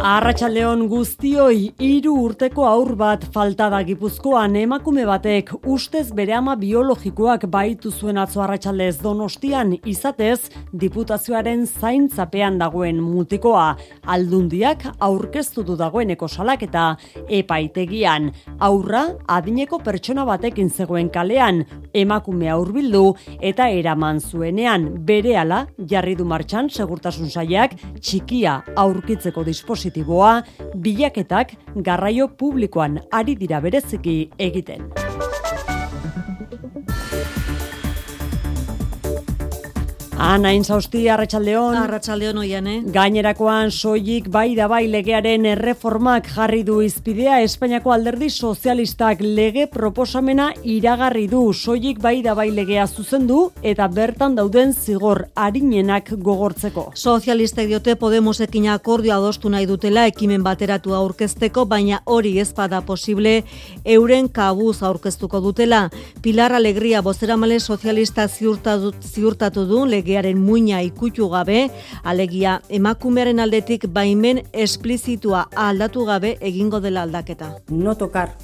Arratxaldeon 0.00 0.86
guztioi 0.88 1.74
hiru 1.84 2.14
urteko 2.22 2.64
aur 2.64 2.94
bat 2.96 3.26
falta 3.34 3.66
da 3.68 3.82
Gipuzkoan. 3.84 4.54
Emakume 4.56 5.02
batek 5.04 5.50
ustez 5.68 6.06
bere 6.16 6.32
ama 6.32 6.54
biologikoak 6.56 7.44
baitu 7.52 7.92
zuen 7.92 8.16
atzo 8.16 8.40
arratsaldez 8.40 8.94
Donostian. 9.02 9.74
Izatez 9.84 10.48
diputazioaren 10.72 11.66
zaintzapean 11.66 12.56
dagoen 12.62 13.02
mutikoa. 13.04 13.74
Aldundiak 14.06 14.86
aurkeztu 15.04 15.66
du 15.68 15.76
dagoeneko 15.76 16.28
salaketa 16.28 16.86
epaitegian. 17.28 18.30
Aurra 18.58 19.04
adineko 19.28 19.82
pertsona 19.84 20.24
batekin 20.24 20.70
zegoen 20.70 21.12
kalean. 21.12 21.66
Emakume 21.92 22.48
aurbildu 22.48 23.04
eta 23.36 23.68
eraman 23.68 24.20
zuenean. 24.20 24.88
Berehala 25.04 25.66
jarri 25.92 26.16
du 26.16 26.24
martxan 26.24 26.72
segurtasun 26.72 27.28
saiak 27.28 27.76
txikia 28.00 28.62
aurkitzeko 28.80 29.44
dispositibo 29.44 29.89
dispositiboa 29.90 30.42
bilaketak 30.76 31.54
garraio 31.76 32.28
publikoan 32.28 33.00
ari 33.12 33.36
dira 33.36 33.60
bereziki 33.60 34.30
egiten. 34.38 34.90
Ana 40.22 40.50
Insausti 40.52 41.06
Arratsaldeon. 41.08 41.74
Arratsaldeon 41.80 42.38
oian, 42.42 42.66
eh? 42.68 42.82
Gainerakoan 42.92 43.70
soilik 43.72 44.26
bai 44.28 44.50
da 44.52 44.66
bai 44.68 44.82
legearen 44.92 45.46
erreformak 45.48 46.26
jarri 46.34 46.60
du 46.62 46.82
izpidea 46.84 47.38
Espainiako 47.40 47.94
Alderdi 47.94 48.28
Sozialistak 48.28 49.22
lege 49.24 49.64
proposamena 49.72 50.50
iragarri 50.62 51.24
du 51.30 51.40
soilik 51.54 52.02
bai 52.04 52.20
da 52.20 52.34
bai 52.36 52.50
legea 52.52 52.84
zuzendu 52.86 53.38
eta 53.62 53.86
bertan 53.88 54.36
dauden 54.36 54.74
zigor 54.74 55.22
arinenak 55.34 56.12
gogortzeko. 56.12 56.90
Sozialistek 56.94 57.72
diote 57.72 57.96
Podemosekin 57.96 58.68
akordio 58.74 59.16
adostu 59.16 59.48
nahi 59.48 59.64
dutela 59.64 60.04
ekimen 60.12 60.44
bateratu 60.44 60.92
aurkezteko, 61.00 61.64
baina 61.64 62.02
hori 62.04 62.34
ez 62.44 62.50
bada 62.52 62.82
posible 62.82 63.38
euren 63.86 64.28
kabuz 64.28 64.82
aurkeztuko 64.82 65.40
dutela. 65.40 65.86
Pilar 66.20 66.52
Alegria 66.52 67.00
bozeramale 67.00 67.58
sozialista 67.58 68.28
ziurtatu, 68.28 68.92
ziurtatu 69.00 69.64
du 69.64 69.86
lege 69.86 70.09
legearen 70.10 70.40
muina 70.42 70.82
ikutu 70.82 71.28
gabe, 71.30 71.70
alegia 72.02 72.60
emakumearen 72.68 73.40
aldetik 73.40 73.86
baimen 73.94 74.42
esplizitua 74.52 75.48
aldatu 75.54 76.04
gabe 76.04 76.36
egingo 76.40 76.80
dela 76.80 77.02
aldaketa. 77.02 77.56
No 77.68 77.94
tocar 77.96 78.34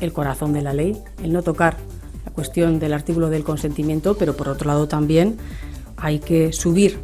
el 0.00 0.12
corazón 0.12 0.54
de 0.54 0.62
la 0.62 0.72
ley, 0.72 0.96
el 1.22 1.32
no 1.32 1.42
tocar 1.42 1.76
la 2.24 2.32
cuestión 2.32 2.78
del 2.78 2.94
artículo 2.94 3.28
del 3.28 3.44
consentimiento, 3.44 4.16
pero 4.16 4.34
por 4.34 4.48
otro 4.48 4.68
lado 4.68 4.88
también 4.88 5.36
hay 5.96 6.20
que 6.20 6.52
subir 6.52 6.98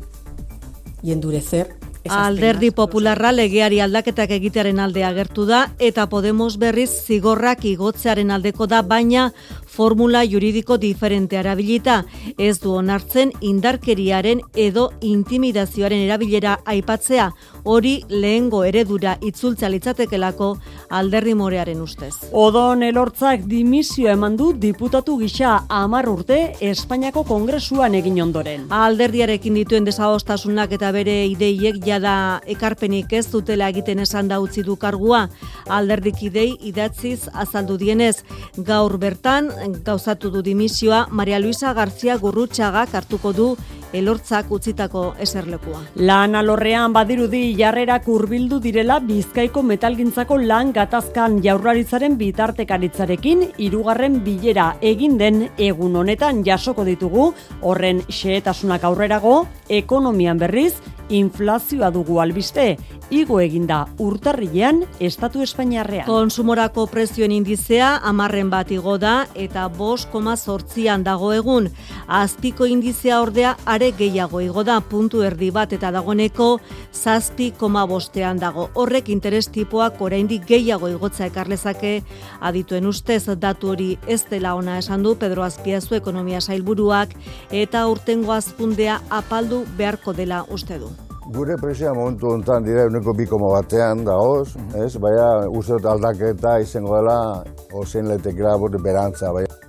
y 1.02 1.12
endurecer 1.12 1.76
Alderdi 2.10 2.70
popularra 2.70 3.32
legeari 3.32 3.80
aldaketak 3.80 4.30
egitearen 4.36 4.80
alde 4.80 5.04
agertu 5.04 5.46
da 5.46 5.66
eta 5.78 6.06
Podemos 6.10 6.56
berriz 6.58 6.90
zigorrak 7.06 7.64
igotzearen 7.64 8.30
aldeko 8.30 8.66
da 8.66 8.82
baina 8.82 9.30
formula 9.76 10.22
juridiko 10.24 10.78
diferente 10.78 11.36
arabilita. 11.36 12.04
Ez 12.38 12.60
du 12.62 12.72
onartzen 12.72 13.32
indarkeriaren 13.44 14.40
edo 14.54 14.88
intimidazioaren 15.04 16.00
erabilera 16.06 16.56
aipatzea 16.64 17.28
hori 17.64 17.98
lehengo 18.08 18.62
eredura 18.64 19.16
itzultza 19.20 19.68
litzatekelako 19.68 20.54
alderri 20.96 21.34
morearen 21.34 21.82
ustez. 21.82 22.14
Odon 22.32 22.82
elortzak 22.86 23.44
dimisio 23.50 24.08
eman 24.12 24.36
du 24.36 24.52
diputatu 24.56 25.18
gisa 25.20 25.58
amar 25.68 26.08
urte 26.08 26.40
Espainiako 26.60 27.26
Kongresuan 27.28 27.94
egin 27.98 28.22
ondoren. 28.22 28.66
Alderdiarekin 28.70 29.60
dituen 29.60 29.84
desagostasunak 29.84 30.72
eta 30.78 30.92
bere 30.96 31.18
ideiek 31.26 31.82
jada 31.96 32.40
ekarpenik 32.46 33.12
ez 33.16 33.26
dutela 33.32 33.70
egiten 33.72 34.02
esan 34.04 34.28
da 34.28 34.38
utzi 34.44 34.62
du 34.66 34.76
kargua. 34.76 35.26
Alderdik 35.72 36.22
idei 36.28 36.50
idatziz 36.68 37.28
azaldu 37.32 37.78
dienez 37.80 38.22
gaur 38.56 38.98
bertan 39.00 39.50
gauzatu 39.86 40.30
du 40.30 40.42
dimisioa 40.42 41.06
Maria 41.10 41.40
Luisa 41.40 41.72
Garzia 41.74 42.18
Gurrutxaga 42.20 42.86
hartuko 42.92 43.32
du 43.32 43.48
elortzak 43.92 44.50
utzitako 44.50 45.14
eserlekua. 45.20 45.82
Lan 45.96 46.34
alorrean 46.34 46.92
badirudi 46.92 47.54
jarrerak 47.58 48.08
hurbildu 48.08 48.58
direla 48.60 48.98
Bizkaiko 49.00 49.62
metalgintzako 49.62 50.38
lan 50.38 50.72
gatazkan 50.72 51.40
jaurlaritzaren 51.44 52.18
bitartekaritzarekin 52.18 53.46
hirugarren 53.58 54.20
bilera 54.24 54.72
egin 54.80 55.18
den 55.18 55.48
egun 55.58 55.96
honetan 55.96 56.42
jasoko 56.44 56.84
ditugu 56.84 57.32
horren 57.62 58.02
xehetasunak 58.08 58.84
aurrerago 58.84 59.46
ekonomian 59.68 60.38
berriz 60.38 60.74
inflazioa 61.08 61.90
dugu 61.90 62.20
albiste, 62.20 62.76
igo 63.10 63.38
eginda 63.40 63.84
urtarrilean 64.02 64.82
Estatu 65.00 65.42
Espainiarrean. 65.44 66.06
Konsumorako 66.08 66.86
prezioen 66.90 67.32
indizea 67.32 67.96
amarren 68.02 68.50
bat 68.50 68.70
igo 68.74 68.96
da 68.98 69.26
eta 69.34 69.68
bos 69.68 70.06
koma 70.10 70.36
sortzian 70.36 71.04
dago 71.06 71.32
egun. 71.34 71.68
Azpiko 72.06 72.66
indizea 72.66 73.20
ordea 73.22 73.56
are 73.76 73.92
gehiago 73.92 74.40
igo 74.40 74.62
da 74.64 74.78
puntu 74.80 75.20
erdi 75.26 75.50
bat 75.52 75.72
eta 75.76 75.90
dagoneko 75.92 76.46
zazpi 76.96 77.50
koma 77.60 77.84
bostean 77.86 78.38
dago. 78.40 78.68
Horrek 78.74 79.10
interes 79.12 79.50
tipoak 79.52 80.00
oraindik 80.00 80.46
gehiago 80.48 80.88
igotza 80.88 81.26
ekarlezake 81.28 81.92
adituen 82.40 82.88
ustez 82.88 83.26
datu 83.42 83.74
hori 83.74 83.90
ez 84.06 84.22
dela 84.30 84.54
ona 84.56 84.78
esan 84.78 85.02
du 85.04 85.14
Pedro 85.20 85.44
Azpiazu 85.44 85.98
ekonomia 85.98 86.40
sailburuak 86.40 87.12
eta 87.50 87.86
urtengo 87.92 88.32
azpundea 88.32 89.00
apaldu 89.10 89.64
beharko 89.76 90.16
dela 90.16 90.44
uste 90.48 90.80
du. 90.80 90.88
Gure 91.36 91.56
presioa 91.60 91.92
momentu 91.92 92.30
honetan 92.30 92.64
dira 92.64 92.86
uneko 92.86 93.12
bikomo 93.18 93.52
batean 93.52 94.04
da 94.06 94.16
hoz, 94.16 94.54
ez? 94.78 94.94
Baina 94.96 95.50
uste 95.50 95.82
aldaketa 95.82 96.60
izango 96.62 96.96
dela 96.96 97.20
ozein 97.74 98.08
letekera 98.08 98.56
berantza, 98.82 99.32
baina. 99.32 99.65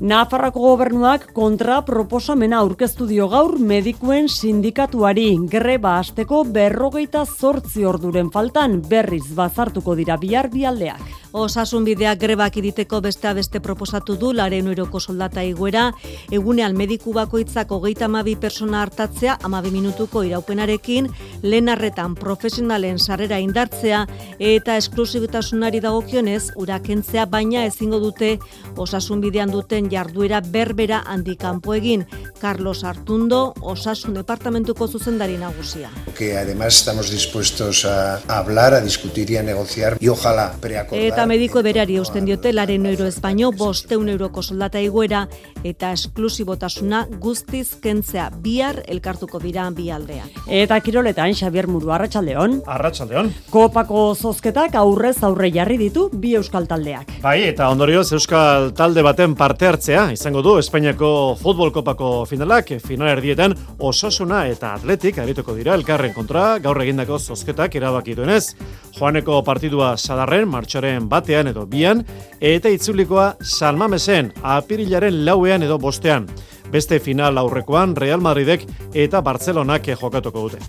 Nafarrako 0.00 0.62
gobernuak 0.64 1.26
kontra 1.36 1.82
proposamena 1.84 2.62
aurkeztu 2.64 3.04
dio 3.04 3.26
gaur 3.28 3.58
medikuen 3.60 4.30
sindikatuari. 4.32 5.26
Greba 5.52 5.98
hasteko 5.98 6.40
berrogeita 6.56 7.26
zortzi 7.28 7.84
orduren 7.84 8.30
faltan 8.32 8.80
berriz 8.88 9.26
bazartuko 9.36 9.98
dira 9.98 10.16
bihar 10.16 10.48
bialdeak. 10.48 11.20
Osasun 11.36 11.84
bideak 11.86 12.18
grebak 12.18 12.56
iditeko 12.58 12.98
beste 13.04 13.30
beste 13.36 13.60
proposatu 13.62 14.16
du 14.18 14.32
laren 14.34 14.66
uiroko 14.66 14.98
soldata 14.98 15.44
iguera, 15.46 15.92
egunean 16.32 16.74
mediku 16.74 17.12
bakoitzako 17.14 17.78
geita 17.84 18.08
amabi 18.08 18.34
persona 18.34 18.80
hartatzea 18.82 19.36
amabi 19.44 19.70
minutuko 19.70 20.24
iraupenarekin, 20.26 21.06
lehen 21.42 21.68
arretan 21.68 22.16
profesionalen 22.16 22.98
sarrera 22.98 23.38
indartzea 23.38 24.06
eta 24.38 24.76
esklusibitasunari 24.80 25.78
dagokionez 25.84 26.56
urakentzea 26.56 27.26
baina 27.26 27.66
ezingo 27.68 28.00
dute. 28.00 28.38
Osasun 28.76 29.20
bidean 29.20 29.52
duten 29.52 29.89
jarduera 29.90 30.40
berbera 30.40 31.02
handikanpo 31.06 31.74
egin. 31.74 32.06
Carlos 32.40 32.84
Artundo, 32.84 33.54
osasun 33.60 34.14
departamentuko 34.14 34.88
zuzendari 34.88 35.36
nagusia. 35.36 35.90
Que 36.16 36.36
además 36.38 36.76
estamos 36.76 37.10
dispuestos 37.10 37.84
a 37.84 38.20
hablar, 38.28 38.74
a 38.74 38.80
discutir 38.80 39.30
y 39.30 39.36
a 39.36 39.42
negociar 39.42 39.96
y 40.00 40.08
ojalá 40.08 40.54
preacordar 40.60 41.06
eta 41.06 41.26
mediko 41.26 41.62
berari 41.62 41.96
eusten 41.96 42.24
diote 42.24 42.52
laren 42.52 42.86
euro 42.86 43.06
ez 43.06 43.20
baino 43.20 43.50
bosteun 43.52 44.08
euroko 44.12 44.42
soldata 44.42 44.80
iguera 44.80 45.26
eta 45.64 45.92
esklusibotasuna 45.92 47.06
guztiz 47.20 47.76
kentzea 47.82 48.30
bihar 48.44 48.82
elkartuko 48.86 49.40
dira 49.40 49.68
bi 49.70 49.90
aldean. 49.90 50.28
Eta 50.46 50.80
kiroletan 50.80 51.34
Xavier 51.34 51.68
Muru 51.68 51.92
Arratsaldeon. 51.92 52.62
Arratsaldeon. 52.66 53.32
Kopako 53.50 54.14
zozketak 54.14 54.74
aurrez 54.74 55.16
aurre 55.26 55.50
jarri 55.52 55.78
ditu 55.80 56.08
bi 56.12 56.34
euskal 56.38 56.68
taldeak. 56.70 57.20
Bai, 57.22 57.42
eta 57.48 57.68
ondorioz 57.70 58.10
euskal 58.16 58.72
talde 58.76 59.02
baten 59.02 59.34
parte 59.34 59.66
hartzea 59.80 60.10
izango 60.12 60.42
du 60.44 60.58
Espainiako 60.60 61.38
futbol 61.40 61.70
kopako 61.72 62.26
finalak 62.28 62.68
final 62.84 63.08
erdietan 63.14 63.54
ososuna 63.88 64.42
eta 64.52 64.74
atletik 64.76 65.16
arituko 65.22 65.54
dira 65.56 65.72
elkarren 65.72 66.12
kontra 66.12 66.58
gaur 66.60 66.82
egindako 66.82 67.16
zozketak 67.18 67.78
erabaki 67.80 68.12
duenez. 68.18 68.52
Joaneko 68.98 69.40
partidua 69.42 69.94
sadarren 69.96 70.44
martxoren 70.52 71.08
batean 71.08 71.48
edo 71.54 71.64
bian, 71.64 72.04
eta 72.40 72.68
itzulikoa 72.68 73.38
salmamesen 73.40 74.34
apirilaren 74.42 75.24
lauean 75.24 75.64
edo 75.64 75.78
bostean. 75.78 76.28
Beste 76.70 77.00
final 77.00 77.38
aurrekoan 77.38 77.96
Real 77.96 78.20
Madridek 78.20 78.66
eta 78.94 79.20
Barcelonak 79.20 79.88
jokatuko 79.98 80.46
dute. 80.46 80.60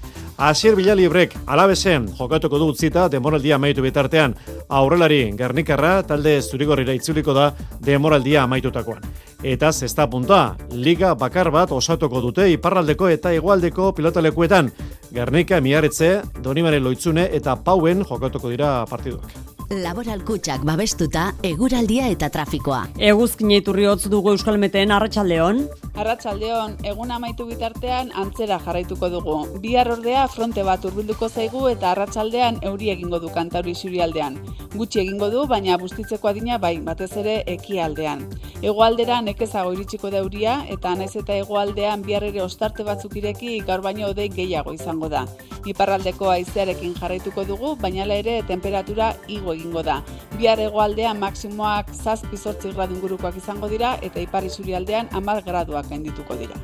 Asier 0.41 0.75
Bilalibrek 0.75 1.35
alabesen 1.45 2.07
jokatuko 2.17 2.57
du 2.57 2.71
utzita 2.71 3.07
demoraldia 3.13 3.55
amaitu 3.59 3.83
bitartean. 3.85 4.33
Aurrelari 4.69 5.19
Gernikarra 5.37 6.01
talde 6.01 6.39
zurigorrira 6.41 6.95
itzuliko 6.97 7.35
da 7.37 7.51
demoraldia 7.85 8.43
amaitutakoan. 8.43 9.05
Eta 9.43 9.71
zesta 9.71 10.09
punta, 10.09 10.55
liga 10.71 11.13
bakar 11.13 11.51
bat 11.51 11.71
osatuko 11.71 12.21
dute 12.21 12.49
iparraldeko 12.49 13.09
eta 13.09 13.33
igualdeko 13.37 13.91
pilotalekuetan. 13.93 14.71
Gernika 15.13 15.61
miarretze, 15.61 16.21
Donimare 16.41 16.79
Loitzune 16.79 17.29
eta 17.31 17.55
Pauen 17.55 18.05
jokatuko 18.09 18.49
dira 18.49 18.79
partiduak. 18.89 19.60
Laboral 19.71 20.19
kutsak 20.27 20.65
babestuta, 20.67 21.29
eguraldia 21.47 22.09
eta 22.11 22.27
trafikoa. 22.27 22.81
Eguzkin 22.99 23.53
iturri 23.55 23.85
hotz 23.87 24.09
dugu 24.11 24.33
Euskal 24.33 24.57
Meteen 24.59 24.91
Arratxaldeon. 24.91 25.61
Arratxaldeon, 25.95 26.73
egun 26.91 27.13
amaitu 27.15 27.45
bitartean 27.47 28.11
antzera 28.19 28.57
jarraituko 28.65 29.07
dugu. 29.13 29.37
Bihar 29.63 29.87
ordea 29.93 30.25
fronte 30.27 30.65
bat 30.67 30.83
urbilduko 30.83 31.29
zaigu 31.29 31.69
eta 31.69 31.93
arratsaldean 31.93 32.59
euri 32.67 32.89
egingo 32.91 33.21
du 33.23 33.31
kantauri 33.31 33.71
surialdean. 33.75 34.35
Gutxi 34.75 35.05
egingo 35.05 35.29
du, 35.31 35.45
baina 35.47 35.77
bustitzeko 35.79 36.27
adina 36.33 36.57
bai, 36.57 36.73
batez 36.83 37.11
ere 37.23 37.37
ekialdean. 37.55 38.27
Hegoaldera 38.61 39.21
nekezago 39.23 39.71
iritsiko 39.77 40.11
da 40.11 40.19
euria 40.25 40.57
eta 40.69 40.93
naiz 40.95 41.15
eta 41.15 41.39
hegoaldean 41.39 42.03
bihar 42.03 42.27
ere 42.27 42.43
ostarte 42.43 42.83
batzuk 42.83 43.15
ireki 43.23 43.61
gaur 43.67 43.81
baino 43.87 44.11
odei 44.11 44.27
gehiago 44.29 44.75
izango 44.75 45.09
da. 45.09 45.23
Iparraldeko 45.65 46.29
haizearekin 46.33 46.93
jarraituko 46.99 47.45
dugu, 47.45 47.75
baina 47.79 48.05
ere 48.13 48.41
temperatura 48.47 49.13
igo 49.27 49.53
egingo 49.61 49.85
da. 49.87 50.01
Bihar 50.37 50.59
hegoaldean 50.59 51.21
maksimoak 51.21 51.93
7-8 52.03 52.75
gradu 52.75 52.97
ingurukoak 52.97 53.37
izango 53.43 53.69
dira 53.71 53.95
eta 54.09 54.19
ipar 54.27 54.47
isurialdean 54.49 55.13
10 55.21 55.45
graduak 55.47 55.93
gaindituko 55.93 56.39
dira. 56.43 56.59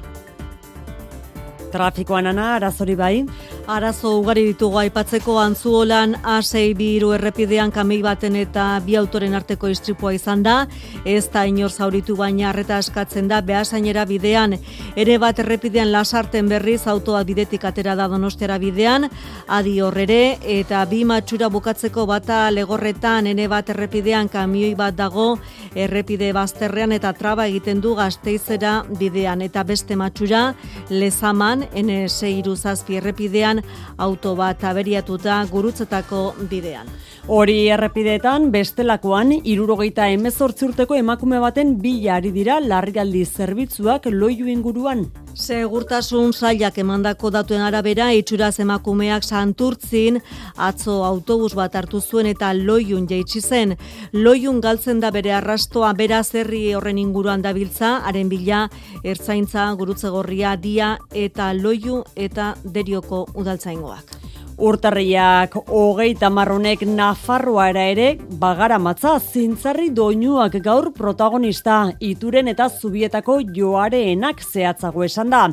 Trafikoan 1.77 2.25
ana, 2.25 2.55
arazori 2.55 2.95
bai. 2.97 3.15
Arazo 3.69 4.15
ugari 4.17 4.47
ditugu 4.47 4.79
aipatzeko 4.81 5.35
antzuolan 5.37 6.15
A6 6.25 6.71
biru 6.79 7.11
errepidean 7.13 7.69
kamei 7.75 7.99
baten 8.01 8.37
eta 8.39 8.63
bi 8.85 8.95
autoren 8.97 9.35
arteko 9.37 9.69
istripua 9.69 10.15
izan 10.15 10.41
da. 10.41 10.55
Ez 11.05 11.27
da 11.33 11.43
inor 11.45 11.69
zauritu 11.69 12.15
baina 12.17 12.47
arreta 12.49 12.79
eskatzen 12.81 13.27
da 13.29 13.41
behasainera 13.45 14.05
bidean. 14.09 14.55
Ere 14.95 15.17
bat 15.21 15.37
errepidean 15.43 15.91
lasarten 15.91 16.49
berriz 16.49 16.87
autoa 16.87 17.21
bidetik 17.27 17.67
atera 17.69 17.93
da 17.99 18.07
donostera 18.09 18.57
bidean. 18.57 19.05
Adi 19.47 19.75
horrere 19.81 20.39
eta 20.57 20.81
bi 20.89 21.03
matxura 21.05 21.51
bukatzeko 21.53 22.07
bata 22.09 22.39
legorretan 22.55 23.27
ene 23.27 23.45
bat 23.51 23.69
errepidean 23.69 24.31
kamioi 24.33 24.73
bat 24.79 24.97
dago 24.97 25.27
errepide 25.75 26.31
bazterrean 26.33 26.97
eta 26.97 27.13
traba 27.13 27.45
egiten 27.45 27.85
du 27.85 27.93
gazteizera 28.01 28.79
bidean. 28.97 29.45
Eta 29.45 29.67
beste 29.67 29.99
matxura 29.99 30.47
lezaman 30.89 31.66
ene 31.73 32.07
seiru 32.09 32.55
zazpi 32.55 32.97
errepidean 33.01 33.61
auto 33.97 34.35
bat 34.35 34.63
aberiatuta 34.63 35.43
gurutzetako 35.51 36.33
bidean. 36.49 36.87
Hori 37.27 37.67
errepideetan 37.75 38.51
bestelakoan 38.51 39.33
irurogeita 39.43 40.07
emezortzi 40.15 40.65
urteko 40.69 40.95
emakume 40.95 41.39
baten 41.43 41.77
bila 41.81 42.15
ari 42.15 42.31
dira 42.31 42.59
larrialdi 42.63 43.25
zerbitzuak 43.25 44.07
loiu 44.11 44.47
inguruan. 44.47 45.07
Segurtasun 45.37 46.31
zailak 46.33 46.79
emandako 46.81 47.29
datuen 47.29 47.61
arabera 47.61 48.07
itxuraz 48.17 48.55
emakumeak 48.63 49.21
santurtzin 49.21 50.17
atzo 50.67 50.95
autobus 51.05 51.53
bat 51.59 51.75
hartu 51.77 52.01
zuen 52.01 52.25
eta 52.31 52.49
loiun 52.57 53.05
jaitsi 53.07 53.41
zen. 53.41 53.75
Loiun 54.13 54.57
galtzen 54.65 54.99
da 54.99 55.11
bere 55.13 55.35
arrastoa 55.37 55.93
beraz 55.93 56.33
herri 56.33 56.63
horren 56.73 56.97
inguruan 56.97 57.45
dabiltza, 57.45 57.99
haren 58.09 58.33
bila 58.33 58.63
ertzaintza, 59.03 59.69
gurutze 59.77 60.09
gorria, 60.09 60.55
dia 60.57 60.95
eta 61.13 61.53
loiu 61.53 62.01
eta 62.15 62.55
derioko 62.65 63.27
udaltzaingoak. 63.35 64.26
Urtarriak 64.57 65.53
hogeita 65.69 66.31
marronek 66.33 66.81
Nafarroa 66.89 67.67
ere 67.69 68.07
bagara 68.41 68.79
matza 68.81 69.11
zintzarri 69.19 69.91
doinuak 69.93 70.55
gaur 70.65 70.87
protagonista 70.95 71.75
ituren 72.01 72.49
eta 72.49 72.65
zubietako 72.67 73.35
joareenak 73.53 74.41
zehatzago 74.41 75.03
esan 75.05 75.29
da. 75.29 75.43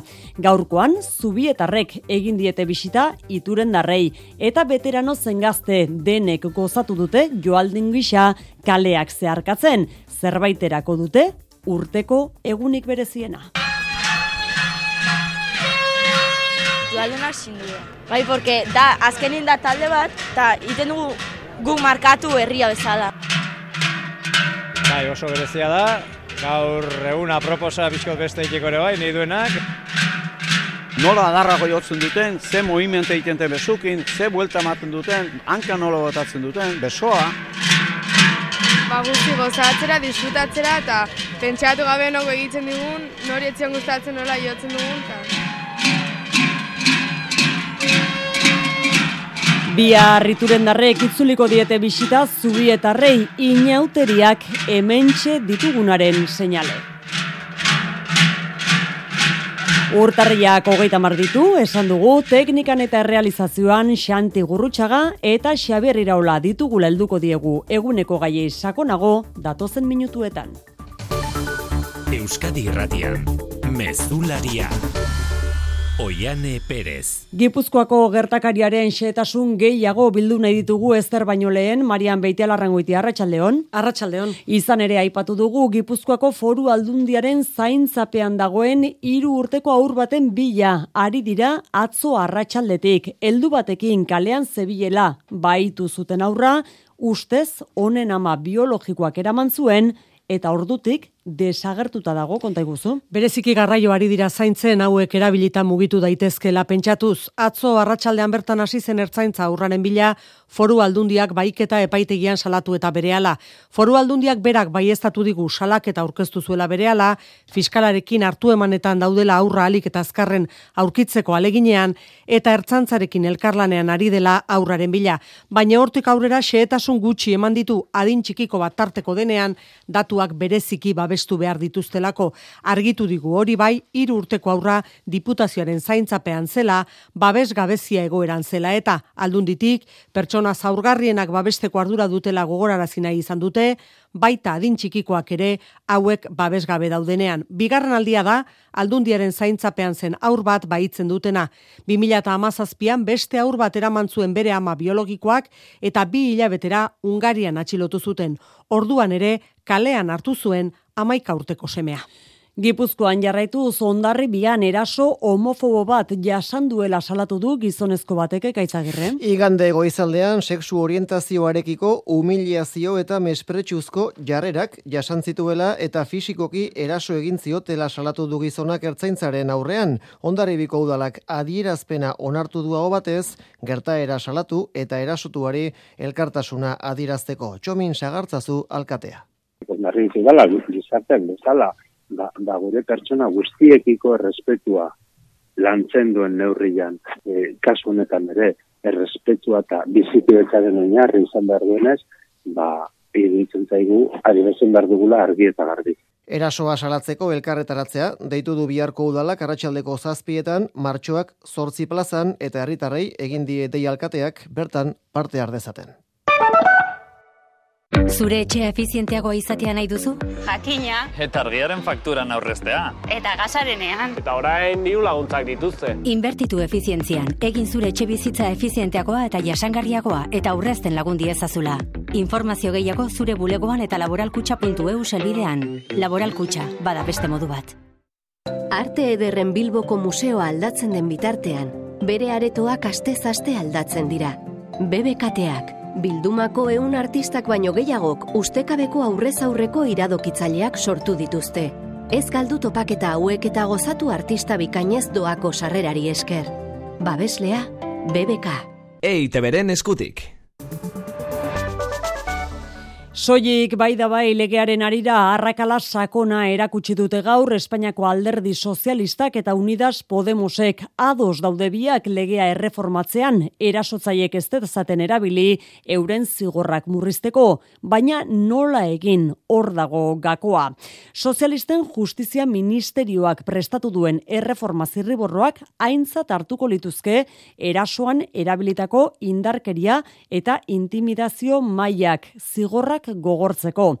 Gaurkoan 0.41 0.97
zubietarrek 1.03 1.99
egin 2.09 2.39
diete 2.41 2.65
bisita 2.65 3.11
ituren 3.29 3.77
darrei 3.77 4.09
eta 4.39 4.65
veterano 4.65 5.13
zengazte 5.13 5.85
denek 5.85 6.49
gozatu 6.55 6.95
dute 6.97 7.27
joaldin 7.45 7.91
gisa 7.93 8.31
kaleak 8.65 9.13
zeharkatzen 9.13 9.85
zerbaiterako 10.09 10.97
dute 11.05 11.27
urteko 11.67 12.31
egunik 12.43 12.89
bereziena. 12.89 13.51
Dualdunak 16.95 17.35
zindu 17.35 17.65
Bai, 18.09 18.23
porque 18.23 18.63
da, 18.71 18.95
azkenin 19.01 19.45
da 19.45 19.57
talde 19.57 19.87
bat, 19.89 20.11
eta 20.31 20.51
iten 20.71 20.91
dugu 20.93 21.09
guk 21.65 21.79
markatu 21.81 22.29
herria 22.37 22.69
bezala. 22.69 23.09
Bai, 24.85 25.09
oso 25.09 25.27
berezia 25.27 25.67
da, 25.67 25.85
gaur 26.39 26.85
eguna 27.09 27.39
proposa 27.41 27.89
bizkot 27.89 28.19
beste 28.21 28.45
ikiko 28.45 28.69
ere 28.69 28.79
bai, 28.83 28.93
nahi 29.01 29.11
duenak. 29.15 29.57
Nola 31.01 31.25
adarrago 31.31 31.67
jotzen 31.67 31.99
duten, 31.99 32.37
ze 32.39 32.61
movimente 32.61 33.15
egiten 33.17 33.41
duten 33.41 33.57
bezukin, 33.57 34.05
ze 34.05 34.29
buelta 34.29 34.61
ematen 34.61 34.93
duten, 34.93 35.33
hanka 35.45 35.75
nola 35.81 35.99
botatzen 36.05 36.45
duten, 36.45 36.77
besoa. 36.79 37.25
Ba 38.85 39.01
guzti 39.01 39.33
gozatzera, 39.41 39.97
disfrutatzera 39.99 40.77
eta 40.83 41.01
pentsatu 41.41 41.89
gabe 41.89 42.11
nago 42.13 42.31
egiten 42.37 42.69
digun, 42.71 43.09
nori 43.27 43.51
etzion 43.51 43.73
gustatzen 43.73 44.15
nola 44.15 44.37
jotzen 44.45 44.77
dugun. 44.77 45.03
Ta... 45.09 45.44
Bia 49.75 50.21
rituren 50.23 50.63
darrek 50.63 51.01
itzuliko 51.03 51.49
diete 51.51 51.75
bisita 51.83 52.21
zubietarrei 52.23 53.25
inauteriak 53.43 54.45
hementxe 54.71 55.41
ditugunaren 55.43 56.21
seinale. 56.31 56.77
Urtarriak 59.99 60.69
hogeita 60.71 60.99
marditu, 60.99 61.43
esan 61.59 61.91
dugu, 61.91 62.21
teknikan 62.29 62.85
eta 62.85 63.01
realizazioan 63.03 63.91
Xanti 63.99 64.45
Gurrutxaga 64.47 65.01
eta 65.21 65.57
Xabier 65.59 65.99
Iraola 66.05 66.37
ditugula 66.39 66.87
helduko 66.87 67.19
diegu 67.19 67.57
eguneko 67.67 68.19
gaiei 68.23 68.49
sakonago 68.49 69.25
datozen 69.35 69.87
minutuetan. 69.91 70.55
Euskadi 72.15 72.69
Irratian, 72.71 73.25
Mezularia. 73.75 74.71
Oiane 75.95 76.59
Perez. 76.67 77.23
Gipuzkoako 77.31 78.09
gertakariaren 78.11 78.89
xetasun 78.91 79.53
gehiago 79.55 80.09
bildu 80.11 80.35
nahi 80.43 80.57
ditugu 80.57 80.89
ezter 80.97 81.23
baino 81.23 81.47
lehen, 81.47 81.85
Marian 81.87 82.19
Beitialarrangoiti 82.19 82.97
Arratsaldeon. 82.99 83.61
Arratsaldeon. 83.71 84.33
Izan 84.57 84.83
ere 84.83 84.97
aipatu 84.99 85.37
dugu 85.39 85.69
Gipuzkoako 85.71 86.33
foru 86.35 86.67
aldundiaren 86.73 87.45
zaintzapean 87.47 88.35
dagoen 88.35 88.83
hiru 88.99 89.37
urteko 89.39 89.71
aur 89.71 89.95
baten 89.95 90.33
bila 90.35 90.73
ari 90.91 91.21
dira 91.23 91.53
atzo 91.71 92.17
arratsaldetik. 92.19 93.13
Heldu 93.23 93.53
batekin 93.55 94.03
kalean 94.05 94.43
zebilela 94.43 95.13
baitu 95.31 95.87
zuten 95.87 96.21
aurra, 96.27 96.57
ustez 96.99 97.63
honen 97.73 98.11
ama 98.11 98.35
biologikoak 98.35 99.23
eraman 99.23 99.47
zuen 99.47 99.93
eta 100.27 100.51
ordutik 100.51 101.14
desagertuta 101.25 102.13
dago 102.13 102.37
konta 102.39 102.61
iguzu. 102.61 102.99
Bereziki 103.09 103.55
garraio 103.57 103.91
ari 103.91 104.05
dira 104.07 104.27
zaintzen 104.29 104.81
hauek 104.85 105.15
erabilita 105.17 105.63
mugitu 105.65 105.97
daitezkela 105.99 106.63
pentsatuz. 106.69 107.31
Atzo 107.35 107.79
arratsaldean 107.81 108.29
bertan 108.29 108.61
hasi 108.61 108.79
zen 108.79 109.01
ertzaintza 109.01 109.47
aurraren 109.47 109.81
bila 109.81 110.11
foru 110.47 110.79
aldundiak 110.85 111.33
baiketa 111.33 111.81
epaitegian 111.81 112.37
salatu 112.37 112.75
eta 112.77 112.91
berehala. 112.93 113.39
Foru 113.71 113.97
aldundiak 113.97 114.43
berak 114.45 114.69
baiestatu 114.69 115.23
digu 115.25 115.49
salak 115.49 115.87
eta 115.87 116.01
aurkeztu 116.01 116.41
zuela 116.41 116.67
berehala, 116.67 117.15
fiskalarekin 117.51 118.23
hartu 118.23 118.51
emanetan 118.53 119.01
daudela 119.01 119.39
aurra 119.41 119.65
alik 119.65 119.87
eta 119.89 120.05
azkarren 120.05 120.45
aurkitzeko 120.75 121.33
aleginean 121.33 121.95
eta 122.27 122.53
ertzantzarekin 122.53 123.25
elkarlanean 123.25 123.89
ari 123.89 124.11
dela 124.13 124.43
aurraren 124.47 124.91
bila. 124.91 125.17
Baina 125.49 125.81
hortik 125.81 126.07
aurrera 126.07 126.43
xehetasun 126.45 127.01
gutxi 127.01 127.33
eman 127.33 127.57
ditu 127.57 127.81
adin 127.93 128.21
txikiko 128.21 128.61
bat 128.61 128.77
tarteko 128.77 129.15
denean 129.15 129.57
datuak 129.89 130.37
bereziki 130.37 130.93
babe 130.93 131.14
babestu 131.15 131.37
behar 131.37 131.57
dituztelako 131.57 132.33
argitu 132.63 133.07
digu 133.07 133.35
hori 133.39 133.55
bai 133.55 133.81
hiru 133.93 134.17
urteko 134.19 134.51
aurra 134.51 134.81
diputazioaren 135.07 135.79
zaintzapean 135.79 136.47
zela 136.47 136.85
babes 137.13 137.53
gabezia 137.53 138.03
egoeran 138.03 138.43
zela 138.43 138.73
eta 138.75 138.99
aldunditik 139.15 139.85
pertsona 140.11 140.53
zaurgarrienak 140.53 141.31
babesteko 141.31 141.79
ardura 141.79 142.07
dutela 142.07 142.43
gogorarazi 142.43 143.01
nahi 143.01 143.19
izan 143.23 143.39
dute 143.39 143.77
baita 144.15 144.55
adin 144.55 144.77
txikikoak 144.79 145.31
ere 145.35 145.49
hauek 145.91 146.27
babesgabe 146.31 146.89
daudenean. 146.89 147.43
Bigarren 147.49 147.93
aldia 147.93 148.23
da, 148.23 148.37
aldundiaren 148.71 149.33
zaintzapean 149.35 149.95
zen 149.95 150.15
aur 150.21 150.43
bat 150.43 150.65
baitzen 150.71 151.11
dutena. 151.11 151.49
2008an 151.87 153.03
beste 153.05 153.39
aur 153.39 153.57
bat 153.59 153.75
eraman 153.75 154.07
zuen 154.07 154.33
bere 154.33 154.53
ama 154.55 154.75
biologikoak 154.75 155.49
eta 155.81 156.05
bi 156.05 156.31
hilabetera 156.31 156.87
Ungarian 157.03 157.57
atxilotu 157.57 157.99
zuten. 157.99 158.37
Orduan 158.69 159.11
ere, 159.11 159.41
kalean 159.65 160.09
hartu 160.09 160.35
zuen 160.35 160.71
amaika 160.95 161.35
urteko 161.35 161.67
semea. 161.67 161.99
Gipuzkoan 162.55 163.19
jarraitu 163.19 163.65
zondarri 163.75 164.29
bian 164.31 164.61
eraso 164.63 165.05
homofobo 165.29 165.81
bat 165.83 166.13
jasan 166.23 166.69
duela 166.71 167.01
salatu 167.01 167.35
du 167.37 167.57
gizonezko 167.59 168.15
bateke 168.15 168.53
kaitzagirre. 168.55 169.09
Igande 169.19 169.67
goizaldean 169.75 170.39
sexu 170.41 170.79
orientazioarekiko 170.79 171.89
humiliazio 172.15 172.95
eta 172.97 173.19
mespretsuzko 173.19 174.05
jarrerak 174.29 174.79
jasan 174.95 175.21
zituela 175.21 175.73
eta 175.87 176.05
fisikoki 176.05 176.69
eraso 176.85 177.17
egin 177.19 177.37
ziotela 177.43 177.89
salatu 177.89 178.29
du 178.31 178.39
gizonak 178.39 178.87
ertzaintzaren 178.87 179.51
aurrean. 179.51 179.99
Ondarribiko 180.23 180.79
udalak 180.79 181.19
adierazpena 181.27 182.15
onartu 182.19 182.63
du 182.63 182.79
hau 182.79 182.89
batez, 182.89 183.35
gertaera 183.67 184.17
salatu 184.17 184.69
eta 184.73 185.03
erasotuari 185.03 185.73
elkartasuna 185.97 186.77
adierazteko. 186.79 187.57
Txomin 187.59 187.93
sagartzazu 187.93 188.63
alkatea. 188.69 189.25
Ondarri 189.67 190.07
zidala, 191.03 191.05
gizartean 191.05 191.27
bezala, 191.27 191.73
da, 192.09 192.23
ba, 192.23 192.31
da 192.37 192.53
ba, 192.53 192.59
gure 192.59 192.83
pertsona 192.83 193.27
guztiekiko 193.27 194.15
errespetua 194.15 194.89
lantzen 195.57 196.13
duen 196.13 196.37
neurrian, 196.37 196.99
e, 197.25 197.55
kasu 197.61 197.89
honetan 197.89 198.29
ere, 198.29 198.55
errespetua 198.83 199.61
eta 199.61 199.83
bizikidetzaren 199.87 200.77
oinarri 200.77 201.23
izan 201.23 201.47
behar 201.47 201.61
duenez, 201.61 202.01
ba, 202.45 202.87
iruditzen 203.15 203.65
zaigu, 203.69 204.11
ari 204.23 204.43
bezen 204.43 204.71
behar 204.73 204.87
dugula 204.87 205.23
argi 205.23 205.47
eta 205.47 205.65
garbi. 205.65 205.95
Erasoa 206.27 206.75
salatzeko 206.75 207.31
elkarretaratzea, 207.31 208.15
deitu 208.19 208.55
du 208.55 208.67
biharko 208.67 209.05
udalak 209.05 209.41
arratsaldeko 209.41 209.97
zazpietan, 209.97 210.69
martxoak 210.73 211.33
zortzi 211.45 211.85
plazan 211.85 212.35
eta 212.39 212.63
herritarrei 212.63 213.13
egin 213.19 213.45
die 213.45 213.69
deialkateak 213.69 214.47
bertan 214.49 214.95
parte 215.13 215.39
ardezaten. 215.39 216.04
Zure 218.15 218.37
etxea 218.45 218.69
efizienteagoa 218.71 219.33
izatea 219.35 219.73
nahi 219.75 219.89
duzu? 219.91 220.13
Jakina. 220.45 221.01
Eta 221.19 221.41
argiaren 221.41 221.81
fakturan 221.83 222.31
aurreztea. 222.31 222.93
Eta 223.11 223.33
gasarenean. 223.41 224.13
Eta 224.21 224.37
orain 224.39 224.85
diru 224.87 225.01
laguntzak 225.03 225.43
dituzte. 225.49 225.97
Inbertitu 226.07 226.61
efizientzian. 226.63 227.27
Egin 227.43 227.67
zure 227.67 227.91
etxe 227.91 228.07
bizitza 228.07 228.47
efizienteagoa 228.55 229.25
eta 229.27 229.43
jasangarriagoa 229.43 230.21
eta 230.31 230.55
aurrezten 230.55 230.95
lagundi 230.95 231.27
ezazula. 231.33 231.75
Informazio 232.13 232.71
gehiago 232.71 233.09
zure 233.09 233.35
bulegoan 233.35 233.83
eta 233.83 233.99
laboralkutxa.eu 233.99 235.03
selbidean. 235.03 235.65
Laboralkutxa, 235.99 236.69
bada 236.87 237.03
beste 237.03 237.27
modu 237.27 237.51
bat. 237.51 237.75
Arte 238.71 239.11
ederren 239.13 239.51
Bilboko 239.53 239.97
museoa 239.99 240.47
aldatzen 240.53 240.95
den 240.95 241.09
bitartean, 241.11 241.71
bere 242.07 242.31
aretoak 242.31 242.87
aste-zaste 242.87 243.57
aldatzen 243.59 244.07
dira. 244.07 244.37
BBKteak, 244.79 245.84
Bildumako 245.95 246.65
eun 246.73 246.95
artistak 246.99 247.47
baino 247.47 247.71
gehiagok 247.75 248.25
ustekabeko 248.35 249.03
aurrez 249.05 249.37
aurreko 249.45 249.85
iradokitzaileak 249.87 250.75
sortu 250.77 251.15
dituzte. 251.15 251.69
Ez 252.11 252.25
galdu 252.33 252.59
topaketa 252.59 253.13
hauek 253.15 253.47
eta 253.47 253.63
gozatu 253.71 254.11
artista 254.11 254.59
bikainez 254.59 255.07
doako 255.15 255.53
sarrerari 255.53 256.09
esker. 256.11 256.51
Babeslea, 256.99 257.63
BBK. 258.11 258.59
Eite 259.07 259.41
beren 259.41 259.71
eskutik. 259.71 260.27
Soilik 263.15 263.77
bai 263.79 263.93
da 263.95 264.09
bai 264.11 264.33
legearen 264.35 264.81
arira 264.83 265.15
arrakala 265.31 265.77
sakona 265.79 266.49
erakutsi 266.51 266.97
dute 266.99 267.21
gaur 267.23 267.53
Espainiako 267.55 268.03
alderdi 268.09 268.51
sozialistak 268.53 269.37
eta 269.39 269.53
Unidas 269.55 270.01
Podemosek 270.03 270.83
ados 270.99 271.39
daude 271.39 271.69
biak 271.71 272.09
legea 272.11 272.49
erreformatzean 272.51 273.37
erasotzaiek 273.57 274.35
ez 274.35 274.49
zaten 274.67 274.99
erabili 274.99 275.61
euren 275.85 276.25
zigorrak 276.25 276.87
murrizteko, 276.87 277.61
baina 277.81 278.25
nola 278.27 278.85
egin 278.87 279.31
hor 279.47 279.71
dago 279.73 280.17
gakoa. 280.19 280.75
Sozialisten 281.13 281.85
justizia 281.95 282.45
ministerioak 282.45 283.45
prestatu 283.45 283.91
duen 283.91 284.19
erreforma 284.27 284.85
zirriborroak 284.85 285.63
aintzat 285.79 286.31
hartuko 286.31 286.67
lituzke 286.67 287.25
erasoan 287.57 288.25
erabilitako 288.33 289.13
indarkeria 289.21 290.03
eta 290.29 290.59
intimidazio 290.67 291.61
mailak 291.61 292.27
zigorrak 292.41 293.04
gogortzeko. 293.13 293.95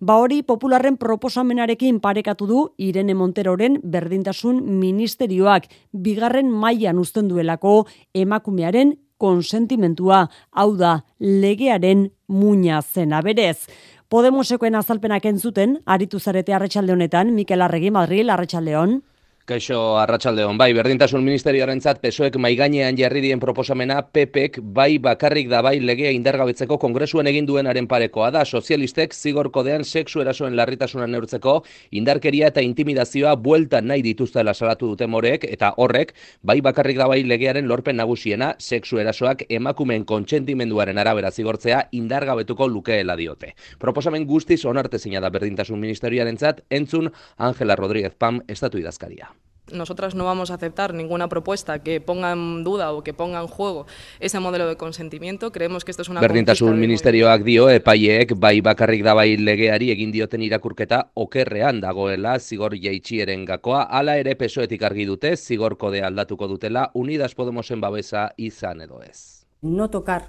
Ba 0.00 0.18
hori 0.20 0.42
popularren 0.42 0.96
proposamenarekin 0.96 2.00
parekatu 2.00 2.46
du 2.46 2.60
Irene 2.78 3.14
Monteroren 3.14 3.80
berdintasun 3.82 4.60
ministerioak 4.80 5.70
bigarren 5.92 6.50
mailan 6.50 6.98
uzten 6.98 7.28
duelako 7.28 7.86
emakumearen 8.14 8.96
konsentimentua, 9.16 10.28
hau 10.50 10.76
da 10.76 11.04
legearen 11.20 12.08
muina 12.28 12.82
zena 12.82 13.22
berez. 13.22 13.66
Podemosekoen 14.12 14.76
azalpenak 14.78 15.24
entzuten, 15.26 15.78
aritu 15.86 16.20
zarete 16.20 16.54
arretxalde 16.54 16.92
honetan, 16.92 17.32
Mikel 17.34 17.62
Arregi, 17.64 17.90
Madrid, 17.90 18.28
arretxaldeon. 18.30 19.00
Kaixo 19.44 19.98
Arratsaldeon 20.00 20.56
bai 20.56 20.70
berdintasun 20.72 21.20
ministerioarentzat 21.20 21.98
PSOEk 22.00 22.38
maigainean 22.40 22.96
jarri 22.96 23.20
dien 23.20 23.42
proposamena 23.42 23.98
PPek 24.00 24.54
bai 24.78 24.96
bakarrik 24.96 25.50
da 25.50 25.58
bai 25.60 25.74
legea 25.84 26.14
indargabetzeko 26.16 26.78
kongresuen 26.80 27.28
egin 27.28 27.44
duenaren 27.44 27.84
parekoa 27.84 28.30
da 28.32 28.46
sozialistek 28.46 29.12
zigor 29.12 29.50
kodean 29.52 29.84
sexu 29.84 30.22
erasoen 30.24 30.56
larritasuna 30.56 31.10
neurtzeko 31.12 31.58
indarkeria 32.00 32.48
eta 32.54 32.64
intimidazioa 32.64 33.34
buelta 33.36 33.82
nahi 33.84 34.06
dituztela 34.08 34.54
salatu 34.54 34.94
dute 34.94 35.10
morek 35.12 35.44
eta 35.50 35.74
horrek 35.76 36.16
bai 36.40 36.62
bakarrik 36.64 37.02
da 37.04 37.10
bai 37.12 37.20
legearen 37.28 37.68
lorpen 37.68 38.00
nagusiena 38.00 38.54
sexu 38.58 39.04
erasoak 39.04 39.44
emakumeen 39.50 40.08
kontsentimenduaren 40.08 41.04
arabera 41.04 41.30
zigortzea 41.30 41.82
indargabetuko 41.92 42.72
lukeela 42.78 43.20
diote. 43.20 43.52
Proposamen 43.78 44.24
guztiz 44.24 44.62
onartezina 44.64 45.20
da 45.20 45.28
berdintasun 45.28 45.84
ministerioarentzat 45.84 46.64
entzun 46.70 47.12
Angela 47.36 47.76
Rodríguez 47.76 48.14
Pam 48.16 48.40
estatu 48.48 48.80
idazkaria. 48.80 49.33
Nosotras 49.72 50.14
no 50.14 50.24
vamos 50.24 50.50
a 50.50 50.54
aceptar 50.54 50.92
ninguna 50.92 51.28
propuesta 51.28 51.82
que 51.82 52.00
ponga 52.00 52.32
en 52.32 52.64
duda 52.64 52.92
o 52.92 53.02
que 53.02 53.14
ponga 53.14 53.40
en 53.40 53.46
juego 53.46 53.86
ese 54.20 54.38
modelo 54.38 54.68
de 54.68 54.76
consentimiento. 54.76 55.52
Creemos 55.52 55.84
que 55.84 55.90
esto 55.90 56.02
es 56.02 56.10
una 56.10 56.20
Berdintasun 56.20 56.78
ministerioak 56.78 57.42
dio 57.42 57.70
epaileek 57.70 58.34
bai 58.38 58.60
bakarrik 58.60 59.02
da 59.02 59.14
bai 59.14 59.38
legeari 59.38 59.90
egin 59.90 60.12
dioten 60.12 60.42
irakurketa 60.44 61.10
okerrean 61.14 61.80
dagoela 61.80 62.38
zigor 62.38 62.76
jaitsieren 62.76 63.46
gakoa. 63.46 63.84
Hala 63.88 64.18
ere 64.18 64.36
pesoetik 64.36 64.82
argi 64.82 65.06
dute 65.08 65.36
zigor 65.36 65.78
kode 65.78 66.04
aldatuko 66.04 66.46
dutela 66.46 66.90
Unidas 66.92 67.34
Podemosen 67.34 67.80
babesa 67.80 68.34
izan 68.36 68.82
edo 68.82 69.02
ez. 69.02 69.46
No 69.62 69.88
tocar 69.88 70.28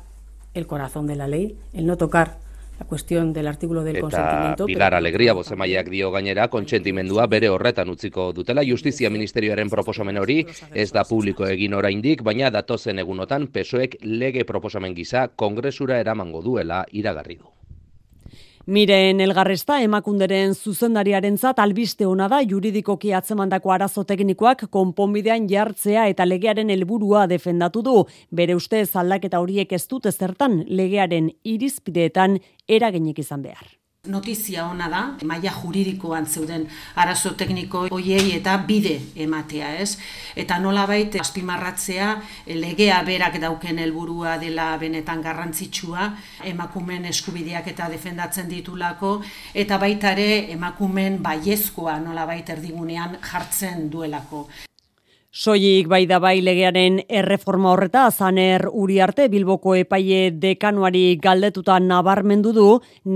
el 0.53 0.65
corazón 0.65 1.07
de 1.07 1.17
la 1.17 1.27
ley, 1.27 1.57
el 1.73 1.85
no 1.85 1.97
tocar 1.97 2.44
la 2.79 2.85
cuestión 2.85 3.33
del 3.33 3.47
artículo 3.47 3.83
del 3.83 3.99
consentimiento. 3.99 4.65
Pilar 4.65 4.91
pero... 4.91 4.97
Alegría 4.97 5.33
bozemaiak 5.33 5.89
dio 5.89 6.11
gainera 6.11 6.47
kontsentimendua 6.49 7.27
bere 7.27 7.49
horretan 7.49 7.89
utziko 7.89 8.31
dutela 8.33 8.63
Justizia 8.65 9.09
Ministerioaren 9.09 9.69
proposamen 9.69 10.17
hori 10.17 10.45
ez 10.73 10.91
da 10.91 11.03
publiko 11.03 11.47
egin 11.47 11.73
oraindik, 11.73 12.23
baina 12.23 12.51
datozen 12.51 12.99
egunotan 12.99 13.47
pesoek 13.47 13.99
lege 14.01 14.45
proposamen 14.45 14.95
gisa 14.95 15.27
kongresura 15.35 15.99
eramango 15.99 16.41
duela 16.41 16.85
iragarri 16.91 17.37
du. 17.37 17.55
Miren 18.65 19.19
elgarresta 19.21 19.75
emakunderen 19.85 20.55
zuzendariaren 20.57 21.35
zat 21.37 21.59
albiste 21.61 22.07
hona 22.09 22.25
da 22.31 22.39
juridikoki 22.49 23.13
atzemandako 23.13 23.75
arazo 23.75 24.03
teknikoak 24.09 24.65
konponbidean 24.73 25.45
jartzea 25.51 26.07
eta 26.09 26.25
legearen 26.25 26.73
helburua 26.73 27.27
defendatu 27.29 27.85
du. 27.85 27.95
Bere 28.31 28.57
ustez 28.57 28.89
aldaketa 28.97 29.43
horiek 29.45 29.77
ez 29.77 29.83
dute 29.85 30.11
zertan 30.11 30.63
legearen 30.65 31.29
irizpideetan 31.43 32.39
eraginik 32.65 33.21
izan 33.21 33.45
behar 33.45 33.84
notizia 34.07 34.65
ona 34.67 34.89
da, 34.89 35.01
maila 35.23 35.51
juridikoan 35.51 36.25
zeuden 36.25 36.67
arazo 36.95 37.33
tekniko 37.37 37.85
hoiei 37.91 38.35
eta 38.37 38.57
bide 38.67 38.99
ematea, 39.15 39.71
ez? 39.81 39.97
Eta 40.35 40.59
nolabait 40.59 41.15
azpimarratzea 41.21 42.11
legea 42.61 43.01
berak 43.07 43.39
dauken 43.41 43.79
helburua 43.79 44.37
dela 44.41 44.69
benetan 44.81 45.23
garrantzitsua, 45.25 46.11
emakumen 46.51 47.05
eskubideak 47.11 47.67
eta 47.73 47.89
defendatzen 47.89 48.49
ditulako 48.51 49.17
eta 49.53 49.79
baita 49.81 50.13
ere 50.17 50.51
emakumen 50.53 51.21
baiezkoa 51.23 51.99
nolabait 51.99 52.49
erdigunean 52.49 53.19
jartzen 53.31 53.89
duelako. 53.91 54.47
Soilik 55.35 55.89
bai 55.91 56.05
da 56.07 56.15
bai 56.23 56.37
legearen 56.39 57.01
erreforma 57.11 57.73
horreta 57.73 58.05
zaner 58.09 58.69
uri 58.71 59.01
arte 59.03 59.25
Bilboko 59.27 59.73
epaile 59.75 60.29
dekanuari 60.31 61.17
galdetuta 61.19 61.75
nabarmendu 61.83 62.53
du 62.55 62.67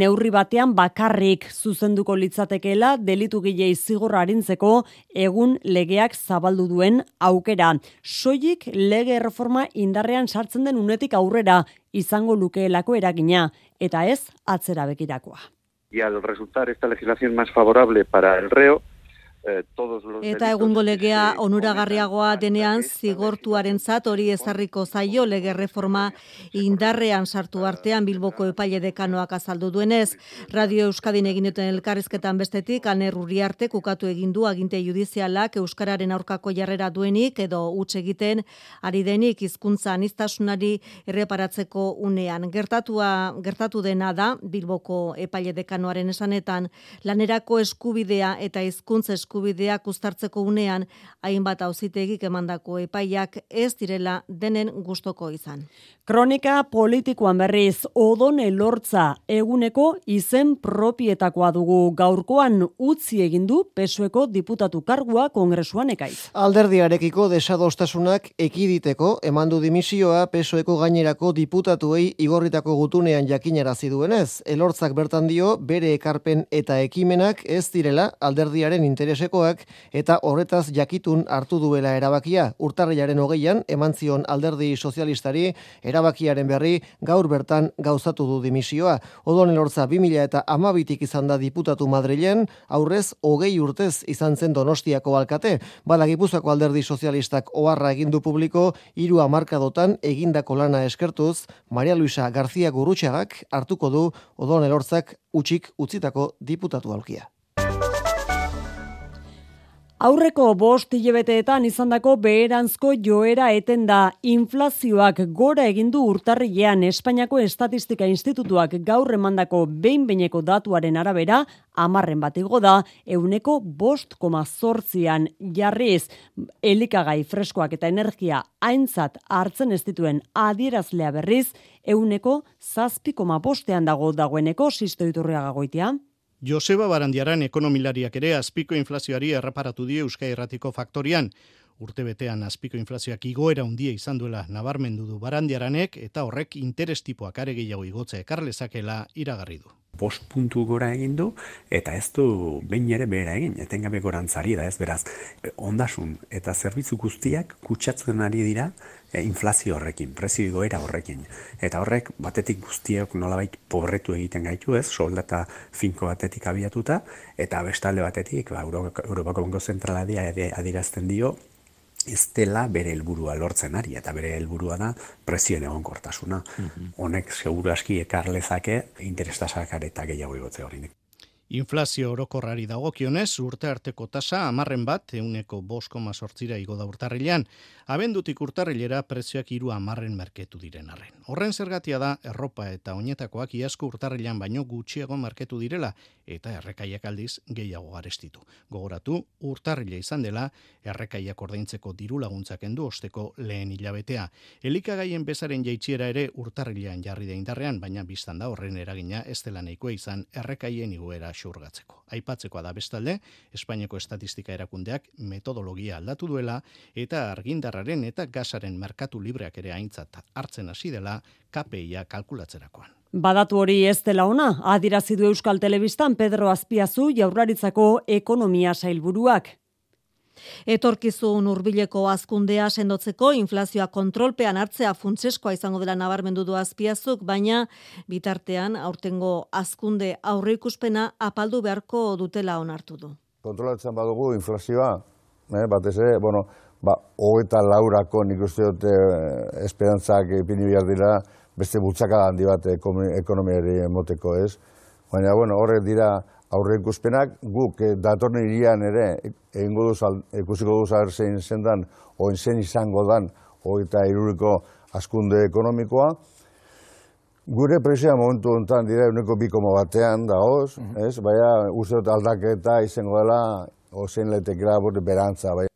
neurri 0.02 0.28
batean 0.36 0.74
bakarrik 0.76 1.48
zuzenduko 1.48 2.18
litzatekeela 2.20 2.98
delitu 2.98 3.40
gilei 3.46 3.72
zigorra 3.76 4.26
harintzeko 4.26 4.74
egun 5.16 5.56
legeak 5.64 6.20
zabaldu 6.20 6.68
duen 6.68 7.00
aukera. 7.22 7.72
Soilik 8.04 8.68
lege 8.76 9.16
erreforma 9.22 9.70
indarrean 9.74 10.28
sartzen 10.28 10.68
den 10.68 10.76
unetik 10.76 11.16
aurrera 11.16 11.64
izango 11.94 12.36
lukeelako 12.36 13.00
eragina 13.00 13.48
eta 13.80 14.04
ez 14.04 14.26
atzera 14.46 14.92
bekirakoa. 14.92 15.40
Y 15.90 16.02
al 16.02 16.22
resultar 16.22 16.70
esta 16.70 16.88
legislación 16.88 17.34
más 17.34 17.50
favorable 17.52 18.04
para 18.04 18.38
el 18.38 18.50
reo, 18.50 18.82
eh, 19.44 19.64
todos 19.76 20.04
los 20.04 20.24
Eta 20.26 20.52
egungo 20.52 20.84
legea 20.84 21.36
onuragarriagoa 21.38 22.36
denean 22.38 22.84
zigortuarentzat 22.84 24.08
hori 24.08 24.30
ezarriko 24.32 24.86
zaio 24.86 25.26
lege 25.26 25.54
reforma 25.54 26.12
indarrean 26.54 27.26
sartu 27.26 27.66
artean 27.66 28.06
Bilboko 28.06 28.46
epaile 28.52 28.80
dekanoak 28.80 29.34
azaldu 29.34 29.72
duenez. 29.72 30.18
Radio 30.52 30.86
Euskadin 30.90 31.26
egin 31.26 31.48
duten 31.50 31.70
elkarrizketan 31.74 32.38
bestetik 32.38 32.86
Aner 32.88 33.16
Urriarte 33.16 33.70
kukatu 33.70 34.08
egin 34.08 34.34
du 34.34 34.46
aginte 34.46 34.82
judizialak 34.84 35.56
euskararen 35.58 36.12
aurkako 36.12 36.52
jarrera 36.52 36.90
duenik 36.90 37.40
edo 37.40 37.62
huts 37.72 37.96
egiten 37.96 38.44
ari 38.82 39.04
denik 39.04 39.42
hizkuntza 39.42 39.94
anistasunari 39.94 40.82
erreparatzeko 41.08 41.92
unean. 42.10 42.50
Gertatua 42.52 43.36
gertatu 43.42 43.82
dena 43.82 44.12
da 44.14 44.36
Bilboko 44.42 45.16
epaile 45.18 45.54
dekanoaren 45.54 46.10
esanetan 46.10 46.70
lanerako 47.04 47.60
eskubidea 47.60 48.36
eta 48.40 48.62
hizkuntza 48.62 49.14
eskubideak 49.30 49.86
uztartzeko 49.88 50.42
unean 50.42 50.88
hainbat 51.22 51.62
auzitegik 51.62 52.24
emandako 52.24 52.80
epaiak 52.80 53.38
ez 53.50 53.76
direla 53.78 54.24
denen 54.28 54.72
gustoko 54.84 55.30
izan. 55.30 55.68
Kronika 56.10 56.64
politikoan 56.64 57.38
berriz 57.38 57.86
odon 57.94 58.40
elortza 58.40 59.20
eguneko 59.30 59.98
izen 60.08 60.56
propietakoa 60.58 61.52
dugu 61.54 61.92
gaurkoan 61.94 62.64
utzi 62.80 63.22
egin 63.22 63.46
du 63.46 63.60
pesueko 63.76 64.26
diputatu 64.26 64.82
kargua 64.82 65.28
kongresuan 65.30 65.92
ekaiz. 65.94 66.32
Alderdiarekiko 66.34 67.28
desadostasunak 67.30 68.32
ekiditeko 68.40 69.20
emandu 69.22 69.62
dimisioa 69.62 70.26
pesoeko 70.34 70.80
gainerako 70.82 71.36
diputatuei 71.38 72.16
igorritako 72.18 72.76
gutunean 72.82 73.30
jakinarazi 73.30 73.92
duenez, 73.94 74.42
elortzak 74.48 74.98
bertan 74.98 75.30
dio 75.30 75.56
bere 75.58 75.94
ekarpen 75.94 76.48
eta 76.50 76.80
ekimenak 76.82 77.46
ez 77.46 77.70
direla 77.70 78.10
alderdiaren 78.20 78.84
interesekoak 79.20 79.66
eta 79.92 80.20
horretaz 80.24 80.70
jakitun 80.72 81.26
hartu 81.28 81.60
duela 81.60 81.96
erabakia. 81.98 82.54
Urtarrilaren 82.60 83.20
hogeian 83.20 83.64
eman 83.68 83.94
zion 83.94 84.24
alderdi 84.28 84.76
sozialistari 84.78 85.54
erabakiaren 85.84 86.48
berri 86.48 86.82
gaur 87.02 87.28
bertan 87.28 87.72
gauzatu 87.78 88.26
du 88.26 88.42
dimisioa. 88.42 89.00
Odon 89.26 89.50
elortza 89.50 89.88
2000 89.88 90.24
eta 90.24 90.44
amabitik 90.48 91.02
izan 91.02 91.28
da 91.28 91.38
diputatu 91.38 91.88
Madrilen, 91.88 92.48
aurrez 92.68 93.14
hogei 93.22 93.60
urtez 93.60 94.04
izan 94.08 94.36
zen 94.36 94.54
donostiako 94.54 95.16
alkate. 95.18 95.60
Bada 95.86 96.06
alderdi 96.50 96.84
sozialistak 96.84 97.50
oharra 97.54 97.92
egindu 97.92 98.22
publiko, 98.22 98.74
hiru 98.96 99.20
amarkadotan 99.20 99.98
egindako 100.02 100.56
lana 100.56 100.86
eskertuz, 100.86 101.46
Maria 101.70 101.96
Luisa 101.96 102.30
García 102.30 102.72
Gurutxagak 102.72 103.44
hartuko 103.52 103.90
du 103.90 104.12
odon 104.38 104.64
elortzak 104.64 105.16
utxik 105.34 105.72
utzitako 105.78 106.36
diputatu 106.40 106.94
alkia. 106.94 107.30
Aurreko 110.00 110.54
bost 110.56 110.94
hilebeteetan 110.96 111.66
izandako 111.68 112.14
beheranzko 112.24 112.94
joera 113.04 113.50
eten 113.52 113.82
da. 113.84 113.98
Inflazioak 114.24 115.20
gora 115.36 115.66
egin 115.68 115.90
du 115.92 116.06
urtarrilean. 116.08 116.86
Espainiako 116.88 117.42
Estatistika 117.44 118.08
Institutuak 118.08 118.78
gaur 118.88 119.12
emandako 119.18 119.66
behin-beineko 119.68 120.40
datuaren 120.48 120.96
arabera 121.04 121.42
amarren 121.76 122.24
bat 122.24 122.40
igo 122.40 122.64
da 122.64 122.78
euneko 123.04 123.60
bost 123.60 124.16
koma 124.16 124.46
zortzian. 124.48 125.28
Jarriz 125.60 126.06
elikagai 126.64 127.26
freskoak 127.28 127.76
eta 127.76 127.92
energia 127.92 128.46
aintzat 128.64 129.20
hartzen 129.28 129.76
ez 129.76 129.84
dituen 129.84 130.24
adierazlea 130.32 131.12
berriz 131.12 131.50
euneko 131.84 132.46
zazpi 132.64 133.12
koma 133.12 133.44
bostean 133.44 133.92
dago 133.92 134.14
dagoeneko 134.16 134.72
sistoiturriaga 134.72 135.52
goitia. 135.52 135.98
Joseba 136.42 136.86
Barandiaran 136.88 137.42
ekonomilariak 137.44 138.14
ere 138.16 138.30
azpiko 138.38 138.76
inflazioari 138.80 139.34
erreparatu 139.40 139.86
die 139.90 139.98
Euskal 140.04 140.30
Herratiko 140.32 140.72
faktorian. 140.72 141.28
Urte 141.84 142.06
betean 142.08 142.46
azpiko 142.48 142.80
inflazioak 142.80 143.28
igoera 143.28 143.66
handia 143.68 143.92
izan 143.92 144.22
duela 144.22 144.46
nabarmendu 144.48 145.08
du 145.10 145.20
Barandiaranek 145.20 146.00
eta 146.06 146.24
horrek 146.30 146.56
interes 146.62 147.02
tipoak 147.04 147.44
are 147.44 147.58
gehiago 147.60 147.84
igotze 147.92 148.24
ekarlezakela 148.24 149.02
iragarri 149.16 149.60
du 149.66 149.79
bost 150.00 150.26
puntu 150.32 150.66
gora 150.66 150.92
egin 150.96 151.16
du, 151.20 151.32
eta 151.70 151.96
ez 151.98 152.08
du 152.16 152.26
behin 152.70 152.90
ere 152.96 153.08
behera 153.10 153.36
egin, 153.40 153.58
etengabe 153.60 154.02
gorantzari 154.04 154.56
da 154.60 154.66
ez 154.68 154.78
beraz. 154.80 155.04
Ondasun 155.58 156.16
eta 156.30 156.54
zerbitzu 156.54 156.98
guztiak 156.98 157.58
kutsatzen 157.66 158.24
ari 158.26 158.44
dira 158.48 158.70
e, 159.12 159.22
inflazio 159.22 159.76
horrekin, 159.76 160.14
prezio 160.16 160.52
goera 160.54 160.80
horrekin. 160.84 161.26
Eta 161.62 161.82
horrek 161.84 162.12
batetik 162.22 162.62
guztiak 162.66 163.16
nolabait 163.20 163.58
pobretu 163.70 164.16
egiten 164.18 164.48
gaitu 164.50 164.78
ez, 164.80 164.86
soldata 164.88 165.46
finko 165.72 166.10
batetik 166.10 166.48
abiatuta, 166.48 167.02
eta 167.38 167.62
bestalde 167.68 168.06
batetik, 168.06 168.54
ba, 168.56 168.64
Europako 168.64 169.46
Banko 169.46 169.60
Zentrala 169.60 170.06
adirazten 170.06 171.08
dio, 171.08 171.36
ez 172.06 172.30
dela 172.36 172.68
bere 172.68 172.92
helburua 172.92 173.36
lortzen 173.36 173.76
ari 173.76 173.96
eta 174.00 174.14
bere 174.14 174.36
helburua 174.38 174.78
da 174.78 174.94
prezioen 175.26 175.64
egonkortasuna. 175.64 176.44
Mhm. 176.58 176.94
Honek 176.98 177.32
seguru 177.32 177.72
aski 177.72 178.00
ekar 178.00 178.30
lezake 178.30 178.84
interestasak 179.00 179.74
eta 179.82 180.06
gehiago 180.06 180.36
igotze 180.36 180.64
horinek. 180.64 180.92
Inflazio 181.50 182.12
orokorrari 182.12 182.68
dagokionez, 182.70 183.40
urte 183.42 183.66
arteko 183.72 184.06
tasa 184.06 184.44
amarren 184.48 184.84
bat, 184.86 185.16
euneko 185.18 185.64
bosko 185.66 185.98
mazortzira 186.00 186.60
igo 186.62 186.76
da 186.78 186.86
urtarrilean, 186.86 187.48
abendutik 187.90 188.42
urtarrilera 188.46 189.00
prezioak 189.10 189.50
iru 189.56 189.72
amarren 189.74 190.14
merketu 190.14 190.62
diren 190.62 190.92
arren. 190.94 191.10
Horren 191.26 191.54
zergatia 191.54 191.98
da, 191.98 192.12
erropa 192.22 192.68
eta 192.70 192.94
oinetakoak 192.94 193.56
iasko 193.58 193.90
urtarrilean 193.90 194.38
baino 194.38 194.62
gutxiago 194.64 195.18
merketu 195.18 195.58
direla, 195.58 195.96
eta 196.30 196.54
errekaiak 196.60 197.06
aldiz 197.10 197.40
gehiago 197.48 197.92
garestitu. 197.96 198.44
Gogoratu, 198.70 199.18
urtarrile 199.50 199.98
izan 200.00 200.24
dela, 200.24 200.46
errekaiak 200.84 201.42
ordaintzeko 201.42 201.94
diru 201.98 202.20
laguntzak 202.22 202.64
endu 202.68 202.86
osteko 202.86 203.34
lehen 203.38 203.72
hilabetea. 203.74 204.28
Elikagaien 204.64 205.26
bezaren 205.26 205.66
jaitxiera 205.66 206.10
ere 206.14 206.28
urtarrilean 206.44 207.04
jarri 207.06 207.28
da 207.30 207.38
indarrean, 207.38 207.80
baina 207.80 208.04
biztan 208.04 208.40
da 208.40 208.50
horren 208.50 208.78
eragina 208.78 209.24
ez 209.26 209.42
dela 209.46 209.64
nahikoa 209.66 209.96
izan 209.96 210.26
errekaien 210.44 210.94
iguera 210.94 211.32
xurgatzeko. 211.34 212.04
Aipatzekoa 212.16 212.64
da 212.66 212.74
bestalde, 212.74 213.20
Espainiako 213.54 213.98
Estatistika 213.98 214.54
Erakundeak 214.54 215.10
metodologia 215.18 215.98
aldatu 215.98 216.30
duela 216.30 216.60
eta 216.96 217.30
argindarraren 217.32 218.06
eta 218.10 218.26
gasaren 218.26 218.78
merkatu 218.80 219.22
libreak 219.22 219.58
ere 219.64 219.74
aintzat 219.74 220.24
hartzen 220.34 220.70
hasi 220.70 220.94
dela 220.94 221.20
KPIa 221.52 222.06
kalkulatzerakoan. 222.06 222.99
Badatu 223.10 223.58
hori 223.58 223.88
ez 223.90 224.04
dela 224.06 224.28
ona, 224.30 224.60
adirazi 224.70 225.16
du 225.18 225.26
Euskal 225.26 225.58
Telebistan 225.60 226.14
Pedro 226.16 226.52
Azpiazu 226.52 227.08
jaurlaritzako 227.18 228.02
ekonomia 228.06 228.76
sailburuak. 228.76 229.48
Etorkizun 230.70 231.48
hurbileko 231.50 232.04
azkundea 232.08 232.70
sendotzeko 232.70 233.32
inflazioa 233.34 233.88
kontrolpean 233.88 234.58
hartzea 234.62 234.94
funtseskoa 234.94 235.56
izango 235.58 235.82
dela 235.82 235.96
nabarmendu 235.96 236.46
du 236.46 236.54
azpiazuk, 236.56 237.24
baina 237.26 237.66
bitartean 238.08 238.78
aurtengo 238.78 239.48
azkunde 239.52 240.14
aurreikuspena 240.22 241.10
apaldu 241.20 241.64
beharko 241.66 242.16
dutela 242.16 242.60
onartu 242.60 242.96
du. 242.96 243.12
Kontrolatzen 243.42 243.96
badugu 243.96 244.36
inflazioa, 244.36 244.94
eh, 245.58 245.66
batez 245.68 245.98
ere, 245.98 246.20
bueno, 246.22 246.46
ba, 246.86 246.94
hogeta 247.18 247.66
laurako 247.66 248.24
nik 248.24 248.46
uste 248.46 248.70
dute 248.70 248.94
eh, 248.94 249.66
esperantzak 249.66 250.38
ipini 250.44 250.70
behar 250.70 250.88
dira, 250.94 251.14
beste 251.60 251.80
bultzaka 251.84 252.26
handi 252.28 252.48
bat 252.48 252.66
ekonomiari 252.72 253.82
moteko 253.92 254.36
ez. 254.40 254.54
Baina, 255.12 255.34
bueno, 255.36 255.58
horrek 255.58 255.84
dira 255.84 256.10
aurre 256.56 256.80
ikuspenak, 256.80 257.38
guk 257.44 257.82
eh, 257.82 257.94
datorne 258.02 258.44
irian 258.46 258.82
ere, 258.86 259.06
egingo 259.54 259.90
duz, 259.90 260.00
ikusiko 260.42 260.80
duz 260.82 261.14
zein 261.14 261.38
zendan, 261.40 261.86
oin 262.18 262.38
zen 262.38 262.60
izango 262.60 263.06
dan, 263.10 263.30
hori 263.64 263.86
eta 263.86 264.06
iruriko 264.10 264.58
askunde 264.98 265.44
ekonomikoa. 265.46 266.10
Gure 267.50 267.80
presioa 267.82 268.16
momentu 268.16 268.54
honetan 268.54 268.86
dira 268.86 269.08
uneko 269.10 269.36
bikomo 269.38 269.74
batean, 269.78 270.28
da 270.28 270.38
mm 270.38 270.94
-hmm. 270.94 271.08
ez? 271.08 271.20
Baina, 271.20 271.72
uste 271.72 271.96
aldaketa 271.96 272.82
izango 272.82 273.18
dela, 273.18 273.66
ozein 273.92 274.30
letekera 274.30 274.78
berantza, 275.02 275.56
bai. 275.56 275.69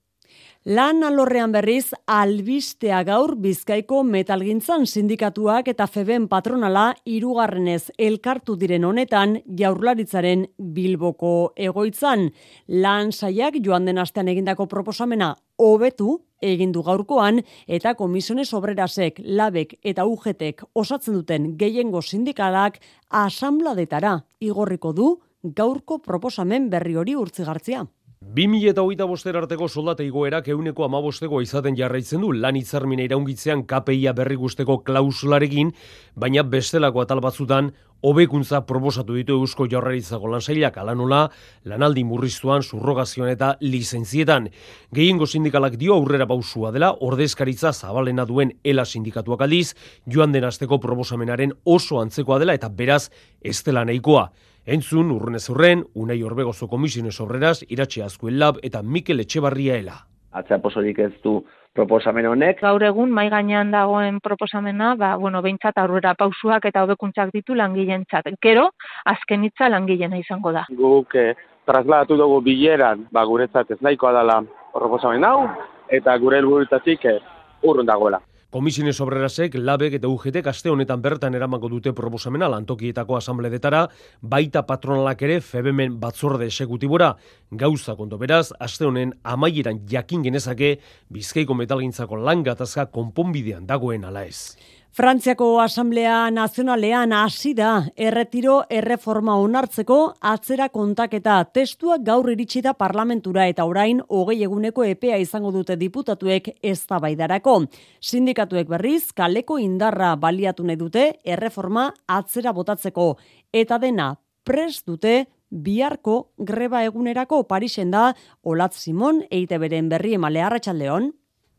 Lan 0.63 1.03
alorrean 1.03 1.51
berriz, 1.51 1.91
albistea 2.07 3.01
gaur 3.03 3.33
bizkaiko 3.35 3.97
metalgintzan 4.07 4.85
sindikatuak 4.87 5.67
eta 5.67 5.89
feben 5.91 6.29
patronala 6.31 6.93
irugarrenez 7.03 7.91
elkartu 7.99 8.55
diren 8.55 8.85
honetan 8.87 9.41
jaurlaritzaren 9.59 10.45
bilboko 10.57 11.51
egoitzan. 11.59 12.29
Lan 12.69 13.11
saiak 13.11 13.57
joan 13.59 13.83
den 13.83 13.99
astean 13.99 14.29
egindako 14.31 14.69
proposamena 14.71 15.33
hobetu 15.59 16.21
egindu 16.39 16.79
gaurkoan 16.87 17.41
eta 17.67 17.93
komisiones 17.99 18.53
obrerasek, 18.53 19.19
labek 19.19 19.75
eta 19.83 20.05
ugetek 20.07 20.63
osatzen 20.73 21.19
duten 21.19 21.57
gehiengo 21.57 22.01
sindikalak 22.01 22.79
asambladetara 23.09 24.21
igorriko 24.39 24.93
du 24.93 25.09
gaurko 25.43 25.99
proposamen 25.99 26.69
berri 26.69 26.95
hori 26.95 27.17
urtzigartzia. 27.19 27.83
2000 28.31 28.69
eta 28.71 28.81
hogeita 28.81 29.05
boster 29.05 29.35
arteko 29.37 29.67
soldata 29.67 30.03
igoerak 30.03 30.47
euneko 30.53 30.85
amabosteko 30.85 31.41
izaten 31.43 31.75
jarraitzen 31.75 32.21
du 32.23 32.31
lan 32.31 32.55
hitzarmina 32.55 33.03
iraungitzean 33.03 33.65
KPIa 33.67 34.13
berri 34.15 34.37
guzteko 34.39 34.77
klausularekin, 34.87 35.73
baina 36.15 36.43
bestelako 36.47 37.03
atal 37.03 37.19
batzutan 37.21 37.73
hobekuntza 38.01 38.61
proposatu 38.67 39.17
ditu 39.17 39.35
eusko 39.39 39.67
jaurlaritzako 39.71 40.31
lansailak 40.31 40.77
alanola, 40.77 41.27
lanaldi 41.65 42.03
murriztuan, 42.07 42.63
surrogazioan 42.63 43.29
eta 43.31 43.53
lizentzietan. 43.61 44.49
Gehiengo 44.95 45.27
sindikalak 45.27 45.75
dio 45.79 45.93
aurrera 45.99 46.27
pausua 46.27 46.71
dela, 46.71 46.93
ordezkaritza 47.01 47.73
zabalena 47.73 48.25
duen 48.25 48.55
ela 48.63 48.85
sindikatuak 48.85 49.43
aldiz, 49.43 49.75
joan 50.07 50.31
den 50.31 50.47
asteko 50.47 50.79
proposamenaren 50.79 51.53
oso 51.63 51.99
antzekoa 51.99 52.39
dela 52.39 52.55
eta 52.55 52.69
beraz 52.69 53.09
ez 53.43 53.61
dela 53.63 53.85
nahikoa. 53.85 54.31
Entzun, 54.65 55.09
urrenez 55.11 55.49
urren, 55.51 55.81
unai 55.93 56.21
orbegozo 56.23 56.69
komisiones 56.71 57.17
obreras, 57.19 57.65
iratxe 57.67 58.03
azkuen 58.05 58.37
lab 58.39 58.61
eta 58.63 58.79
Mikel 58.81 59.19
Etxebarria 59.19 59.75
ela. 59.75 59.97
Atzea 60.31 60.61
posorik 60.63 61.01
ez 61.03 61.11
du 61.23 61.41
proposamen 61.75 62.29
honek. 62.29 62.61
Gaur 62.63 62.85
egun, 62.87 63.11
mai 63.11 63.27
gainean 63.29 63.73
dagoen 63.75 64.21
proposamena, 64.23 64.93
ba, 64.95 65.17
bueno, 65.19 65.41
behintzat 65.43 65.83
aurrera 65.83 66.15
pausuak 66.15 66.69
eta 66.71 66.85
hobekuntzak 66.85 67.33
ditu 67.35 67.57
langileen 67.59 68.05
txat. 68.07 68.31
Kero, 68.39 68.69
azken 69.03 69.43
hitza 69.43 69.67
langileena 69.67 70.21
izango 70.21 70.55
da. 70.55 70.63
Guk 70.71 71.13
eh, 71.19 71.33
trasladatu 71.67 72.15
dugu 72.23 72.39
bileran, 72.47 73.09
ba, 73.11 73.27
guretzat 73.27 73.75
ez 73.75 73.81
nahikoa 73.81 74.15
dela 74.15 74.39
proposamen 74.71 75.27
hau, 75.27 75.49
eta 75.91 76.15
gure 76.23 76.39
helburutatik 76.39 77.03
eh, 77.11 77.19
urrun 77.67 77.91
dagoela. 77.91 78.23
Komisiones 78.53 78.99
obrerasek, 79.01 79.55
labek 79.57 79.95
eta 79.97 80.09
UGT 80.13 80.43
aste 80.45 80.69
honetan 80.69 81.01
bertan 81.01 81.33
eramango 81.33 81.71
dute 81.71 81.89
proposamena 81.97 82.45
lantokietako 82.53 83.15
asambledetara, 83.17 83.79
baita 84.21 84.61
patronalak 84.69 85.23
ere 85.25 85.39
febemen 85.41 85.95
batzorde 86.03 86.45
esekutibora. 86.51 87.07
Gauza 87.49 87.95
konto 87.97 88.19
beraz, 88.21 88.51
aste 88.61 88.85
honen 88.85 89.15
amaieran 89.23 89.81
jakin 89.89 90.21
genezake 90.27 90.75
bizkaiko 91.09 91.57
metalgintzako 91.57 92.21
langatazka 92.29 92.91
konponbidean 92.93 93.65
dagoen 93.65 94.05
ala 94.05 94.27
ez. 94.29 94.53
Frantziako 94.93 95.57
Asamblea 95.57 96.29
Nazionalean 96.29 97.15
hasi 97.17 97.55
da 97.57 97.79
erretiro 97.97 98.59
erreforma 98.69 99.39
onartzeko 99.41 99.95
atzera 100.31 100.67
kontaketa 100.69 101.39
testua 101.49 101.95
gaur 101.97 102.29
iritsi 102.29 102.61
da 102.61 102.75
parlamentura 102.77 103.47
eta 103.49 103.65
orain 103.65 104.03
hogei 104.05 104.43
eguneko 104.45 104.85
epea 104.85 105.17
izango 105.17 105.49
dute 105.55 105.79
diputatuek 105.81 106.51
eztabaidarako. 106.61 107.55
Sindikatuek 108.05 108.69
berriz 108.69 109.07
kaleko 109.17 109.57
indarra 109.57 110.11
baliatu 110.13 110.67
nahi 110.69 110.77
dute 110.77 111.07
erreforma 111.25 111.87
atzera 112.05 112.53
botatzeko 112.53 113.07
eta 113.51 113.81
dena 113.81 114.11
prest 114.45 114.85
dute 114.85 115.23
biharko 115.49 116.19
greba 116.37 116.85
egunerako 116.85 117.41
Parisen 117.49 117.89
da 117.89 118.11
Olat 118.43 118.77
Simon 118.77 119.25
eite 119.31 119.57
beren 119.57 119.89
berri 119.89 120.13
emale 120.21 120.45
arratsaldeon. 120.45 121.09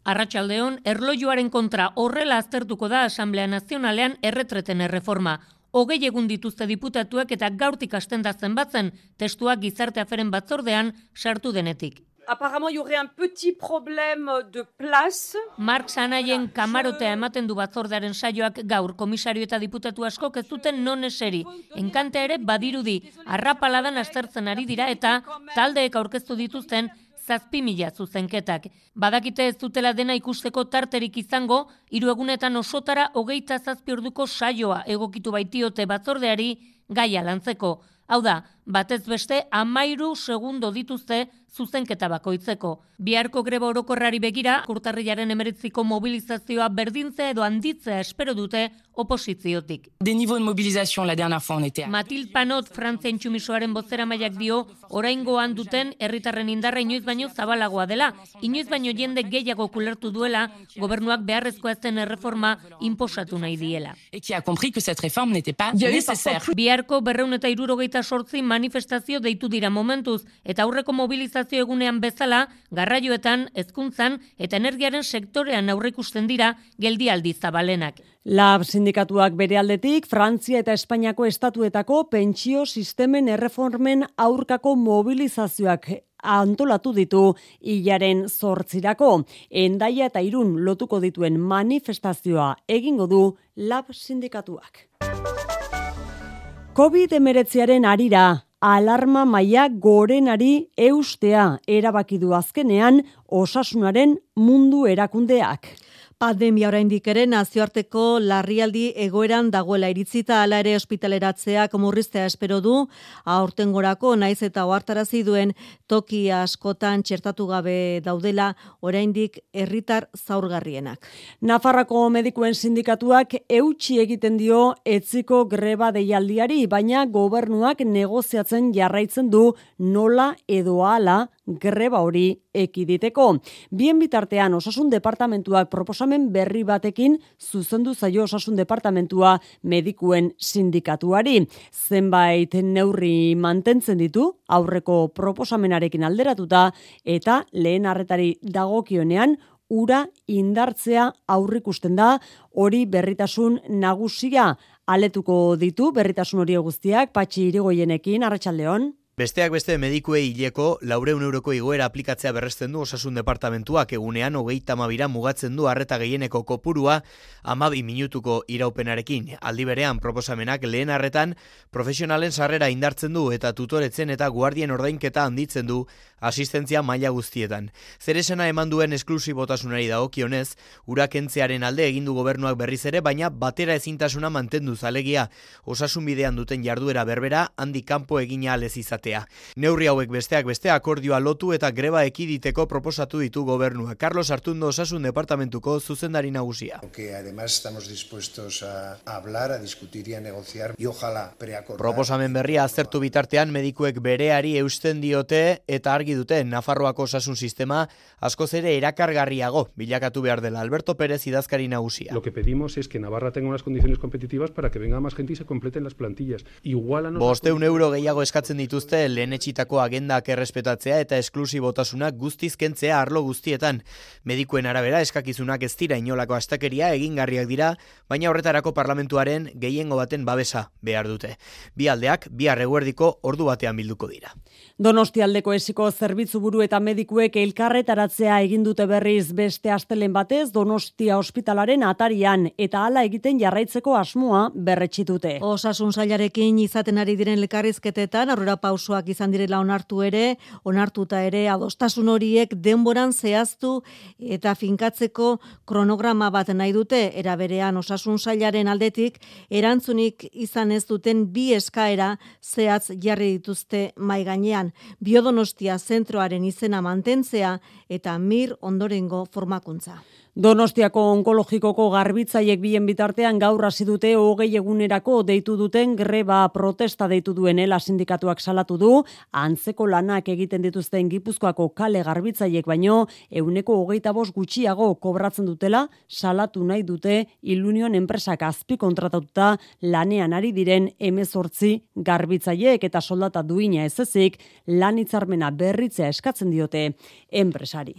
Arratxaldeon, 0.05 0.75
erlojuaren 0.85 1.49
kontra 1.49 1.89
horrela 2.03 2.37
aztertuko 2.43 2.91
da 2.93 3.05
Asamblea 3.09 3.47
Nazionalean 3.49 4.19
erretreten 4.31 4.85
erreforma. 4.85 5.39
Hogei 5.73 5.99
egun 6.07 6.29
dituzte 6.29 6.67
diputatuak 6.71 7.33
eta 7.33 7.49
gaurtik 7.63 7.95
asten 7.99 8.23
da 8.23 8.35
zenbatzen 8.35 8.93
testuak 9.17 9.63
gizarte 9.63 10.03
aferen 10.05 10.31
batzordean 10.35 10.93
sartu 11.15 11.53
denetik. 11.57 12.03
Apparemment, 12.27 12.69
il 12.71 12.77
y 12.77 12.79
aurait 12.79 12.97
un 12.97 13.07
petit 13.07 13.53
problème 13.53 14.31
de 14.51 14.63
place. 14.79 15.37
Mark 15.59 15.91
Sanaien 15.91 16.49
kamarotea 16.49 17.13
ematen 17.13 17.47
du 17.47 17.55
batzordearen 17.55 18.15
saioak 18.15 18.63
gaur 18.65 18.95
komisario 18.97 19.45
eta 19.45 19.59
diputatu 19.59 20.05
asko 20.05 20.31
ez 20.35 20.47
duten 20.49 20.83
non 20.85 21.05
eseri. 21.05 21.45
Enkante 21.77 22.25
ere 22.25 22.39
badirudi, 22.39 23.03
arrapaladan 23.27 23.99
aztertzen 23.99 24.49
ari 24.49 24.65
dira 24.65 24.89
eta 24.91 25.23
taldeek 25.55 25.97
aurkeztu 25.97 26.37
dituzten 26.37 26.91
zazpi 27.27 27.63
mila 27.63 27.91
zuzenketak. 27.91 28.69
Badakite 28.95 29.47
ez 29.49 29.57
dutela 29.61 29.93
dena 29.93 30.15
ikusteko 30.15 30.65
tarterik 30.65 31.17
izango, 31.17 31.65
hiru 31.91 32.11
egunetan 32.13 32.57
osotara 32.57 33.09
hogeita 33.15 33.59
zazpi 33.59 33.93
orduko 33.93 34.27
saioa 34.27 34.83
egokitu 34.87 35.33
baitiote 35.33 35.87
batzordeari 35.87 36.51
gaia 36.89 37.23
lantzeko. 37.23 37.81
Hau 38.07 38.21
da, 38.23 38.43
batez 38.65 39.05
beste 39.07 39.45
amairu 39.51 40.15
segundo 40.17 40.73
dituzte 40.73 41.29
zuzenketa 41.55 42.09
bakoitzeko. 42.09 42.81
Biharko 42.99 43.43
greba 43.43 43.67
orokorrari 43.67 44.19
begira, 44.23 44.63
kurtarriaren 44.67 45.31
emeritziko 45.31 45.85
mobilizazioa 45.85 46.69
berdintze 46.71 47.31
edo 47.31 47.43
handitzea 47.43 48.01
espero 48.01 48.35
dute 48.35 48.69
oposiziotik. 48.95 49.89
De 50.01 50.15
niveau 50.15 50.39
de 50.39 50.45
mobilisation 50.45 51.07
la 51.07 51.17
dernière 51.17 51.43
fois 51.43 51.57
on 51.57 51.65
était. 51.65 51.87
Matil 51.87 52.31
Panot 52.31 52.69
Frantzen 52.71 53.19
txumisoaren 53.19 53.75
bozera 53.75 54.07
maiak 54.07 54.37
dio, 54.39 54.67
oraingoan 54.91 55.55
duten 55.55 55.95
herritarren 55.99 56.49
indarra 56.49 56.81
inoiz 56.81 57.05
baino 57.05 57.29
zabalagoa 57.29 57.87
dela. 57.87 58.13
Inoiz 58.43 58.69
baino 58.69 58.93
jende 58.95 59.23
gehiago 59.23 59.69
kulertu 59.69 60.11
duela, 60.11 60.49
gobernuak 60.77 61.23
beharrezkoa 61.27 61.75
zen 61.75 61.99
erreforma 61.99 62.59
inposatu 62.81 63.39
nahi 63.39 63.57
diela. 63.57 63.97
Et 64.13 64.21
qui 64.21 64.35
a 64.35 64.43
compris 64.43 64.71
que 64.71 64.81
cette 64.81 65.01
réforme 65.01 65.33
n'était 65.33 65.53
pas 65.53 65.73
nécessaire. 65.73 66.43
Biharko 66.55 67.01
berreun 67.01 67.35
eta 67.35 67.49
irurogeita 67.49 68.03
sortzi 68.03 68.43
manifestazio 68.55 69.21
deitu 69.21 69.51
dira 69.53 69.71
momentuz, 69.71 70.23
eta 70.45 70.65
aurreko 70.65 70.95
mobilizazio 70.97 71.67
egunean 71.67 72.01
bezala, 72.01 72.47
garraioetan, 72.71 73.49
hezkuntzan 73.55 74.21
eta 74.39 74.61
energiaren 74.63 75.05
sektorean 75.05 75.71
aurrikusten 75.75 76.31
dira 76.31 76.55
geldialdi 76.81 77.35
zabalenak. 77.35 78.01
Lab 78.25 78.63
sindikatuak 78.65 79.35
bere 79.37 79.59
aldetik, 79.61 80.07
Frantzia 80.09 80.63
eta 80.63 80.73
Espainiako 80.73 81.27
estatuetako 81.29 82.07
pentsio 82.15 82.65
sistemen 82.65 83.29
erreformen 83.29 84.07
aurkako 84.17 84.73
mobilizazioak 84.81 85.91
antolatu 86.25 86.95
ditu 86.97 87.25
hilaren 87.61 88.25
zortzirako. 88.29 89.11
Endaia 89.51 90.09
eta 90.09 90.25
irun 90.25 90.57
lotuko 90.65 91.03
dituen 91.05 91.37
manifestazioa 91.53 92.55
egingo 92.79 93.11
du 93.11 93.23
lab 93.57 93.93
sindikatuak. 93.93 94.89
COVID-19aren 96.75 97.85
arira, 97.87 98.43
alarma 98.59 99.21
maia 99.25 99.69
gorenari 99.69 100.73
eustea 100.75 101.45
erabaki 101.71 102.17
du 102.19 102.33
azkenean 102.35 102.99
osasunaren 103.31 104.17
mundu 104.35 104.81
erakundeak. 104.91 105.69
Pandemia 106.15 106.69
oraindik 106.69 107.09
ere 107.11 107.25
nazioarteko 107.27 108.21
larrialdi 108.23 108.85
egoeran 109.03 109.49
dagoela 109.51 109.89
iritzita 109.91 110.37
hala 110.45 110.61
ere 110.63 110.77
ospitaleratzeak 110.79 111.75
murriztea 111.75 112.29
espero 112.31 112.61
du 112.63 112.75
aurtengorako 113.25 114.15
naiz 114.17 114.39
eta 114.47 114.65
ohartarazi 114.69 115.25
duen 115.27 115.57
toki 115.91 116.31
askotan 116.31 117.03
txertatu 117.03 117.49
gabe 117.51 118.01
daudela 118.05 118.53
oraindik 118.81 119.41
herritar 119.53 120.07
zaurgarrienak. 120.15 121.03
Nafarrako 121.43 122.07
medikuen 122.15 122.55
sindikatuak 122.55 123.35
eutxi 123.49 123.99
egiten 124.07 124.39
dio 124.39 124.63
etziko 124.87 125.45
greba 125.51 125.91
deialdiari, 125.91 126.67
baina 126.67 127.07
gobernuak 127.07 127.83
negoziatzen 127.83 128.71
jarraitzen 128.73 129.35
du 129.35 129.49
nola 129.79 130.37
edo 130.47 130.85
ala 130.87 131.25
greba 131.47 132.01
hori 132.01 132.27
ekiditeko. 132.55 133.27
Bien 133.71 133.99
bitartean 133.99 134.55
osasun 134.55 134.91
departamentuak 134.91 135.71
proposamen 135.71 136.31
berri 136.33 136.65
batekin 136.65 137.19
zuzendu 137.39 137.95
zaio 137.95 138.25
osasun 138.25 138.57
departamentua 138.57 139.39
medikuen 139.63 140.33
sindikatuari. 140.39 141.47
Zenbait 141.73 142.55
neurri 142.63 143.35
mantentzen 143.37 143.99
ditu 143.99 144.31
aurreko 144.49 145.09
proposamenarekin 145.15 146.05
alderatuta 146.05 146.71
eta 147.05 147.43
lehen 147.53 147.87
arretari 147.87 148.35
dagokionean 148.43 149.37
ura 149.69 150.05
indartzea 150.29 151.11
aurrikusten 151.29 151.97
da 151.97 152.19
hori 152.53 152.85
berritasun 152.87 153.61
nagusia 153.69 154.57
aletuko 154.87 155.57
ditu 155.57 155.91
berritasun 155.93 156.45
hori 156.45 156.57
guztiak 156.57 157.13
patxi 157.13 157.49
irigoienekin 157.49 158.23
arratsaldeon 158.23 158.93
Besteak 159.15 159.53
beste 159.55 159.77
medikuei 159.79 160.25
hileko 160.33 160.65
laureun 160.91 161.21
euroko 161.23 161.53
igoera 161.55 161.85
aplikatzea 161.87 162.33
berresten 162.35 162.73
du 162.75 162.81
osasun 162.83 163.15
departamentuak 163.15 163.93
egunean 163.95 164.35
hogeita 164.35 164.75
amabira 164.75 165.07
mugatzen 165.07 165.55
du 165.55 165.69
harreta 165.71 166.01
gehieneko 166.03 166.41
kopurua 166.43 166.97
amabi 167.45 167.85
minutuko 167.87 168.41
iraupenarekin. 168.51 169.37
Aldi 169.39 169.69
berean 169.69 170.01
proposamenak 170.03 170.67
lehen 170.67 170.91
harretan 170.91 171.37
profesionalen 171.71 172.35
sarrera 172.35 172.73
indartzen 172.75 173.15
du 173.15 173.29
eta 173.31 173.53
tutoretzen 173.55 174.11
eta 174.11 174.27
guardien 174.35 174.75
ordainketa 174.75 175.29
handitzen 175.31 175.71
du 175.71 175.85
asistentzia 176.21 176.83
maila 176.83 177.11
guztietan. 177.15 177.71
Zeresena 178.03 178.49
eman 178.49 178.71
duen 178.71 178.93
esklusibotasunari 178.93 179.87
dagokionez, 179.87 180.57
urakentzearen 180.87 181.63
alde 181.63 181.87
egindu 181.87 182.15
gobernuak 182.19 182.59
berriz 182.59 182.83
ere, 182.87 183.01
baina 183.01 183.31
batera 183.31 183.79
ezintasuna 183.79 184.31
mantendu 184.31 184.77
zalegia 184.77 185.31
osasun 185.65 186.05
bidean 186.05 186.37
duten 186.37 186.65
jarduera 186.65 187.05
berbera 187.05 187.53
handi 187.57 187.83
kanpo 187.83 188.19
egina 188.21 188.55
alez 188.55 188.77
izate 188.77 189.05
ematea. 189.05 189.27
Neurri 189.57 189.87
hauek 189.87 190.11
besteak 190.11 190.47
beste 190.47 190.71
akordioa 190.71 191.21
lotu 191.21 191.53
eta 191.53 191.71
greba 191.71 192.05
ekiditeko 192.05 192.67
proposatu 192.67 193.21
ditu 193.21 193.45
gobernua. 193.45 193.95
Carlos 193.97 194.31
Artundo 194.31 194.69
Osasun 194.69 195.03
Departamentuko 195.03 195.81
zuzendari 195.81 196.31
nagusia. 196.31 196.81
Que 196.93 197.15
además 197.15 197.55
estamos 197.55 197.89
dispuestos 197.89 198.63
a 198.63 198.99
hablar, 199.05 199.53
a 199.53 199.59
discutir 199.59 200.09
y 200.09 200.15
a 200.15 200.21
negociar 200.21 200.75
y 200.79 200.87
ojalá 200.87 201.35
preacordar. 201.39 201.79
Proposamen 201.79 202.33
berria 202.33 202.65
aztertu 202.65 203.01
bitartean 203.01 203.53
medikuek 203.53 204.01
bereari 204.01 204.57
eusten 204.59 205.01
diote 205.01 205.63
eta 205.67 205.95
argi 205.95 206.14
dute 206.15 206.43
Nafarroako 206.45 207.05
osasun 207.09 207.37
sistema 207.37 207.89
askoz 208.21 208.53
ere 208.55 208.77
erakargarriago 208.77 209.69
bilakatu 209.77 210.23
behar 210.23 210.41
dela 210.41 210.61
Alberto 210.61 210.97
Pérez 210.97 211.27
idazkari 211.27 211.69
nagusia. 211.69 212.15
Lo 212.15 212.23
que 212.23 212.33
pedimos 212.33 212.77
es 212.77 212.89
que 212.89 212.99
Navarra 212.99 213.33
tenga 213.33 213.49
unas 213.49 213.63
condiciones 213.63 213.99
competitivas 213.99 214.51
para 214.51 214.71
que 214.71 214.79
venga 214.79 215.01
más 215.01 215.15
gente 215.15 215.33
y 215.33 215.37
se 215.37 215.45
completen 215.45 215.85
las 215.85 215.95
plantillas. 215.95 216.45
Igual 216.63 217.07
a 217.07 217.11
Bosteun 217.11 217.63
euro 217.63 217.91
gehiago 217.93 218.23
eskatzen 218.23 218.59
dituzte 218.59 219.09
lehen 219.09 219.33
etxitako 219.33 219.81
agendak 219.81 220.29
errespetatzea 220.29 221.01
eta 221.05 221.19
esklusibotasunak 221.19 222.17
guztiz 222.17 222.57
kentzea 222.57 223.01
arlo 223.01 223.23
guztietan. 223.23 223.83
Medikuen 224.25 224.67
arabera 224.67 225.01
eskakizunak 225.05 225.63
ez 225.63 225.75
dira 225.77 225.99
inolako 225.99 226.35
astakeria 226.35 226.93
egingarriak 226.95 227.49
dira, 227.49 227.75
baina 228.09 228.31
horretarako 228.31 228.75
parlamentuaren 228.75 229.51
gehiengo 229.55 229.97
baten 229.97 230.25
babesa 230.25 230.71
behar 230.83 231.09
dute. 231.09 231.37
Bi 231.75 231.89
aldeak, 231.89 232.29
bi 232.31 232.49
arreguerdiko 232.49 233.19
ordu 233.23 233.49
batean 233.51 233.77
bilduko 233.77 234.09
dira. 234.11 234.35
Donostialdeko 234.79 235.55
esiko 235.55 235.87
zerbitzu 235.95 236.41
buru 236.43 236.61
eta 236.65 236.81
medikuek 236.83 237.37
elkarretaratzea 237.41 238.41
egin 238.45 238.65
dute 238.67 238.87
berriz 238.91 239.33
beste 239.33 239.71
astelen 239.71 240.13
batez 240.13 240.51
Donostia 240.53 241.17
ospitalaren 241.19 241.85
atarian 241.87 242.49
eta 242.59 242.83
hala 242.87 243.05
egiten 243.07 243.39
jarraitzeko 243.41 243.95
asmoa 243.97 244.49
berretxitute. 244.55 245.39
Osasun 245.43 245.93
sailarekin 245.93 246.59
izaten 246.59 246.99
ari 246.99 247.15
diren 247.17 247.39
elkarrizketetan 247.39 248.33
aurrera 248.35 248.57
pausoak 248.61 249.09
izan 249.15 249.33
direla 249.35 249.61
onartu 249.63 250.03
ere, 250.03 250.37
onartuta 250.65 251.23
ere 251.23 251.47
adostasun 251.53 252.11
horiek 252.13 252.55
denboran 252.67 253.13
zehaztu 253.13 253.77
eta 254.19 254.55
finkatzeko 254.59 255.39
kronograma 255.65 256.31
bat 256.35 256.51
nahi 256.55 256.75
dute 256.75 257.01
era 257.15 257.37
berean 257.41 257.79
osasun 257.81 258.19
sailaren 258.19 258.69
aldetik 258.69 259.21
erantzunik 259.51 260.27
izan 260.33 260.73
ez 260.73 260.85
duten 260.91 261.27
bi 261.33 261.53
eskaera 261.55 262.15
zehatz 262.43 262.91
jarri 263.01 263.33
dituzte 263.39 263.93
mai 263.97 264.23
gainean 264.25 264.73
biodonostia 265.01 265.79
zentroaren 265.85 266.45
izena 266.45 266.81
mantentzea 266.81 267.59
eta 267.89 268.19
mir 268.19 268.57
ondorengo 268.61 269.25
formakuntza. 269.31 270.01
Donostiako 270.35 271.03
onkologikoko 271.13 271.85
garbitzaiek 271.93 272.59
bien 272.59 272.89
bitartean 272.89 273.37
gaur 273.39 273.63
hasi 273.69 273.85
dute 273.87 274.09
hogei 274.19 274.49
egunerako 274.59 275.21
deitu 275.23 275.55
duten 275.55 275.93
greba 275.95 276.41
protesta 276.51 277.07
deitu 277.07 277.31
duen 277.37 277.61
ela 277.63 277.77
sindikatuak 277.79 278.41
salatu 278.43 278.75
du, 278.77 278.89
antzeko 279.31 279.87
lanak 279.87 280.29
egiten 280.33 280.65
dituzten 280.65 281.07
gipuzkoako 281.13 281.69
kale 281.79 282.03
garbitzaiek 282.03 282.67
baino, 282.67 283.07
euneko 283.31 283.77
hogeita 283.85 284.11
bost 284.13 284.35
gutxiago 284.35 284.89
kobratzen 284.99 285.47
dutela, 285.47 285.85
salatu 286.09 286.65
nahi 286.67 286.83
dute 286.83 287.29
ilunion 287.43 287.95
enpresak 287.95 288.43
azpi 288.43 288.77
kontratatuta 288.77 289.53
lanean 289.83 290.35
ari 290.35 290.51
diren 290.51 290.89
emezortzi 290.99 291.77
garbitzaiek 291.95 292.83
eta 292.83 293.01
soldata 293.01 293.43
duina 293.47 293.85
ez 293.85 294.01
ezik, 294.01 294.41
lan 294.67 294.99
berritzea 295.55 296.09
eskatzen 296.09 296.51
diote 296.51 296.97
enpresari. 297.31 297.95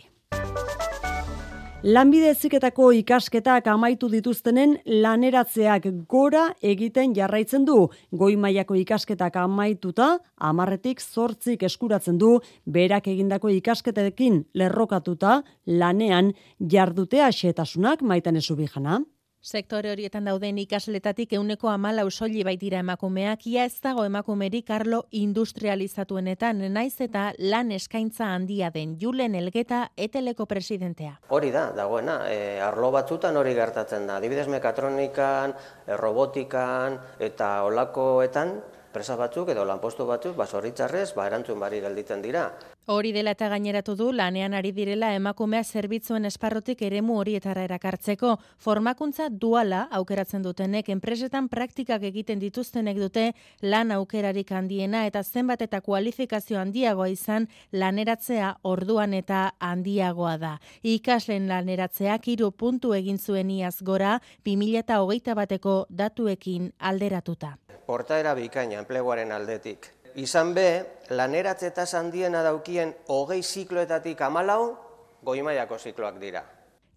Lanbide 1.85 2.31
eziketako 2.33 2.87
ikasketak 2.97 3.67
amaitu 3.69 4.07
dituztenen 4.09 4.71
laneratzeak 5.03 5.83
gora 6.09 6.47
egiten 6.65 7.13
jarraitzen 7.13 7.67
du. 7.67 7.75
Goi 8.09 8.31
mailako 8.41 8.73
ikasketak 8.81 9.37
amaituta, 9.37 10.07
amarretik 10.49 11.03
zortzik 11.03 11.61
eskuratzen 11.69 12.17
du, 12.17 12.39
berak 12.65 13.05
egindako 13.13 13.53
ikasketekin 13.59 14.47
lerrokatuta, 14.57 15.43
lanean 15.67 16.33
jardutea 16.57 17.29
xetasunak 17.29 18.01
maitan 18.01 18.41
ezubijana. 18.41 19.03
Sektore 19.45 19.91
horietan 19.93 20.25
dauden 20.25 20.57
ikasletatik 20.57 21.35
euneko 21.37 21.69
amala 21.69 22.01
usoli 22.07 22.39
baitira 22.47 22.79
emakumeak, 22.81 23.43
ia 23.45 23.67
ez 23.69 23.75
dago 23.83 24.01
emakumerik 24.07 24.71
arlo 24.73 25.03
industrializatuenetan, 25.13 26.63
naiz 26.73 26.95
eta 27.05 27.27
lan 27.53 27.69
eskaintza 27.75 28.25
handia 28.33 28.71
den 28.73 28.95
Julen 28.97 29.35
Elgeta 29.37 29.83
eteleko 30.07 30.47
presidentea. 30.49 31.19
Hori 31.29 31.51
da, 31.53 31.67
dagoena, 31.77 32.23
e, 32.25 32.57
arlo 32.57 32.89
batzutan 32.95 33.37
hori 33.37 33.53
gertatzen 33.53 34.07
da, 34.09 34.17
adibidez 34.17 34.47
mekatronikan, 34.49 35.53
e, 35.85 35.93
robotikan 36.01 36.97
eta 37.29 37.51
olakoetan, 37.69 38.55
presa 38.95 39.13
batzuk 39.19 39.53
edo 39.53 39.67
lanpostu 39.69 40.09
batzuk, 40.09 40.33
ba, 40.41 40.49
zorritzarrez, 40.49 41.11
ba, 41.13 41.29
erantzun 41.29 41.61
bari 41.61 41.85
gelditzen 41.85 42.25
dira. 42.25 42.47
Hori 42.85 43.09
dela 43.15 43.31
eta 43.33 43.47
gaineratu 43.49 43.95
du 43.97 44.11
lanean 44.13 44.53
ari 44.53 44.69
direla 44.71 45.07
emakumea 45.17 45.63
zerbitzuen 45.63 46.27
esparrotik 46.29 46.83
eremu 46.85 47.15
horietara 47.17 47.63
erakartzeko. 47.65 48.35
Formakuntza 48.61 49.29
duala 49.31 49.87
aukeratzen 49.99 50.45
dutenek 50.45 50.91
enpresetan 50.93 51.47
praktikak 51.49 52.05
egiten 52.11 52.37
dituztenek 52.43 53.01
dute 53.01 53.23
lan 53.63 53.95
aukerarik 53.97 54.53
handiena 54.53 55.07
eta 55.09 55.23
zenbat 55.23 55.65
eta 55.65 55.81
kualifikazio 55.81 56.61
handiagoa 56.61 57.09
izan 57.09 57.49
laneratzea 57.71 58.53
orduan 58.61 59.17
eta 59.17 59.55
handiagoa 59.57 60.37
da. 60.37 60.53
Ikaslen 60.83 61.49
laneratzeak 61.49 62.29
hiru 62.29 62.51
puntu 62.51 62.93
egin 62.93 63.17
zuen 63.17 63.49
iaz 63.49 63.79
gora 63.81 64.19
2008 64.45 65.33
bateko 65.33 65.77
datuekin 65.89 66.69
alderatuta. 66.77 67.55
Portaera 67.89 68.37
bikaina 68.37 68.77
enpleguaren 68.85 69.31
aldetik 69.31 69.89
izan 70.15 70.53
be, 70.55 70.85
laneratze 71.09 71.67
eta 71.67 71.85
handiena 71.99 72.41
daukien 72.43 72.95
hogei 73.07 73.41
zikloetatik 73.43 74.21
amalau, 74.21 74.75
goimaiako 75.23 75.77
zikloak 75.77 76.19
dira. 76.19 76.43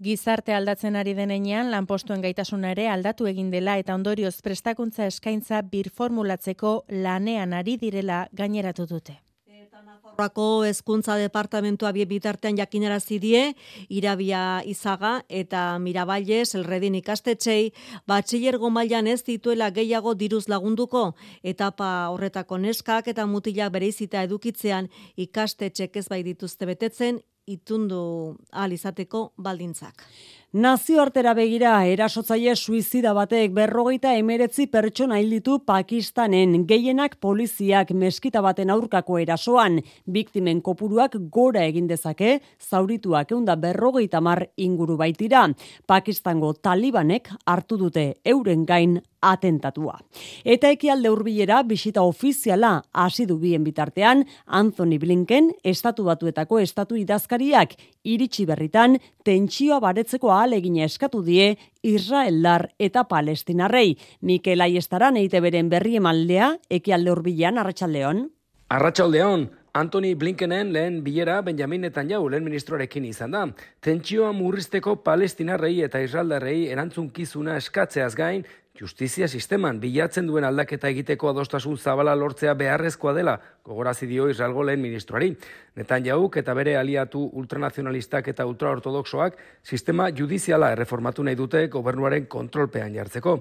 Gizarte 0.01 0.55
aldatzen 0.55 0.95
ari 0.97 1.15
denean, 1.15 1.73
lanpostuen 1.73 2.23
gaitasuna 2.23 2.71
ere 2.71 2.89
aldatu 2.89 3.27
egin 3.27 3.51
dela 3.51 3.77
eta 3.79 3.95
ondorioz 3.95 4.41
prestakuntza 4.43 5.07
eskaintza 5.07 5.63
birformulatzeko 5.63 6.85
lanean 6.89 7.53
ari 7.53 7.77
direla 7.77 8.29
gaineratu 8.33 8.87
dute. 8.87 9.28
Nafarroako 9.79 10.65
hezkuntza 10.67 11.15
departamentua 11.21 11.93
bie 11.95 12.07
bitartean 12.11 12.57
jakinarazi 12.59 13.19
die 13.23 13.43
Irabia 13.95 14.41
Izaga 14.67 15.13
eta 15.29 15.79
Miraballes 15.79 16.57
Elredin 16.59 16.97
ikastetxei 16.99 17.71
batxilergo 18.11 18.71
mailan 18.75 19.07
ez 19.07 19.21
dituela 19.29 19.71
gehiago 19.71 20.17
diruz 20.19 20.49
lagunduko 20.49 21.05
etapa 21.43 21.91
horretako 22.11 22.59
neskak 22.59 23.13
eta 23.15 23.27
mutilak 23.27 23.71
bereizita 23.77 24.25
edukitzean 24.27 24.91
ikastetxek 25.17 25.97
ez 26.03 26.07
bai 26.11 26.25
dituzte 26.27 26.67
betetzen 26.67 27.23
itundu 27.47 28.37
al 28.51 28.75
izateko 28.75 29.33
baldintzak. 29.39 30.05
Nazioartera 30.57 31.35
begira, 31.37 31.75
erasotzaile 31.85 32.55
suizida 32.57 33.11
batek 33.13 33.51
berrogeita 33.53 34.15
emeretzi 34.17 34.65
pertsona 34.73 35.19
hilditu 35.21 35.59
Pakistanen 35.69 36.63
gehienak 36.65 37.19
poliziak 37.21 37.91
meskita 37.93 38.41
baten 38.41 38.73
aurkako 38.73 39.19
erasoan. 39.21 39.77
Biktimen 40.09 40.63
kopuruak 40.65 41.19
gora 41.31 41.67
egin 41.69 41.85
dezake, 41.87 42.39
zaurituak 42.65 43.37
eunda 43.37 43.59
berrogeita 43.61 44.23
mar 44.25 44.47
inguru 44.57 44.97
baitira. 44.97 45.45
Pakistango 45.87 46.55
talibanek 46.55 47.29
hartu 47.45 47.77
dute 47.77 48.15
euren 48.25 48.65
gain 48.65 49.03
atentatua. 49.21 49.99
Eta 50.45 50.71
ekialde 50.75 51.11
hurbilera 51.11 51.63
bisita 51.63 52.03
ofiziala 52.03 52.83
hasi 52.93 53.27
du 53.27 53.39
bien 53.39 53.65
bitartean 53.65 54.25
Anthony 54.47 54.99
Blinken 54.99 55.53
estatu 55.65 56.05
batuetako 56.05 56.59
estatu 56.61 56.97
idazkariak 56.97 57.75
iritsi 58.05 58.47
berritan 58.47 58.99
tentsioa 59.25 59.81
baretzeko 59.81 60.33
ahalegina 60.33 60.85
eskatu 60.85 61.23
die 61.23 61.57
Israeldar 61.83 62.71
eta 62.79 63.05
Palestinarrei. 63.05 63.97
Mikel 64.21 64.61
Aiestaran 64.61 65.17
eite 65.17 65.41
beren 65.41 65.69
berri 65.69 65.97
emaldea 65.97 66.57
ekialde 66.71 67.13
hurbilean 67.13 67.59
arratsaldeon. 67.59 68.29
Arratsaldeon 68.69 69.49
Anthony 69.79 70.15
Blinkenen 70.15 70.73
lehen 70.73 71.03
bilera 71.05 71.41
Benjamin 71.43 71.85
Netanyahu 71.87 72.31
lehen 72.31 72.45
ministroarekin 72.45 73.05
izan 73.05 73.35
da. 73.37 73.45
Tentsioa 73.85 74.33
murrizteko 74.35 74.97
palestinarrei 75.05 75.77
eta 75.87 76.01
israeldarrei 76.03 76.67
erantzunkizuna 76.73 77.57
eskatzeaz 77.61 78.15
gain, 78.19 78.43
Justizia 78.79 79.27
sisteman 79.27 79.81
bilatzen 79.83 80.29
duen 80.29 80.45
aldaketa 80.47 80.87
egiteko 80.93 81.33
adostasun 81.33 81.79
zabala 81.83 82.13
lortzea 82.15 82.53
beharrezkoa 82.55 83.15
dela, 83.17 83.35
gogorazi 83.67 84.07
dio 84.07 84.29
Israelgo 84.31 84.63
lehen 84.63 84.81
ministroari. 84.81 85.33
Netan 85.79 86.05
jauk 86.07 86.37
eta 86.39 86.55
bere 86.55 86.77
aliatu 86.79 87.25
ultranazionalistak 87.41 88.29
eta 88.31 88.47
ultraortodoxoak 88.47 89.37
sistema 89.63 90.09
judiziala 90.15 90.71
erreformatu 90.75 91.27
nahi 91.27 91.39
dute 91.39 91.67
gobernuaren 91.73 92.27
kontrolpean 92.31 92.95
jartzeko. 92.95 93.35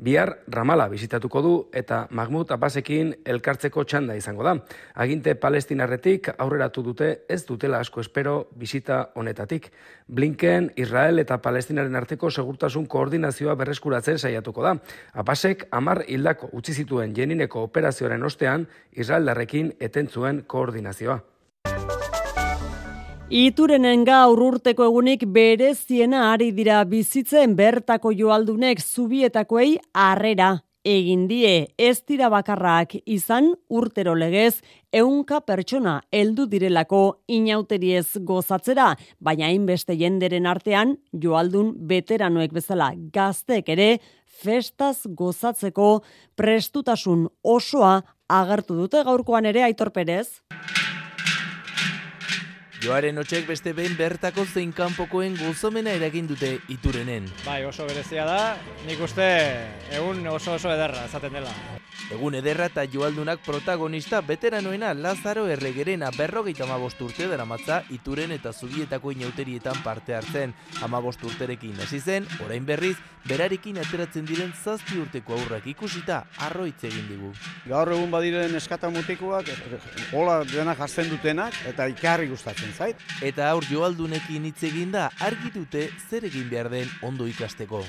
Bihar 0.00 0.38
Ramala 0.48 0.88
bizitatuko 0.88 1.42
du 1.44 1.54
eta 1.76 2.06
Mahmud 2.16 2.50
Abbasekin 2.50 3.12
elkartzeko 3.24 3.84
txanda 3.84 4.16
izango 4.16 4.46
da. 4.46 4.54
Aginte 4.94 5.34
palestinarretik 5.36 6.30
aurreratu 6.36 6.82
dute 6.82 7.10
ez 7.28 7.42
dutela 7.46 7.82
asko 7.84 8.00
espero 8.00 8.48
bizita 8.56 9.10
honetatik. 9.14 9.70
Blinken, 10.08 10.72
Israel 10.76 11.20
eta 11.22 11.38
Palestinaren 11.38 11.94
arteko 11.94 12.30
segurtasun 12.30 12.86
koordinazioa 12.90 13.54
berreskuratzen 13.60 14.18
saiatuko 14.18 14.64
da. 14.64 14.79
Apasek 15.14 15.66
amar 15.70 16.04
hildako 16.08 16.50
utzi 16.52 16.74
zituen 16.74 17.14
jenineko 17.16 17.62
operazioaren 17.68 18.22
ostean 18.22 18.66
Israeldarrekin 18.92 19.74
etentzuen 19.80 20.44
koordinazioa. 20.46 21.20
Iturenen 23.30 24.02
gaur 24.04 24.40
urteko 24.42 24.88
egunik 24.90 25.22
bereziena 25.30 26.32
ari 26.32 26.50
dira 26.50 26.80
bizitzen 26.84 27.54
bertako 27.54 28.10
joaldunek 28.10 28.82
zubietakoei 28.82 29.76
harrera 29.94 30.56
egin 30.84 31.26
die 31.28 31.68
ez 31.78 32.00
dira 32.08 32.30
bakarrak 32.32 32.94
izan 33.04 33.52
urtero 33.68 34.14
legez 34.14 34.62
ehunka 34.92 35.40
pertsona 35.44 36.00
heldu 36.12 36.46
direlako 36.48 37.20
inauteriez 37.28 38.16
gozatzera, 38.24 38.94
baina 39.20 39.46
hainbeste 39.46 39.94
jenderen 39.94 40.46
artean 40.46 40.96
joaldun 41.12 41.74
veteranoek 41.88 42.52
bezala 42.52 42.92
gaztek 43.12 43.68
ere 43.68 43.90
festaz 44.42 45.04
gozatzeko 45.06 46.00
prestutasun 46.36 47.28
osoa 47.44 48.00
agertu 48.28 48.76
dute 48.78 49.02
gaurkoan 49.04 49.48
ere 49.50 49.64
Aitor 49.66 49.92
Perez. 49.92 50.40
Joaren 52.80 53.20
otxek 53.20 53.44
beste 53.44 53.74
behin 53.76 53.92
bertako 53.98 54.46
zein 54.48 54.70
kanpokoen 54.72 55.34
gozomena 55.36 55.92
eragin 55.92 56.30
dute 56.30 56.54
iturenen. 56.72 57.26
Bai, 57.44 57.60
oso 57.68 57.84
berezia 57.84 58.24
da, 58.24 58.38
nik 58.86 59.02
uste 59.04 59.26
egun 59.92 60.24
oso 60.32 60.54
oso 60.56 60.72
ederra, 60.72 61.04
esaten 61.10 61.36
dela. 61.36 61.52
Egun 62.10 62.34
ederra 62.34 62.66
eta 62.70 62.82
joaldunak 62.90 63.42
protagonista 63.44 64.20
veteranoena 64.26 64.94
Lazaro 64.94 65.44
Erregerena 65.46 66.08
berrogeita 66.16 66.64
amabost 66.64 67.00
urte 67.04 67.28
dara 67.30 67.44
matza 67.44 67.82
ituren 67.94 68.32
eta 68.34 68.52
zubietako 68.52 69.12
inauterietan 69.14 69.82
parte 69.84 70.16
hartzen. 70.16 70.54
Amabost 70.82 71.22
urterekin 71.24 71.78
hasi 71.84 72.00
zen, 72.00 72.26
orain 72.44 72.66
berriz, 72.66 72.96
berarekin 73.28 73.78
ateratzen 73.78 74.26
diren 74.26 74.52
zazpi 74.64 74.98
urteko 74.98 75.36
aurrak 75.36 75.66
ikusita 75.70 76.24
arroitz 76.48 76.82
egin 76.88 77.06
digu. 77.10 77.32
Gaur 77.68 77.92
egun 77.94 78.10
badiren 78.10 78.56
eskata 78.58 78.90
mutikoak, 78.90 79.52
hola 80.16 80.40
dena 80.50 80.74
jartzen 80.78 81.10
dutenak 81.12 81.54
eta 81.68 81.86
ikarri 81.92 82.30
gustatzen 82.32 82.72
zait. 82.72 82.96
Eta 83.22 83.50
aur 83.52 83.66
joaldunekin 83.70 84.50
hitz 84.50 84.64
eginda 84.70 85.10
argi 85.20 85.52
dute 85.54 85.90
zer 86.08 86.26
egin 86.30 86.48
behar 86.50 86.72
den 86.72 86.90
ondo 87.06 87.28
ikasteko. 87.30 87.84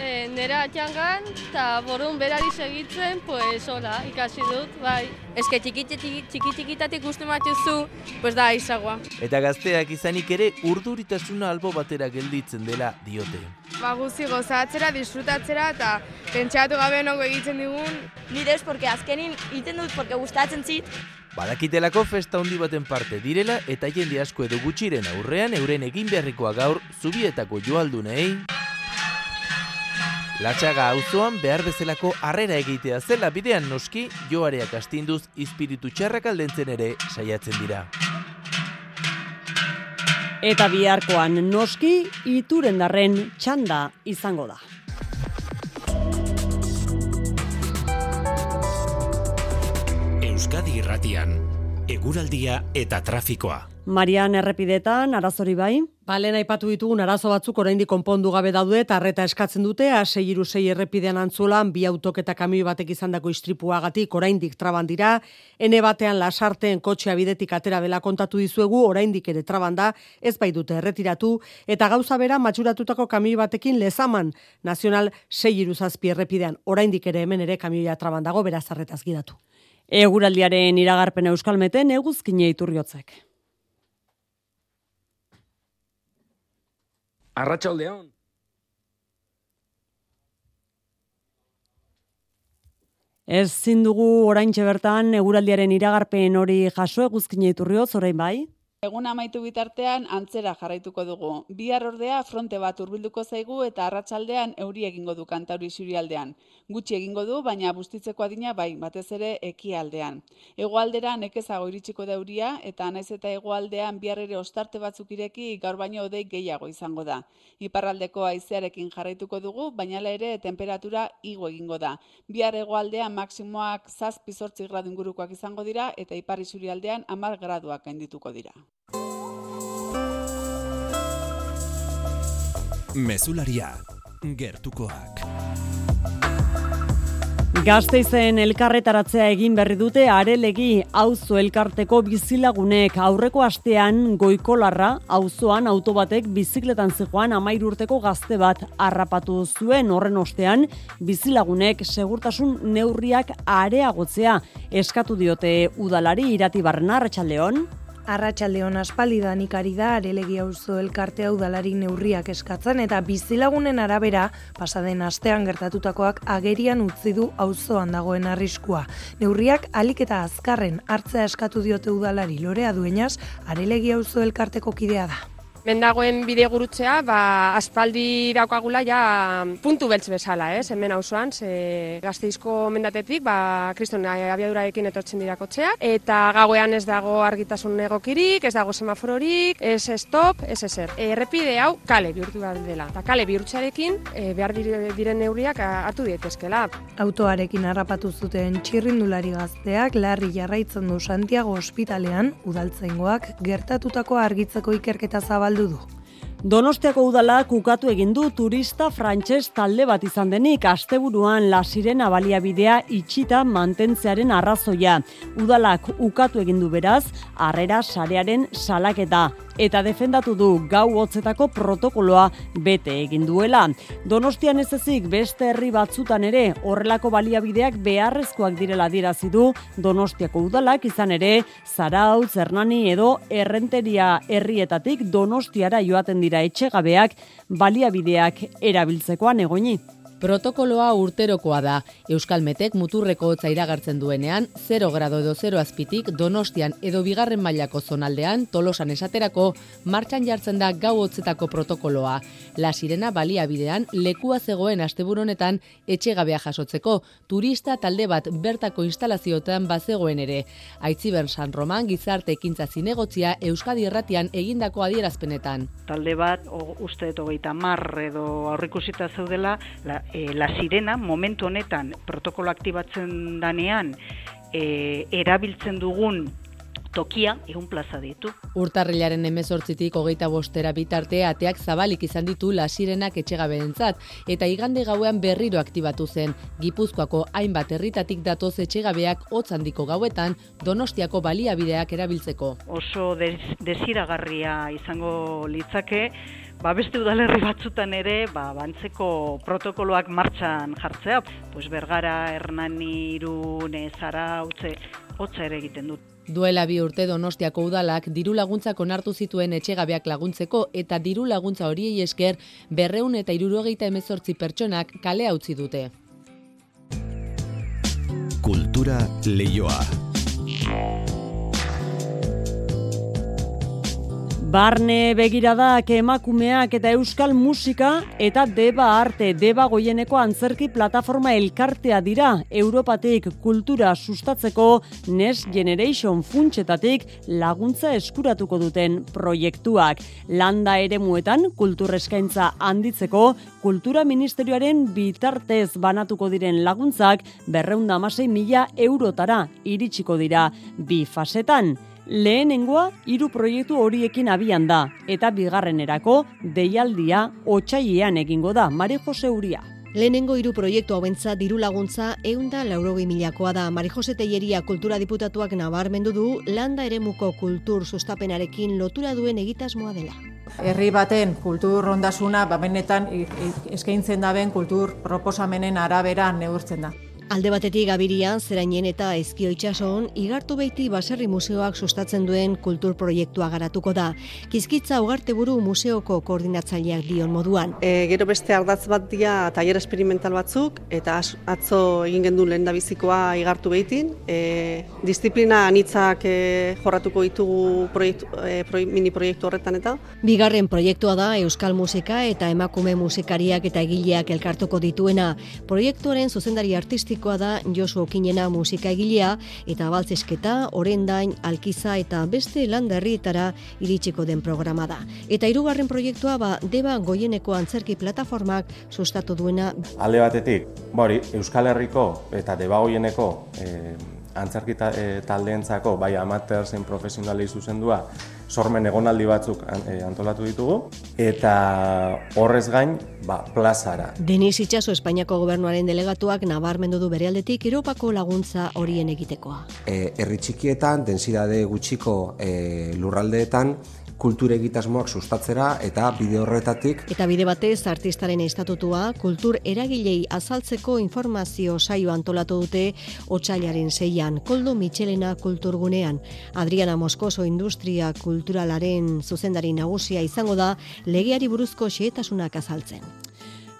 E, 0.00 0.26
nera 0.32 0.64
atxangan, 0.66 1.26
eta 1.48 1.66
borun 1.86 2.18
berari 2.18 2.50
segitzen, 2.56 3.20
pues 3.26 3.43
hola, 3.68 4.02
ikasi 4.08 4.42
dut, 4.48 4.70
bai. 4.82 5.08
Ez 5.36 5.44
que 5.50 5.58
txiki 5.60 5.84
txiki 5.88 6.52
txikitatik 6.54 7.02
gustu 7.02 7.26
matuzu, 7.26 7.86
pues 8.20 8.34
da 8.34 8.52
izagoa. 8.54 8.98
Eta 9.22 9.40
gazteak 9.40 9.90
izanik 9.90 10.30
ere 10.30 10.50
urduritasuna 10.64 11.50
albo 11.50 11.72
batera 11.72 12.08
gelditzen 12.08 12.64
dela 12.66 12.94
diote. 13.06 13.40
Ba 13.80 13.94
guzti 13.98 14.26
gozatzera, 14.30 14.90
disfrutatzera 14.94 15.70
eta 15.74 16.00
pentsatu 16.32 16.78
gabe 16.80 17.02
nongo 17.02 17.22
egiten 17.22 17.58
digun. 17.58 18.00
Nire 18.30 18.56
porque 18.64 18.88
azkenin 18.88 19.34
egiten 19.52 19.76
dut 19.76 19.92
porque 19.94 20.14
gustatzen 20.14 20.64
zit. 20.64 20.84
Badakitelako 21.34 22.04
festa 22.04 22.38
handi 22.38 22.56
baten 22.58 22.84
parte 22.84 23.18
direla 23.20 23.58
eta 23.66 23.90
jende 23.90 24.20
asko 24.20 24.44
edo 24.44 24.60
gutxiren 24.62 25.06
aurrean 25.16 25.54
euren 25.54 25.82
egin 25.82 26.06
beharrikoa 26.06 26.52
gaur 26.54 26.80
zubietako 27.02 27.58
joaldunei 27.60 28.63
Latxaga 30.42 30.88
auzoan 30.90 31.36
behar 31.38 31.62
bezalako 31.62 32.10
harrera 32.26 32.56
egitea 32.58 32.96
zela 32.98 33.28
bidean 33.30 33.68
noski 33.70 34.08
joareak 34.32 34.72
astinduz 34.74 35.20
izpiritu 35.38 35.92
txarrak 35.94 36.26
aldentzen 36.26 36.72
ere 36.74 36.88
saiatzen 37.14 37.54
dira. 37.60 37.84
Eta 40.42 40.66
biharkoan 40.72 41.38
noski 41.52 41.92
ituren 42.26 42.82
darren 42.82 43.14
txanda 43.38 43.92
izango 44.10 44.48
da. 44.50 44.58
Euskadi 50.34 50.80
irratian, 50.82 51.38
eguraldia 51.86 52.64
eta 52.74 53.04
trafikoa. 53.06 53.68
Marian 53.86 54.34
errepidetan, 54.34 55.14
arazori 55.14 55.54
bai? 55.54 55.76
Balen 56.04 56.36
aipatu 56.36 56.68
ditugun 56.68 57.00
arazo 57.00 57.30
batzuk 57.32 57.56
oraindik 57.62 57.88
konpondu 57.88 58.28
gabe 58.28 58.50
daude 58.52 58.82
eta 58.82 58.98
arreta 58.98 59.24
eskatzen 59.24 59.64
dute 59.64 59.86
A6 59.88 60.60
errepidean 60.60 61.16
antzulan 61.16 61.70
bi 61.72 61.86
autok 61.88 62.18
eta 62.20 62.34
kamioi 62.36 62.66
batek 62.66 62.90
izandako 62.92 63.32
istripuagatik 63.32 64.14
oraindik 64.14 64.58
traban 64.60 64.84
dira. 64.86 65.22
Ene 65.58 65.80
batean 65.80 66.18
lasarteen 66.18 66.84
kotxea 66.84 67.14
bidetik 67.16 67.56
atera 67.56 67.80
bela 67.80 68.02
kontatu 68.04 68.36
dizuegu 68.36 68.84
oraindik 68.84 69.32
ere 69.32 69.42
trabanda 69.42 69.94
ez 70.20 70.36
bai 70.36 70.52
dute 70.52 70.76
erretiratu 70.76 71.38
eta 71.66 71.88
gauza 71.88 72.18
bera 72.18 72.38
matxuratutako 72.38 73.08
kamioi 73.08 73.40
batekin 73.40 73.80
lezaman 73.80 74.34
nazional 74.62 75.10
6 75.30 75.72
zazpi 75.72 76.10
errepidean 76.12 76.58
oraindik 76.64 77.06
ere 77.06 77.22
hemen 77.22 77.40
ere 77.40 77.56
kamioia 77.56 77.96
trabandago 77.96 78.42
beraz 78.42 78.66
arretaz 78.70 79.00
gidatu. 79.04 79.40
Eguraldiaren 79.88 80.76
iragarpen 80.76 81.32
euskalmeten 81.32 81.96
eguzkine 81.96 82.52
iturriotzek. 82.52 83.24
Arratxaldeon. 87.42 88.04
Ez 93.26 93.48
zindugu 93.50 94.06
oraintxe 94.28 94.64
bertan 94.68 95.14
eguraldiaren 95.18 95.72
iragarpen 95.74 96.36
hori 96.36 96.58
jaso 96.76 97.06
eguzkine 97.08 97.50
iturrioz 97.54 97.88
orain 97.98 98.16
bai? 98.20 98.34
Egun 98.84 99.06
amaitu 99.06 99.40
bitartean 99.40 100.02
antzera 100.12 100.52
jarraituko 100.60 101.04
dugu. 101.08 101.28
Bihar 101.58 101.84
ordea 101.88 102.16
fronte 102.30 102.58
bat 102.64 102.80
hurbilduko 102.82 103.22
zaigu 103.24 103.62
eta 103.64 103.86
arratsaldean 103.86 104.52
euri 104.64 104.84
egingo 104.88 105.14
du 105.20 105.24
kantauri 105.30 105.70
surialdean. 105.70 106.34
Gutxi 106.76 106.96
egingo 106.98 107.24
du, 107.24 107.38
baina 107.46 107.72
bustitzeko 107.78 108.26
adina 108.26 108.52
bai, 108.58 108.74
batez 108.82 109.06
ere 109.18 109.30
ekialdean. 109.50 110.18
Hegoaldera 110.58 111.14
nekezago 111.22 111.70
iritsiko 111.72 112.04
da 112.10 112.18
euria 112.20 112.50
eta 112.72 112.90
naiz 112.90 113.06
eta 113.16 113.32
hegoaldean 113.38 114.02
bihar 114.04 114.20
ere 114.26 114.36
ostarte 114.42 114.82
batzuk 114.84 115.16
ireki 115.16 115.48
gaur 115.64 115.80
baino 115.80 116.04
odei 116.10 116.24
gehiago 116.36 116.68
izango 116.74 117.06
da. 117.08 117.22
Iparraldeko 117.70 118.28
haizearekin 118.28 118.92
jarraituko 118.98 119.40
dugu, 119.48 119.70
baina 119.70 120.04
ere 120.12 120.36
temperatura 120.44 121.08
igo 121.22 121.48
egingo 121.48 121.78
da. 121.78 121.96
Bihar 122.28 122.60
hegoaldean 122.60 123.16
maksimoak 123.16 123.88
7-8 123.96 124.68
gradu 124.68 124.92
ingurukoak 124.92 125.32
izango 125.40 125.64
dira 125.64 125.92
eta 125.96 126.20
ipar 126.20 126.40
isurialdean 126.48 127.08
10 127.08 127.40
graduak 127.46 127.84
gaindituko 127.88 128.32
dira. 128.32 128.52
Mesularia, 132.94 133.72
gertukoak. 134.38 135.18
Gazteizen 137.66 138.38
elkarretaratzea 138.38 139.26
egin 139.32 139.56
berri 139.58 139.74
dute 139.74 140.04
arelegi 140.12 140.84
auzo 140.92 141.40
elkarteko 141.40 142.02
bizilagunek 142.06 142.94
aurreko 143.08 143.42
astean 143.42 144.16
goikolarra 144.20 145.00
auzoan 145.18 145.66
autobatek 145.66 146.30
bizikletan 146.38 146.94
zegoan 146.94 147.34
amair 147.34 147.66
urteko 147.66 147.98
gazte 147.98 148.38
bat 148.38 148.62
harrapatu 148.78 149.42
zuen 149.44 149.90
horren 149.90 150.20
ostean 150.22 150.68
bizilagunek 151.00 151.82
segurtasun 151.82 152.60
neurriak 152.76 153.34
areagotzea 153.44 154.38
eskatu 154.70 155.16
diote 155.18 155.56
udalari 155.76 156.30
irati 156.36 156.62
barrena 156.62 157.00
arratsaldeon. 157.00 157.66
Arratxaldeon 158.04 158.74
aspalidan 158.76 159.40
ikari 159.40 159.70
da 159.78 159.94
arelegi 159.96 160.36
auzo 160.42 160.76
elkarte 160.76 161.24
hau 161.24 161.38
dalari 161.40 161.72
neurriak 161.80 162.28
eskatzen 162.34 162.82
eta 162.84 162.98
bizilagunen 163.00 163.80
arabera 163.80 164.26
pasaden 164.58 165.00
astean 165.08 165.48
gertatutakoak 165.48 166.20
agerian 166.36 166.84
utzi 166.84 167.14
du 167.16 167.30
auzoan 167.40 167.96
dagoen 167.96 168.28
arriskua. 168.28 168.84
Neurriak 169.24 169.70
alik 169.72 170.04
eta 170.04 170.20
azkarren 170.28 170.82
hartzea 170.86 171.24
eskatu 171.24 171.64
diote 171.64 171.94
udalari 171.96 172.42
lorea 172.44 172.76
duenaz, 172.76 173.14
arelegi 173.48 173.96
auzo 173.96 174.20
elkarteko 174.20 174.76
kidea 174.76 175.06
da. 175.08 175.33
Mendagoen 175.64 176.26
bide 176.28 176.44
gurutzea, 176.52 176.98
ba, 177.00 177.18
aspaldi 177.56 178.34
daukagula 178.36 178.82
ja 178.84 178.98
puntu 179.64 179.86
beltz 179.88 180.10
bezala, 180.12 180.50
ez, 180.58 180.66
hemen 180.74 180.92
auzoan, 180.92 181.30
ze 181.32 182.00
gazteizko 182.04 182.68
mendatetik, 182.74 183.22
ba, 183.24 183.72
kriston 183.78 184.04
abiadurarekin 184.04 184.90
etortzen 184.90 185.22
dira 185.24 185.38
kotxeak, 185.40 185.80
eta 185.80 186.18
gauean 186.36 186.76
ez 186.76 186.82
dago 186.84 187.14
argitasun 187.24 187.80
egokirik, 187.86 188.44
ez 188.44 188.52
dago 188.52 188.74
semafororik, 188.76 189.62
ez 189.64 189.88
stop, 190.02 190.42
ez 190.44 190.58
ezer. 190.68 190.92
Errepide 191.00 191.56
hau 191.64 191.78
kale 191.88 192.12
bihurtu 192.12 192.44
bat 192.44 192.60
dela, 192.68 192.90
eta 192.92 193.00
kale 193.00 193.24
bihurtzarekin 193.24 193.96
e, 194.12 194.26
behar 194.36 194.52
diren 194.52 195.18
neurriak 195.24 195.64
hartu 195.64 196.04
dietezkela. 196.04 196.66
Autoarekin 197.00 197.64
harrapatu 197.72 198.12
zuten 198.12 198.60
txirrindulari 198.60 199.32
gazteak 199.32 199.96
larri 199.96 200.28
jarraitzen 200.36 200.92
du 200.92 201.00
Santiago 201.00 201.56
ospitalean, 201.56 202.34
udaltzaingoak 202.44 203.32
gertatutako 203.40 204.20
argitzeko 204.20 204.76
ikerketa 204.76 205.24
zabal 205.24 205.53
du. 205.56 205.78
Donostiako 206.44 207.06
udala 207.08 207.38
kukatu 207.48 207.88
egin 207.88 208.10
du 208.12 208.26
turista 208.36 208.90
frantses 208.92 209.46
talde 209.56 209.86
bat 209.88 210.02
izan 210.04 210.28
denik 210.28 210.66
asteburuan 210.68 211.46
la 211.48 211.62
sirena 211.64 212.10
baliabidea 212.12 212.82
itxita 212.92 213.38
mantentzearen 213.48 214.28
arrazoia. 214.30 214.98
Udalak 215.40 215.88
ukatu 215.98 216.42
egin 216.42 216.60
du 216.60 216.68
beraz, 216.68 217.06
harrera 217.40 217.80
sarearen 217.82 218.44
salaketa. 218.52 219.30
Eta 219.58 219.82
defendatu 219.82 220.34
du 220.34 220.48
gau 220.70 220.86
hotzetako 220.98 221.48
protokoloa 221.54 222.28
bete 222.64 222.94
egin 223.02 223.26
duela. 223.26 223.64
Donostian 224.04 224.58
ez 224.58 224.70
ezik 224.76 225.08
beste 225.10 225.50
herri 225.50 225.70
batzutan 225.74 226.24
ere 226.24 226.44
horrelako 226.62 227.10
baliabideak 227.14 227.78
beharrezkoak 227.84 228.58
direla 228.58 228.88
dirazi 228.88 229.30
du 229.30 229.52
Donostiako 229.76 230.46
udalak 230.48 230.84
izan 230.84 231.14
ere 231.14 231.44
Zarautz, 231.64 232.34
Hernani 232.36 232.90
edo 232.92 233.18
Errenteria 233.30 234.20
herrietatik 234.28 235.06
Donostiara 235.10 235.82
joaten 235.82 236.20
dira 236.20 236.42
etxegabeak 236.42 237.18
baliabideak 237.48 238.46
erabiltzekoan 238.60 239.44
egoni. 239.46 239.78
Protokoloa 240.24 240.86
urterokoa 240.96 241.58
da. 241.60 241.72
Euskalmetek 242.08 242.72
muturreko 242.80 243.28
hotza 243.34 243.50
iragartzen 243.52 243.98
duenean, 244.00 244.46
0 244.56 244.86
grado 244.94 245.18
edo 245.20 245.34
0 245.36 245.58
azpitik 245.60 246.06
Donostian 246.16 246.72
edo 246.80 247.02
bigarren 247.04 247.42
mailako 247.44 247.82
zonaldean, 247.82 248.46
tolosan 248.48 248.88
esaterako, 248.94 249.50
martxan 249.84 250.24
jartzen 250.24 250.62
da 250.62 250.70
gau 250.72 250.94
hotzetako 251.02 251.48
protokoloa. 251.52 252.14
La 252.56 252.72
sirena 252.72 253.10
baliabidean 253.12 253.84
lekua 253.92 254.38
zegoen 254.40 254.80
asteburonetan 254.80 255.58
etxegabea 255.86 256.38
jasotzeko, 256.46 257.02
turista 257.28 257.76
talde 257.76 258.08
bat 258.08 258.32
bertako 258.32 258.88
instalazioetan 258.88 259.68
bazegoen 259.68 260.24
ere. 260.24 260.40
Aitziber 260.80 261.28
San 261.28 261.52
Roman 261.52 261.84
gizarte 261.84 262.32
ekintza 262.32 262.64
zinegotzia 262.66 263.34
Euskadi 263.42 263.84
erratian 263.92 264.32
egindako 264.32 264.88
adierazpenetan. 264.88 265.68
Talde 265.84 266.16
bat, 266.16 266.48
o, 266.48 266.78
uste 266.80 267.12
eto 267.12 267.28
mar 267.52 267.84
edo 268.00 268.48
aurrikusita 268.56 269.10
zeudela, 269.10 269.58
la, 269.84 270.00
e, 270.14 270.32
la 270.32 270.48
sirena 270.56 270.96
momentu 270.96 271.50
honetan 271.50 271.92
protokolo 272.06 272.50
aktibatzen 272.50 273.40
danean 273.42 273.92
e, 274.52 275.06
erabiltzen 275.10 275.82
dugun 275.82 276.24
tokia 276.94 277.34
egun 277.50 277.66
plaza 277.68 277.98
ditu. 278.00 278.30
Urtarrilaren 278.54 279.26
emezortzitik 279.26 279.96
hogeita 279.98 280.28
bostera 280.30 280.70
bitarte 280.76 281.24
ateak 281.26 281.58
zabalik 281.58 282.04
izan 282.06 282.28
ditu 282.28 282.52
la 282.54 282.68
sirenak 282.68 283.18
etxegabe 283.18 283.58
eta 284.28 284.46
igande 284.46 284.84
gauean 284.84 285.20
berriro 285.20 285.58
aktibatu 285.58 286.06
zen. 286.06 286.34
Gipuzkoako 286.60 287.24
hainbat 287.32 287.72
herritatik 287.72 288.22
datoz 288.22 288.58
etxegabeak 288.60 289.26
hotz 289.30 289.52
handiko 289.52 289.86
gauetan 289.86 290.36
donostiako 290.64 291.20
baliabideak 291.20 291.92
erabiltzeko. 291.92 292.56
Oso 292.68 293.16
desiragarria 293.16 294.70
izango 294.70 295.46
litzake, 295.48 296.10
ba, 296.62 296.72
beste 296.74 297.00
udalerri 297.00 297.40
batzutan 297.42 297.94
ere, 297.94 298.24
ba, 298.32 298.52
bantzeko 298.56 299.40
protokoloak 299.44 300.08
martxan 300.08 300.74
jartzea, 300.80 301.20
pues 301.52 301.68
Bergara, 301.72 302.32
Hernani, 302.34 303.14
Irune, 303.16 303.90
Zara, 303.98 304.42
utze, 304.44 304.74
hotza 305.18 305.44
ere 305.46 305.58
egiten 305.62 305.88
dut. 305.92 306.10
Duela 306.26 306.64
bi 306.64 306.78
urte 306.80 307.04
Donostiako 307.06 307.66
udalak 307.68 308.08
diru 308.16 308.32
laguntzak 308.32 308.78
onartu 308.80 309.12
zituen 309.12 309.52
etxegabeak 309.52 310.06
laguntzeko 310.08 310.68
eta 310.72 310.98
diru 310.98 311.26
laguntza 311.28 311.68
horiei 311.68 312.00
esker 312.00 312.38
berreun 312.70 313.14
eta 313.20 313.36
irurogeita 313.36 313.90
emezortzi 313.92 314.34
pertsonak 314.34 314.96
kale 315.02 315.28
utzi 315.32 315.54
dute. 315.54 315.90
Kultura 318.44 318.98
leioa. 319.26 319.78
Barne 324.54 325.16
begiradak 325.18 325.88
emakumeak 325.90 326.76
eta 326.78 326.92
euskal 326.94 327.32
musika 327.34 327.88
eta 328.22 328.44
deba 328.46 328.84
arte 329.00 329.32
deba 329.34 329.64
goieneko 329.66 330.14
antzerki 330.14 330.68
plataforma 330.70 331.32
elkartea 331.34 331.96
dira 332.06 332.28
Europatik 332.62 333.26
kultura 333.42 333.96
sustatzeko 333.96 334.66
Next 335.08 335.48
Generation 335.50 336.20
funtsetatik 336.22 337.02
laguntza 337.26 337.96
eskuratuko 337.98 338.60
duten 338.62 339.00
proiektuak. 339.16 339.98
Landa 340.28 340.76
ere 340.78 341.00
muetan 341.02 341.48
kulturreskaintza 341.58 342.52
handitzeko 342.60 343.24
kultura 343.64 344.04
ministerioaren 344.06 344.84
bitartez 344.94 345.72
banatuko 345.82 346.30
diren 346.30 346.62
laguntzak 346.62 347.26
berreunda 347.48 347.98
mila 347.98 348.68
eurotara 348.76 349.48
iritsiko 349.64 350.16
dira 350.16 350.52
bi 350.78 351.04
fasetan. 351.04 351.74
Lehenengoa 352.06 352.90
hiru 353.08 353.30
proiektu 353.32 353.78
horiekin 353.80 354.28
abian 354.28 354.66
da 354.68 354.90
eta 355.08 355.30
bigarrenerako 355.32 356.24
deialdia 356.56 357.30
otsailean 357.46 358.18
egingo 358.20 358.52
da 358.52 358.68
Mari 358.68 358.98
Jose 359.06 359.30
Uria. 359.30 359.62
Lehenengo 359.94 360.36
hiru 360.36 360.52
proiektu 360.52 360.94
hauentza 360.94 361.34
diru 361.34 361.56
laguntza 361.56 362.16
eunda 362.22 362.64
laurogei 362.64 363.06
milakoa 363.06 363.52
da. 363.54 363.70
Mari 363.70 363.88
Jose 363.88 364.14
Teieria 364.14 364.60
kultura 364.62 364.98
diputatuak 364.98 365.52
nabarmendu 365.52 366.12
du 366.12 366.26
landa 366.46 366.84
eremuko 366.84 367.32
kultur 367.40 367.86
sustapenarekin 367.86 368.76
lotura 368.78 369.14
duen 369.14 369.38
egitasmoa 369.38 369.94
dela. 369.94 370.12
Herri 370.60 370.90
baten 370.90 371.34
kultur 371.40 371.88
ondasuna, 371.88 372.44
ba 372.44 372.58
benetan 372.58 373.08
eskaintzen 373.72 374.20
daben 374.20 374.50
kultur 374.50 374.92
proposamenen 375.02 375.78
arabera 375.78 376.32
neurtzen 376.32 376.82
da. 376.82 376.92
Alde 377.32 377.48
batetik 377.48 377.86
gabirian, 377.88 378.36
zerainen 378.36 378.84
eta 378.84 379.14
ezkio 379.16 379.48
itxason, 379.54 380.10
igartu 380.20 380.58
beiti 380.58 380.90
baserri 380.92 381.24
museoak 381.24 381.74
sustatzen 381.74 382.26
duen 382.28 382.52
kultur 382.60 382.92
proiektua 383.00 383.46
garatuko 383.48 383.94
da. 383.96 384.10
Kizkitza 384.52 384.98
ugarte 385.00 385.32
buru 385.32 385.54
museoko 385.64 386.18
koordinatzaileak 386.20 387.06
dion 387.08 387.32
moduan. 387.32 387.72
E, 387.80 388.04
gero 388.10 388.26
beste 388.28 388.52
ardatz 388.52 388.84
bat 388.92 389.06
dia 389.08 389.32
taller 389.56 389.80
experimental 389.80 390.36
batzuk, 390.36 390.82
eta 390.92 391.16
atzo 391.48 391.78
egin 392.04 392.26
gendu 392.28 392.44
lehen 392.44 392.68
bizikoa 392.76 393.38
igartu 393.40 393.72
behitin. 393.72 394.12
E, 394.28 394.84
disiplina 395.02 395.62
anitzak 395.70 396.28
e, 396.28 396.76
jorratuko 396.84 397.24
ditugu 397.24 397.88
proiektu, 397.96 398.28
e, 398.44 398.84
mini 398.84 399.14
proiektu 399.16 399.48
horretan 399.48 399.80
eta. 399.80 399.96
Bigarren 400.22 400.68
proiektua 400.68 401.16
da 401.16 401.32
Euskal 401.40 401.72
Musika 401.72 402.20
eta 402.28 402.52
emakume 402.52 402.94
musikariak 403.00 403.64
eta 403.72 403.80
egileak 403.80 404.30
elkartuko 404.36 404.78
dituena. 404.84 405.32
Proiektuaren 405.66 406.28
zuzendari 406.28 406.76
artisti 406.76 407.14
artistikoa 407.24 407.38
da 407.38 407.60
Josu 407.74 408.02
Okinena 408.02 408.48
musika 408.50 408.90
egilea 408.90 409.36
eta 409.66 409.90
baltzesketa, 409.90 410.68
orendain, 410.72 411.34
alkiza 411.42 411.96
eta 411.96 412.26
beste 412.26 412.66
landarrietara 412.68 413.52
iritsiko 413.80 414.24
den 414.24 414.42
programa 414.42 414.86
da. 414.86 414.98
Eta 415.28 415.46
hirugarren 415.46 415.88
proiektua 415.88 416.38
ba 416.38 416.58
deba 416.62 416.98
goieneko 416.98 417.54
antzerki 417.54 417.96
plataformak 417.96 418.66
sustatu 418.90 419.34
duena. 419.34 419.72
Alde 419.98 420.20
batetik, 420.20 420.66
bori, 420.92 421.20
Euskal 421.34 421.66
Herriko 421.66 422.28
eta 422.32 422.56
deba 422.56 422.78
goieneko 422.80 423.48
eh, 423.60 423.94
antzerki 424.34 424.76
eh, 424.78 425.22
taldeentzako 425.26 425.96
bai 425.96 426.14
amateur 426.16 426.66
zein 426.66 426.84
profesionalei 426.84 427.48
zuzendua 427.48 428.04
sormen 428.48 428.86
egonaldi 428.86 429.26
batzuk 429.26 429.64
eh, 429.88 430.02
antolatu 430.06 430.44
ditugu 430.44 430.76
eta 431.18 431.54
horrez 432.36 432.68
gain 432.70 432.96
ba, 433.26 433.40
plazara. 433.54 434.12
Denis 434.18 434.60
Itxaso 434.60 434.92
Espainiako 434.92 435.38
gobernuaren 435.42 435.86
delegatuak 435.86 436.44
nabarmendu 436.48 437.00
du 437.02 437.08
berealdetik 437.12 437.66
Europako 437.66 438.12
laguntza 438.12 438.70
horien 438.74 439.08
egitekoa. 439.08 439.64
E, 439.86 440.12
herri 440.18 440.38
txikietan, 440.38 441.04
densidade 441.08 441.62
gutxiko 441.64 442.36
e, 442.38 442.94
lurraldeetan, 443.00 443.74
kultur 444.18 444.52
egitasmoak 444.54 445.08
sustatzera 445.08 445.78
eta 445.82 446.10
bide 446.18 446.38
horretatik. 446.40 447.04
Eta 447.12 447.26
bide 447.30 447.46
batez 447.48 447.86
artistaren 447.90 448.40
estatutua 448.44 449.12
kultur 449.20 449.58
eragilei 449.64 450.24
azaltzeko 450.30 450.98
informazio 451.02 451.78
saio 451.78 452.12
antolatu 452.12 452.60
dute 452.62 452.84
otsailaren 453.28 453.90
zeian 453.90 454.40
Koldo 454.46 454.74
Michelena 454.74 455.34
kulturgunean. 455.34 456.20
Adriana 456.54 456.96
Moskoso 456.96 457.44
Industria 457.44 458.12
Kulturalaren 458.22 459.20
zuzendari 459.22 459.72
nagusia 459.72 460.22
izango 460.22 460.56
da 460.56 460.74
legeari 461.06 461.48
buruzko 461.48 461.90
xehetasunak 461.90 462.56
azaltzen. 462.56 463.02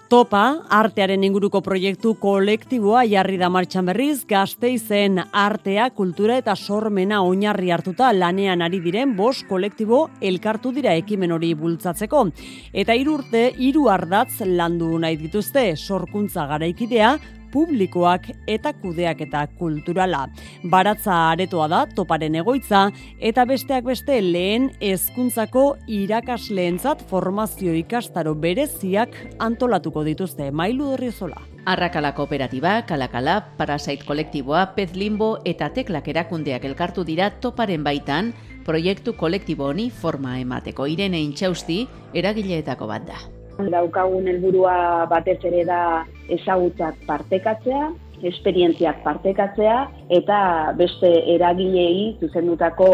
Topa, 0.05 0.59
artearen 0.69 1.23
inguruko 1.25 1.63
proiektu 1.65 2.11
kolektiboa 2.21 2.99
jarri 3.09 3.39
da 3.41 3.47
martxan 3.49 3.87
berriz, 3.89 4.19
gazteizen 4.29 5.17
artea, 5.33 5.87
kultura 5.97 6.35
eta 6.37 6.53
sormena 6.53 7.23
oinarri 7.25 7.71
hartuta 7.73 8.11
lanean 8.13 8.61
ari 8.61 8.83
diren 8.83 9.15
bos 9.17 9.39
kolektibo 9.49 10.03
elkartu 10.21 10.75
dira 10.75 10.93
ekimen 10.93 11.33
hori 11.33 11.55
bultzatzeko. 11.57 12.21
Eta 12.69 12.93
irurte, 12.93 13.47
hiru 13.57 13.87
ardatz 13.89 14.45
landu 14.45 14.91
nahi 15.01 15.17
dituzte, 15.23 15.71
sorkuntza 15.73 16.45
garaikidea, 16.53 17.15
publikoak 17.53 18.29
eta 18.47 18.73
kudeak 18.81 19.21
eta 19.27 19.45
kulturala. 19.59 20.25
Baratza 20.63 21.15
aretoa 21.31 21.67
da 21.71 21.81
toparen 21.95 22.35
egoitza 22.41 22.89
eta 23.19 23.45
besteak 23.45 23.85
beste 23.89 24.21
lehen 24.21 24.71
hezkuntzako 24.79 25.65
irakasleentzat 25.87 27.03
formazio 27.09 27.73
ikastaro 27.73 28.35
bereziak 28.35 29.15
antolatuko 29.39 30.03
dituzte 30.03 30.51
Mailu 30.51 30.93
Derrizola. 30.95 31.41
Arrakala 31.65 32.11
kooperatiba, 32.13 32.83
kalakala, 32.85 33.39
parasait 33.57 34.03
kolektiboa, 34.05 34.67
pez 34.75 34.91
limbo 34.93 35.39
eta 35.49 35.71
teklak 35.73 36.11
erakundeak 36.13 36.67
elkartu 36.69 37.03
dira 37.07 37.31
toparen 37.41 37.81
baitan, 37.83 38.35
proiektu 38.65 39.15
kolektibo 39.17 39.71
honi 39.71 39.89
forma 39.89 40.37
emateko 40.43 40.85
irene 40.85 41.21
intxausti 41.25 41.85
eragileetako 42.13 42.93
bat 42.93 43.09
da. 43.09 43.34
Daukagun 43.55 44.27
helburua 44.27 45.05
batez 45.09 45.39
ere 45.47 45.63
da 45.67 46.03
ezagutzak 46.29 46.97
partekatzea, 47.07 47.87
esperientziak 48.25 49.01
partekatzea 49.03 49.77
eta 50.17 50.39
beste 50.77 51.11
eragilei 51.35 52.17
zuzendutako 52.19 52.89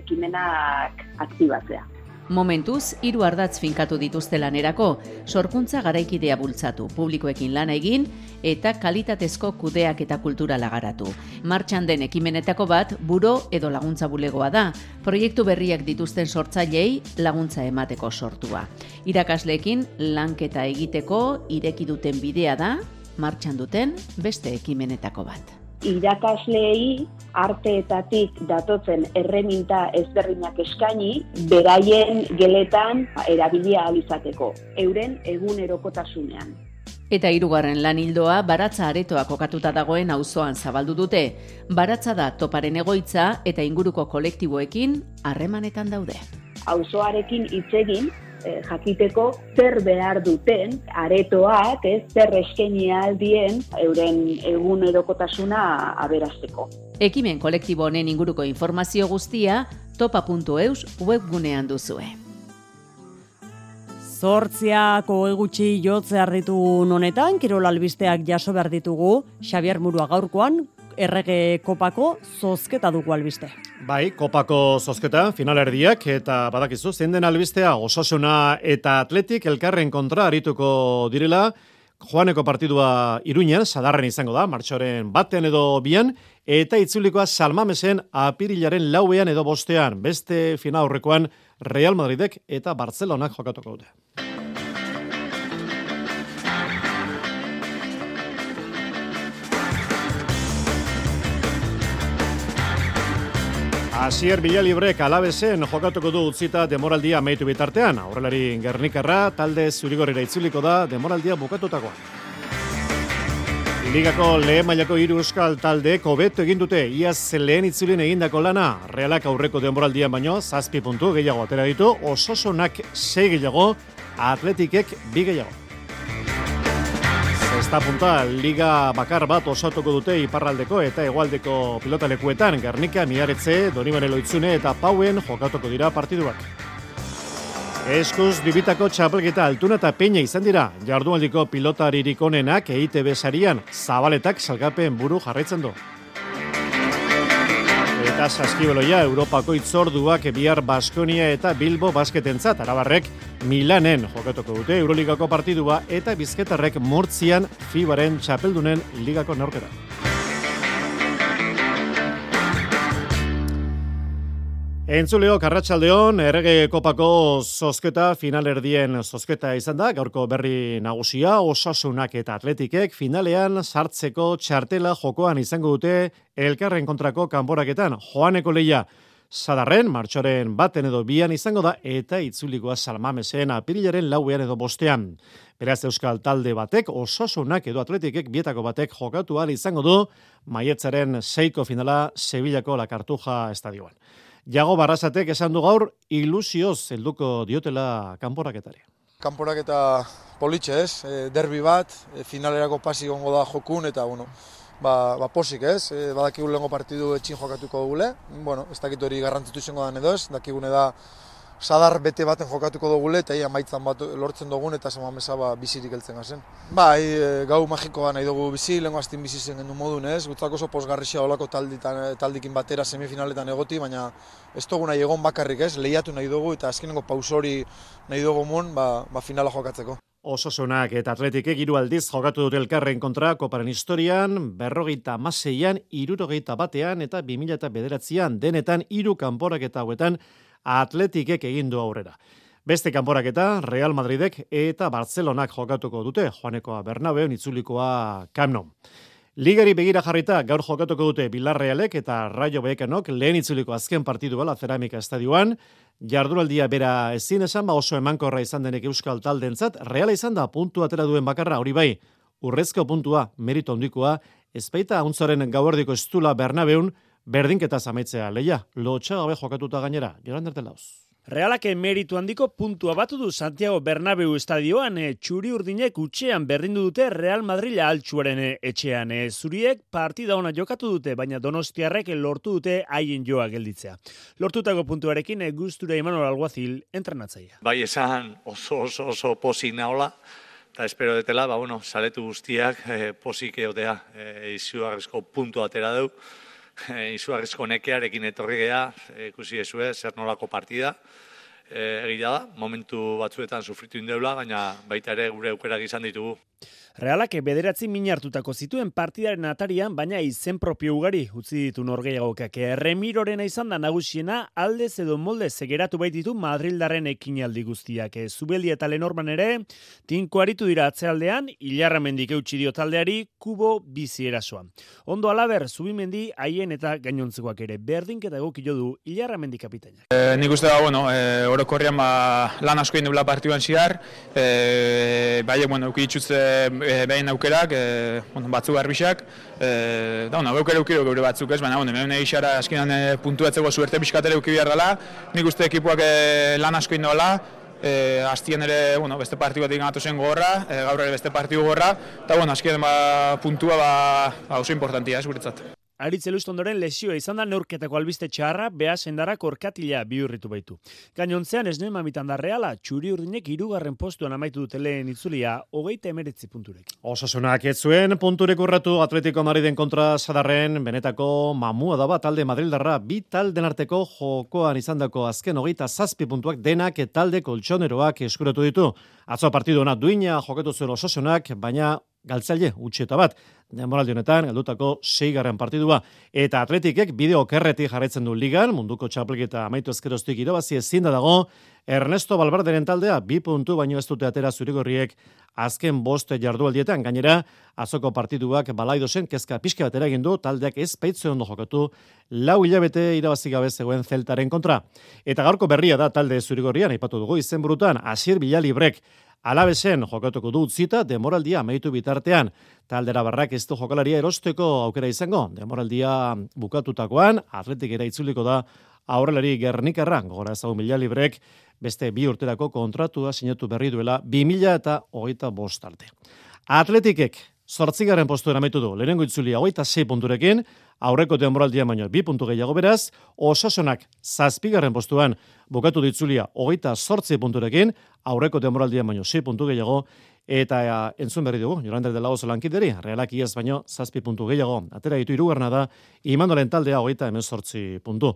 ekimenak 0.00 1.04
aktibatzea. 1.26 1.84
Momentuz, 2.28 2.94
hiru 3.00 3.22
ardatz 3.24 3.58
finkatu 3.62 3.96
dituzte 3.96 4.38
lanerako, 4.38 4.98
sorkuntza 5.26 5.80
garaikidea 5.82 6.36
bultzatu, 6.36 6.88
publikoekin 6.92 7.54
lana 7.56 7.72
egin 7.72 8.04
eta 8.44 8.74
kalitatezko 8.82 9.54
kudeak 9.60 10.02
eta 10.04 10.18
kultura 10.20 10.58
lagaratu. 10.60 11.08
Martxan 11.48 11.86
den 11.88 12.04
ekimenetako 12.04 12.66
bat, 12.68 12.94
buro 13.00 13.48
edo 13.50 13.70
laguntza 13.72 14.08
bulegoa 14.12 14.50
da, 14.52 14.66
proiektu 15.04 15.44
berriak 15.48 15.86
dituzten 15.88 16.26
sortzailei 16.28 17.00
laguntza 17.16 17.64
emateko 17.64 18.10
sortua. 18.10 18.66
Irakasleekin 19.08 19.86
lanketa 19.98 20.66
egiteko 20.68 21.22
ireki 21.48 21.88
duten 21.88 22.20
bidea 22.20 22.58
da, 22.60 22.74
martxan 23.16 23.56
duten 23.56 23.96
beste 24.20 24.52
ekimenetako 24.54 25.24
bat 25.24 25.57
irakasleei 25.86 27.06
arteetatik 27.38 28.40
datotzen 28.48 29.04
erreminta 29.14 29.88
ezberdinak 29.94 30.58
eskaini 30.58 31.10
beraien 31.50 32.24
geletan 32.38 33.06
erabilia 33.28 33.84
alizateko, 33.90 34.54
euren 34.76 35.18
egunerokotasunean. 35.24 36.56
Eta 37.08 37.30
hirugarren 37.32 37.78
lan 37.80 37.98
hildoa 37.98 38.42
baratza 38.44 38.88
aretoa 38.90 39.24
kokatuta 39.24 39.72
dagoen 39.72 40.10
auzoan 40.12 40.54
zabaldu 40.54 40.94
dute. 40.94 41.22
Baratza 41.72 42.14
da 42.14 42.30
toparen 42.36 42.76
egoitza 42.76 43.30
eta 43.48 43.64
inguruko 43.64 44.04
kolektiboekin 44.12 44.98
harremanetan 45.24 45.88
daude. 45.94 46.18
Auzoarekin 46.68 47.46
hitz 47.48 47.72
egin 47.72 48.10
e, 48.44 48.60
jakiteko 48.68 49.30
zer 49.56 49.80
behar 49.84 50.22
duten 50.24 50.78
aretoak, 50.94 51.84
ez, 51.84 52.02
zer 52.12 52.34
eskaini 52.42 52.90
aldien 52.92 53.62
euren 53.82 54.22
egun 54.46 54.86
erokotasuna 54.88 55.64
aberasteko. 56.04 56.68
Ekimen 57.00 57.38
kolektibo 57.38 57.86
honen 57.86 58.08
inguruko 58.08 58.46
informazio 58.46 59.08
guztia 59.08 59.64
topa.eus 59.98 60.86
webgunean 61.00 61.68
duzue. 61.70 62.06
Zortziako 64.18 65.20
egutxi 65.28 65.76
jotze 65.82 66.18
arditu 66.18 66.56
honetan, 66.90 67.38
kirol 67.38 67.68
albisteak 67.68 68.24
jaso 68.26 68.52
behar 68.52 68.66
ditugu, 68.72 69.22
Xavier 69.38 69.78
Murua 69.78 70.08
gaurkoan, 70.10 70.64
errege 70.98 71.60
kopako 71.64 72.16
zozketa 72.40 72.90
dugu 72.94 73.14
albiste. 73.14 73.48
Bai, 73.86 74.10
kopako 74.18 74.78
zozketa, 74.82 75.30
finalerdiak, 75.32 76.06
eta 76.18 76.48
badakizu, 76.54 76.92
zein 76.92 77.14
den 77.14 77.24
albistea, 77.24 77.76
osasuna 77.76 78.58
eta 78.62 78.98
atletik 79.04 79.46
elkarren 79.46 79.90
kontra 79.94 80.26
arituko 80.26 80.70
direla, 81.12 81.48
Joaneko 81.98 82.44
partidua 82.46 83.18
iruñan, 83.26 83.64
sadarren 83.66 84.06
izango 84.06 84.30
da, 84.36 84.44
martxoren 84.46 85.10
batean 85.14 85.48
edo 85.48 85.80
bian, 85.82 86.12
eta 86.46 86.78
itzulikoa 86.78 87.26
salmamesen 87.26 88.04
apirilaren 88.12 88.92
lauean 88.92 89.28
edo 89.34 89.42
bostean, 89.42 89.98
beste 90.02 90.56
fina 90.62 90.86
horrekoan 90.86 91.26
Real 91.74 91.98
Madridek 91.98 92.38
eta 92.46 92.78
Barcelonak 92.78 93.34
jokatuko 93.34 93.74
dute. 93.74 94.27
Asier 103.98 104.38
Bilalibrek 104.40 105.00
alabesen 105.02 105.64
jokatuko 105.66 106.12
du 106.14 106.20
utzita 106.28 106.68
demoraldia 106.70 107.18
meitu 107.20 107.48
bitartean. 107.48 107.98
Aurrelari 107.98 108.60
Gernikarra 108.62 109.32
talde 109.34 109.64
zurigorrera 109.72 110.22
itzuliko 110.22 110.62
da 110.62 110.86
demoraldia 110.86 111.34
bukatutakoa. 111.36 111.90
Ligako 113.90 114.30
lehen 114.38 114.66
mailako 114.70 115.00
hiru 115.02 115.18
euskal 115.18 115.58
talde 115.58 115.98
kobeto 115.98 116.46
egin 116.46 116.62
dute 116.62 116.86
iaz 116.86 117.34
lehen 117.42 117.66
itzulin 117.66 118.06
egindako 118.06 118.44
lana. 118.46 118.68
Realak 118.94 119.26
aurreko 119.26 119.58
demoraldian 119.66 120.14
baino 120.14 120.40
zazpi 120.40 120.80
puntu 120.80 121.12
gehiago 121.18 121.42
atera 121.42 121.66
ditu, 121.66 121.96
ososonak 122.02 122.84
sei 122.94 123.32
gehiago, 123.34 123.72
atletikek 124.16 124.94
bi 125.14 125.26
gehiago. 125.32 125.67
Esta 127.58 127.80
punta, 127.80 128.24
liga 128.24 128.92
bakar 128.94 129.24
bat 129.26 129.46
osatuko 129.50 129.90
dute 129.96 130.14
iparraldeko 130.22 130.78
eta 130.78 131.02
egualdeko 131.08 131.80
pilotalekuetan, 131.82 132.60
Gernika, 132.62 133.02
Miaretze, 133.04 133.72
Donibane 133.74 134.06
Loitzune 134.08 134.52
eta 134.54 134.76
Pauen 134.78 135.18
jokatuko 135.26 135.66
dira 135.72 135.90
partiduak. 135.90 136.38
Eskuz 137.98 138.38
bibitako 138.46 138.86
txapelgeta 138.94 139.44
altuna 139.50 139.80
eta 139.82 139.90
peina 139.90 140.22
izan 140.22 140.46
dira, 140.46 140.68
jardualdiko 140.86 141.48
pilotaririk 141.50 142.22
onenak 142.22 142.70
EITB 142.70 143.14
sarian, 143.16 143.64
zabaletak 143.74 144.38
salgapen 144.38 144.94
buru 144.96 145.18
jarraitzen 145.26 145.66
du. 145.66 145.74
Eta 148.18 148.26
saskibeloia 148.34 149.04
Europako 149.06 149.54
itzorduak 149.54 150.24
bihar 150.34 150.58
Baskonia 150.66 151.28
eta 151.30 151.52
Bilbo 151.54 151.92
basketentzat 151.94 152.58
arabarrek 152.64 153.06
Milanen 153.46 154.08
jokatuko 154.10 154.56
dute 154.58 154.80
Euroligako 154.82 155.28
partidua 155.30 155.84
eta 155.86 156.16
bizketarrek 156.18 156.80
Murtzian 156.82 157.46
Fibaren 157.70 158.18
txapeldunen 158.18 158.82
ligako 159.06 159.38
norkera. 159.38 159.70
Entzuleo 164.88 165.34
Karratxaldeon, 165.36 166.16
errege 166.24 166.70
kopako 166.72 167.42
zozketa, 167.44 168.14
finalerdien 168.16 168.96
zozketa 169.02 169.50
izan 169.52 169.76
da, 169.76 169.90
gaurko 169.92 170.22
berri 170.32 170.78
nagusia, 170.80 171.34
osasunak 171.44 172.14
eta 172.16 172.38
atletikek, 172.38 172.94
finalean 172.96 173.60
sartzeko 173.60 174.30
txartela 174.40 174.94
jokoan 174.96 175.36
izango 175.42 175.74
dute 175.74 176.08
elkarren 176.40 176.88
kontrako 176.88 177.26
kanboraketan, 177.28 177.98
joaneko 178.00 178.54
leia, 178.56 178.86
Zadarren, 179.28 179.90
martxoren 179.92 180.54
baten 180.56 180.88
edo 180.88 181.02
bian 181.04 181.34
izango 181.36 181.60
da, 181.60 181.74
eta 181.84 182.16
itzulikoa 182.24 182.78
salmamesen 182.80 183.52
apirilaren 183.52 184.08
lauean 184.08 184.40
edo 184.46 184.56
bostean. 184.56 185.04
Beraz 185.60 185.82
euskal 185.84 186.22
talde 186.24 186.54
batek, 186.56 186.88
osasunak 186.88 187.68
edo 187.68 187.82
atletikek 187.84 188.32
bietako 188.32 188.64
batek 188.64 188.96
jokatu 188.96 189.36
izango 189.52 189.82
du, 189.82 190.06
maietzaren 190.46 191.20
seiko 191.20 191.66
finala 191.66 192.10
Sevillako 192.16 192.78
lakartuja 192.78 193.50
estadioan. 193.50 193.92
Jago 194.48 194.78
Barrasatek 194.80 195.28
esan 195.34 195.52
du 195.52 195.60
gaur 195.60 195.82
ilusioz 196.08 196.94
helduko 196.94 197.44
diotela 197.44 198.16
kanporaketari. 198.22 198.80
Kanporaketa 199.20 199.80
politxe 200.40 200.78
ez, 200.86 200.92
e, 201.04 201.18
derbi 201.34 201.60
bat, 201.60 201.92
e, 202.16 202.24
finalerako 202.24 202.78
pasi 202.80 203.10
gongo 203.10 203.34
da 203.34 203.42
jokun 203.44 203.90
eta 203.90 204.06
bueno, 204.08 204.24
ba, 204.80 205.18
ba 205.20 205.28
posik 205.28 205.66
ez, 205.68 205.92
e, 205.92 206.14
badakigu 206.16 206.48
lehenko 206.48 206.70
partidu 206.72 207.10
etxin 207.18 207.36
jokatuko 207.36 207.82
dugule, 207.84 208.14
bueno, 208.46 208.64
ez 208.72 208.80
dakit 208.80 209.04
hori 209.04 209.20
garrantzitu 209.20 209.60
izango 209.60 209.84
da 209.84 210.00
edo 210.00 210.14
ez, 210.16 210.30
dakigune 210.32 210.72
da 210.72 210.86
sadar 211.60 211.98
bete 212.00 212.24
baten 212.24 212.46
jokatuko 212.46 212.88
dugule 212.92 213.18
eta 213.24 213.34
ia 213.34 213.48
maitzan 213.48 213.82
bat 213.84 214.00
lortzen 214.00 214.50
dugun 214.50 214.74
eta 214.74 214.90
zema 214.90 215.10
mesa 215.10 215.36
ba, 215.36 215.54
bizirik 215.56 215.92
heltzen 215.92 216.16
gazen. 216.16 216.42
Bai, 216.70 217.02
e, 217.02 217.44
gau 217.50 217.66
magikoa 217.66 218.12
nahi 218.12 218.24
dugu 218.24 218.50
bizi, 218.54 218.80
lehenko 218.80 218.98
astin 218.98 219.22
bizi 219.22 219.38
zen 219.38 219.58
gendu 219.58 219.74
modun 219.74 220.06
ez, 220.06 220.26
gutzak 220.28 220.52
oso 220.52 220.68
posgarrixia 220.68 221.22
olako 221.22 221.46
talditan, 221.46 222.16
taldikin 222.18 222.54
batera 222.54 222.84
semifinaletan 222.84 223.48
egoti, 223.48 223.78
baina 223.78 224.10
ez 224.54 224.66
dugu 224.66 224.86
nahi 224.86 225.02
egon 225.02 225.22
bakarrik 225.22 225.66
ez, 225.66 225.76
lehiatu 225.76 226.12
nahi 226.12 226.28
dugu 226.28 226.54
eta 226.54 226.68
azkenengo 226.68 227.02
pausori 227.02 227.64
nahi 228.08 228.22
dugu 228.22 228.44
mun, 228.44 228.74
ba, 228.74 229.04
ba 229.10 229.20
finala 229.20 229.50
jokatzeko. 229.50 229.98
Ososonak 230.28 230.92
eta 230.98 231.12
atletikek 231.14 231.56
hiru 231.62 231.76
aldiz 231.78 232.02
jokatu 232.10 232.42
dute 232.42 232.58
elkarren 232.58 232.98
kontra 233.00 233.36
koparen 233.38 233.68
historian, 233.70 234.34
berrogeita 234.58 235.14
maseian, 235.16 235.78
irurogeita 235.90 236.56
batean 236.58 237.02
eta 237.02 237.22
bimila 237.22 237.54
eta 237.54 237.70
bederatzean 237.70 238.40
denetan 238.42 238.82
hiru 238.90 239.14
kanporak 239.16 239.62
eta 239.70 239.86
hauetan 239.86 240.18
atletikek 240.64 241.44
egin 241.44 241.70
du 241.70 241.80
aurrera. 241.80 242.16
Beste 242.68 242.92
kanporaketa 242.92 243.60
Real 243.64 243.94
Madridek 243.96 244.42
eta 244.50 244.90
Barcelonak 244.92 245.54
jokatuko 245.56 246.02
dute, 246.04 246.30
joanekoa 246.40 246.82
Bernabeu, 246.82 247.30
itzulikoa 247.32 248.28
Camp 248.34 248.74
Ligari 249.38 249.70
begira 249.78 250.00
jarrita 250.02 250.40
gaur 250.42 250.64
jokatuko 250.66 251.12
dute 251.12 251.28
Bilarrealek 251.30 251.92
eta 252.00 252.14
Rayo 252.32 252.58
Vallecanoek 252.58 253.06
lehen 253.14 253.36
itzuliko 253.38 253.72
azken 253.72 254.02
partidu 254.02 254.36
bala 254.36 254.56
Ceramika 254.58 254.98
Estadioan. 254.98 255.52
Jarduraldia 256.00 256.66
bera 256.66 257.14
ezin 257.14 257.46
esan 257.46 257.64
ba 257.66 257.76
oso 257.78 257.94
emankorra 257.96 258.40
izan 258.42 258.66
denek 258.66 258.88
Euskal 258.90 259.20
taldentzat, 259.22 259.76
reala 259.86 260.10
izan 260.12 260.34
da 260.34 260.48
puntu 260.50 260.82
atera 260.82 261.06
duen 261.06 261.24
bakarra 261.24 261.60
hori 261.62 261.72
bai. 261.72 262.00
Urrezko 262.42 262.82
puntua, 262.84 263.28
merito 263.38 263.78
ondikoa, 263.78 264.16
ezpeita 264.54 265.04
untzaren 265.06 265.46
gauardiko 265.50 265.94
estula 265.94 266.34
Bernabeun, 266.34 266.90
berdinketa 267.26 267.80
zamaitzea 267.80 268.30
leia, 268.30 268.64
lotxa 268.74 269.16
gabe 269.16 269.36
jokatuta 269.36 269.80
gainera, 269.80 270.14
joran 270.24 270.44
dertelauz. 270.44 271.08
Realak 271.28 271.66
meritu 271.76 272.16
handiko 272.16 272.46
puntua 272.56 272.94
batu 272.94 273.18
du 273.20 273.30
Santiago 273.30 273.82
Bernabeu 273.84 274.32
estadioan, 274.34 274.96
e, 274.96 275.10
txuri 275.20 275.50
urdinek 275.52 275.98
utxean 276.00 276.46
berdindu 276.48 276.86
dute 276.86 277.10
Real 277.12 277.42
Madrila 277.44 277.90
altxuaren 277.92 278.40
eh, 278.40 278.54
etxean. 278.70 279.12
E, 279.12 279.28
zuriek 279.28 279.82
partida 279.92 280.38
ona 280.40 280.54
jokatu 280.56 280.94
dute, 280.94 281.12
baina 281.20 281.36
donostiarrek 281.38 282.08
lortu 282.16 282.56
dute 282.56 282.78
haien 282.88 283.28
joa 283.28 283.50
gelditzea. 283.52 283.98
Lortutako 284.40 284.86
puntuarekin 284.88 285.44
e, 285.44 285.50
guztura 285.52 286.00
Imanol 286.00 286.24
Alguazil 286.30 286.80
entrenatzaia. 286.96 287.60
Bai 287.60 287.82
esan 287.84 288.32
oso 288.48 288.86
oso 288.88 289.10
oso 289.12 289.36
posik 289.36 289.76
naola, 289.76 290.08
eta 290.72 290.88
espero 290.88 291.12
detela, 291.20 291.44
ba, 291.44 291.60
bueno, 291.60 291.82
saletu 291.84 292.24
guztiak 292.24 292.86
e, 292.88 293.12
posik 293.12 293.60
eotea, 293.68 293.98
e, 294.16 294.54
izugarrizko 294.56 295.26
puntu 295.28 295.60
atera 295.60 295.92
dugu. 296.00 296.16
izugarrizko 297.16 297.66
nekearekin 297.70 298.28
etorri 298.30 298.60
geha, 298.64 298.82
ikusi 299.28 299.62
ezue, 299.64 299.92
zer 299.94 300.16
nolako 300.16 300.48
partida. 300.50 300.94
E, 301.70 302.02
egia 302.14 302.30
da, 302.30 302.46
momentu 302.56 303.18
batzuetan 303.20 303.62
sufritu 303.62 303.98
indeula, 303.98 304.34
baina 304.34 304.74
baita 304.88 305.12
ere 305.16 305.28
gure 305.30 305.54
aukerak 305.54 305.84
izan 305.84 306.02
ditugu. 306.08 306.36
Realak 306.98 307.36
bederatzi 307.46 307.86
min 307.86 308.08
hartutako 308.10 308.50
zituen 308.50 308.88
partidaren 308.90 309.44
atarian, 309.46 309.94
baina 309.94 310.18
izen 310.18 310.56
propio 310.58 310.96
ugari 310.96 311.20
utzi 311.38 311.68
ditu 311.68 311.84
norgeiagokak. 311.86 312.56
Remirorena 312.80 313.44
izan 313.46 313.68
da 313.70 313.76
nagusiena 313.78 314.40
aldez 314.58 314.98
edo 315.04 315.14
molde 315.14 315.46
zegeratu 315.48 316.00
baititu 316.02 316.34
Madrildarren 316.34 317.06
ekinaldi 317.06 317.62
guztiak. 317.62 318.18
Zubeldi 318.26 318.72
eta 318.74 318.88
Lenorman 318.90 319.30
ere, 319.30 319.46
tinko 320.10 320.42
aritu 320.42 320.66
dira 320.66 320.88
atzealdean, 320.90 321.46
hilarra 321.60 322.00
mendik 322.02 322.34
eutxi 322.34 322.58
dio 322.58 322.72
taldeari, 322.74 323.28
kubo 323.38 323.76
bizi 323.78 324.26
erasoan. 324.26 324.72
Ondo 325.06 325.30
alaber, 325.30 325.68
zubimendi, 325.68 326.32
haien 326.36 326.74
eta 326.74 326.96
gainontzekoak 326.98 327.62
ere. 327.68 327.78
Berdinketa 327.78 328.42
egokio 328.42 328.74
du, 328.74 328.88
hilarra 329.06 329.38
mendik 329.38 329.62
kapitainak. 329.68 330.08
E, 330.10 330.34
nik 330.42 330.50
uste 330.50 330.66
da, 330.66 330.82
bueno, 330.82 331.06
e, 331.14 331.46
orokorrian 331.58 331.96
ba, 331.98 332.54
lan 332.62 332.78
asko 332.80 333.00
indubla 333.00 333.24
partioan 333.26 333.60
ziar, 333.60 333.98
e, 334.34 335.42
bai, 335.46 335.58
bueno, 335.66 335.90
ukitxutze 335.92 336.38
e, 336.38 336.96
behin 337.10 337.28
aukerak, 337.34 337.74
e, 337.74 338.22
bueno, 338.32 338.48
batzuk 338.52 338.78
garbisak, 338.78 339.24
e, 339.58 340.28
da, 340.30 340.38
bueno, 340.38 340.54
aukera 340.56 340.80
ukiro 340.80 341.04
gure 341.04 341.24
batzuk 341.24 341.52
ez, 341.52 341.60
baina, 341.60 341.76
bueno, 341.76 341.92
hemen 341.94 342.14
egixara 342.18 342.56
askinan 342.62 342.94
e, 342.94 343.00
puntuatzeko 343.22 343.72
zuerte 343.72 344.00
pixkatere 344.00 344.38
uki 344.38 344.54
behar 344.54 344.72
dela, 344.74 344.92
nik 345.34 345.50
uste 345.50 345.66
ekipuak 345.68 346.02
e, 346.04 346.12
lan 346.62 346.78
asko 346.78 346.96
indola, 346.98 347.32
e, 347.82 348.22
astien 348.28 348.62
ere, 348.66 348.96
bueno, 348.98 349.18
beste 349.18 349.38
partiu 349.40 349.66
bat 349.66 349.74
ingatu 349.74 350.00
zen 350.00 350.18
gorra, 350.18 350.64
e, 350.68 350.84
gaur 350.90 351.02
ere 351.02 351.16
beste 351.16 351.34
partiu 351.34 351.66
gorra, 351.66 351.94
eta, 352.24 352.38
bueno, 352.38 352.54
askien 352.54 352.80
ba, 352.80 352.94
puntua 353.42 353.76
ba, 353.76 353.90
ba, 354.48 354.62
oso 354.62 354.72
importantia, 354.72 355.18
ez 355.18 355.26
guretzat. 355.26 355.77
Aritze 355.98 356.30
ondoren 356.46 356.78
lesioa 356.78 357.16
izan 357.18 357.40
da 357.40 357.44
neurketako 357.44 357.96
albiste 357.98 358.28
txarra, 358.30 358.68
beha 358.70 358.92
sendarak 358.96 359.42
orkatila 359.44 360.04
bihurritu 360.06 360.48
baitu. 360.48 360.76
Gainontzean 361.16 361.66
esne 361.66 361.88
mamitan 361.90 362.28
da 362.30 362.36
reala, 362.38 362.70
txuri 362.76 363.10
urdinek 363.10 363.48
irugarren 363.50 363.96
postuan 363.98 364.32
amaitu 364.32 364.60
dute 364.62 364.78
lehen 364.78 365.08
itzulia, 365.10 365.56
hogeita 365.74 366.12
emeretzi 366.12 366.46
punturek. 366.46 366.94
Osasunak 367.02 367.66
ez 367.66 367.80
zuen 367.82 368.14
punturek 368.16 368.62
urratu 368.62 369.00
Atletico 369.02 369.42
Mariden 369.42 369.74
kontra 369.74 370.12
sadarren, 370.18 370.78
benetako 370.84 371.26
mamua 371.58 371.96
daba 371.98 372.20
talde 372.22 372.44
Madrildarra, 372.46 373.00
bi 373.02 373.24
talden 373.26 373.66
arteko 373.66 374.04
jokoan 374.12 374.78
izandako 374.78 375.26
azken 375.26 375.58
hogeita 375.58 375.88
zazpi 375.88 376.30
puntuak 376.30 376.62
denak 376.62 377.02
talde 377.10 377.42
koltsoneroak 377.42 378.22
eskuratu 378.28 378.62
ditu. 378.62 378.92
Atzo 379.26 379.50
partidu 379.50 379.82
ona 379.82 379.96
duina 379.98 380.38
joketu 380.46 380.72
zuen 380.72 380.94
osasunak, 380.94 381.56
baina 381.58 381.96
galtzaile 382.28 382.74
utxeta 382.76 383.16
bat. 383.18 383.34
Denboraldi 383.68 384.14
honetan, 384.14 384.46
galdutako 384.48 384.94
seigarren 385.04 385.58
partidua. 385.60 385.98
Eta 386.32 386.62
atletikek 386.64 387.12
bideo 387.16 387.42
kerreti 387.48 387.88
jarraitzen 387.88 388.24
du 388.24 388.36
ligan, 388.36 388.72
munduko 388.76 389.08
txapelketa 389.08 389.66
amaitu 389.66 389.92
ezkeroztik 389.92 390.38
irabazi 390.40 390.78
ezin 390.80 391.04
da 391.04 391.12
dago, 391.12 391.42
Ernesto 391.88 392.36
Balbarderen 392.36 392.84
taldea, 392.84 393.14
bi 393.24 393.38
puntu 393.40 393.78
baino 393.78 393.96
ez 393.96 394.04
dute 394.04 394.26
atera 394.28 394.50
zurigorriek 394.52 395.14
azken 395.56 396.02
boste 396.04 396.36
jardualdietan. 396.40 397.02
Gainera, 397.02 397.38
azoko 397.80 398.10
partiduak 398.12 398.68
balaido 398.76 399.08
zen, 399.08 399.26
kezka 399.26 399.58
pixka 399.58 399.88
bat 399.88 399.96
egin 400.04 400.22
du, 400.22 400.36
taldeak 400.36 400.76
ez 400.76 400.90
peitze 400.96 401.30
ondo 401.30 401.46
jokatu, 401.48 401.86
lau 402.30 402.58
hilabete 402.64 403.14
irabazi 403.16 403.50
gabe 403.50 403.70
zegoen 403.70 404.04
zeltaren 404.04 404.52
kontra. 404.52 404.82
Eta 405.24 405.46
gaurko 405.48 405.66
berria 405.66 405.96
da 405.96 406.10
talde 406.10 406.40
zurigorrian, 406.40 406.92
ipatu 406.92 407.18
dugu 407.24 407.38
izen 407.40 407.64
brutan, 407.64 407.96
Asier 408.04 408.38
Bilalibrek, 408.38 409.00
Alabesen 409.42 410.02
jokatuko 410.10 410.50
du 410.50 410.64
utzita 410.66 411.04
demoraldia 411.06 411.60
amaitu 411.60 411.92
bitartean. 411.94 412.50
Taldera 412.88 413.22
barrak 413.22 413.52
ez 413.52 413.66
du 413.68 413.76
jokalaria 413.76 414.18
erosteko 414.18 414.64
aukera 414.88 415.08
izango. 415.08 415.46
Demoraldia 415.54 416.34
bukatutakoan, 416.56 417.40
atletik 417.52 417.92
ere 417.94 418.08
itzuliko 418.08 418.42
da 418.42 418.62
aurrelari 419.06 419.56
gernikarra, 419.58 420.20
gora 420.28 420.52
ezagun 420.52 420.82
mila 420.82 420.98
librek, 420.98 421.38
beste 421.80 422.10
bi 422.12 422.26
urterako 422.28 422.68
kontratua 422.74 423.32
sinatu 423.32 423.68
berri 423.68 423.92
duela 423.94 424.18
2000 424.24 424.74
eta 424.74 424.98
hogeita 425.12 425.50
bost 425.50 425.84
arte. 425.84 426.10
Atletikek, 426.68 427.38
sortzigaren 427.64 428.26
postu 428.26 428.50
amaitu 428.50 428.80
du, 428.80 428.94
lehenengo 428.96 429.24
itzulia 429.24 429.60
hogeita 429.60 429.84
sei 429.84 430.04
punturekin, 430.04 430.64
aurreko 431.00 431.38
denboraldia 431.38 431.84
baino 431.84 432.08
bi 432.08 432.22
puntu 432.22 432.46
gehiago 432.46 432.74
beraz, 432.74 433.10
osasonak 433.36 434.04
zazpigarren 434.22 434.92
postuan 434.92 435.36
bukatu 435.70 436.02
ditzulia 436.02 436.48
hogeita 436.54 436.94
sortzi 436.96 437.38
punturekin, 437.38 437.92
aurreko 438.24 438.60
denboraldia 438.60 439.04
baino 439.04 439.24
sei 439.24 439.42
puntu 439.42 439.66
gehiago, 439.66 440.04
eta 440.48 440.82
ja, 440.84 440.98
entzun 441.20 441.44
berri 441.44 441.60
dugu, 441.60 441.82
Jolander 441.84 442.12
de 442.12 442.20
Laoz 442.20 442.42
lankideri, 442.48 442.94
realak 443.04 443.32
iaz 443.36 443.52
baino 443.54 443.82
zazpi 443.86 444.22
puntu 444.24 444.46
gehiago, 444.48 444.82
atera 444.96 445.20
ditu 445.20 445.36
irugarna 445.36 445.68
da, 445.70 445.84
imandoren 446.24 446.70
taldea 446.72 447.02
hogeita 447.02 447.28
hemen 447.28 447.42
sortzi 447.42 448.00
puntu. 448.04 448.34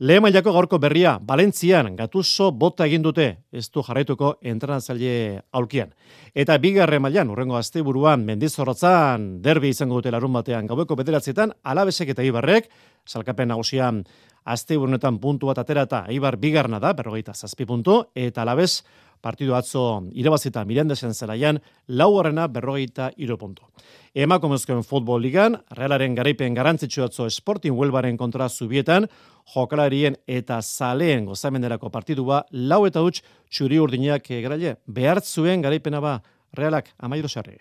Lehen 0.00 0.22
mailako 0.24 0.54
gaurko 0.54 0.78
berria, 0.80 1.18
Balentzian, 1.20 1.90
gatuso 1.96 2.48
bota 2.56 2.86
egin 2.88 3.02
dute, 3.04 3.26
ez 3.52 3.66
du 3.70 3.82
jarraituko 3.84 4.38
entrenatzaile 4.40 5.42
aulkian. 5.52 5.92
Eta 6.34 6.56
bigarren 6.58 7.02
mailan, 7.04 7.30
urrengo 7.30 7.58
asteburuan 7.58 8.24
mendizorrotzan, 8.24 9.42
derbi 9.44 9.68
izango 9.68 10.00
dute 10.00 10.10
larun 10.10 10.32
batean, 10.32 10.66
gaueko 10.66 10.96
bederatzietan, 10.96 11.52
alabesek 11.62 12.14
eta 12.14 12.24
ibarrek, 12.24 12.70
salkapen 13.04 13.52
nagusian, 13.52 14.02
asteburunetan 14.48 15.20
puntu 15.20 15.52
bat 15.52 15.60
atera 15.60 15.84
eta 15.84 16.06
ibar 16.10 16.38
bigarna 16.40 16.80
da, 16.80 16.94
berrogeita 16.96 17.34
zazpi 17.34 17.68
puntu, 17.68 18.00
eta 18.14 18.42
alabez, 18.42 18.82
partidu 19.22 19.54
atzo 19.54 20.02
irabazita 20.12 20.64
mirandesen 20.66 21.14
zelaian, 21.14 21.60
lauarrena 21.86 22.48
berrogeita 22.48 23.10
iro 23.16 23.38
puntu. 23.38 23.64
Emakumezkoen 24.12 24.82
futbol 24.84 25.22
ligan, 25.22 25.56
realaren 25.78 26.14
garaipen 26.14 26.54
garantzitsu 26.54 27.06
atzo 27.06 27.28
Sporting 27.30 27.72
Huelbaren 27.72 28.18
kontra 28.20 28.48
zubietan, 28.48 29.06
jokalarien 29.54 30.18
eta 30.26 30.60
zaleen 30.60 31.24
gozamenderako 31.26 31.90
partidua, 31.90 32.44
lau 32.50 32.84
eta 32.86 33.00
huts 33.00 33.22
txuri 33.48 33.78
urdinak 33.80 34.28
garaile, 34.28 34.76
behart 34.86 35.24
zuen 35.24 35.62
garaipena 35.62 36.00
ba, 36.00 36.18
realak 36.52 36.92
amairu 36.98 37.28
sarri. 37.28 37.56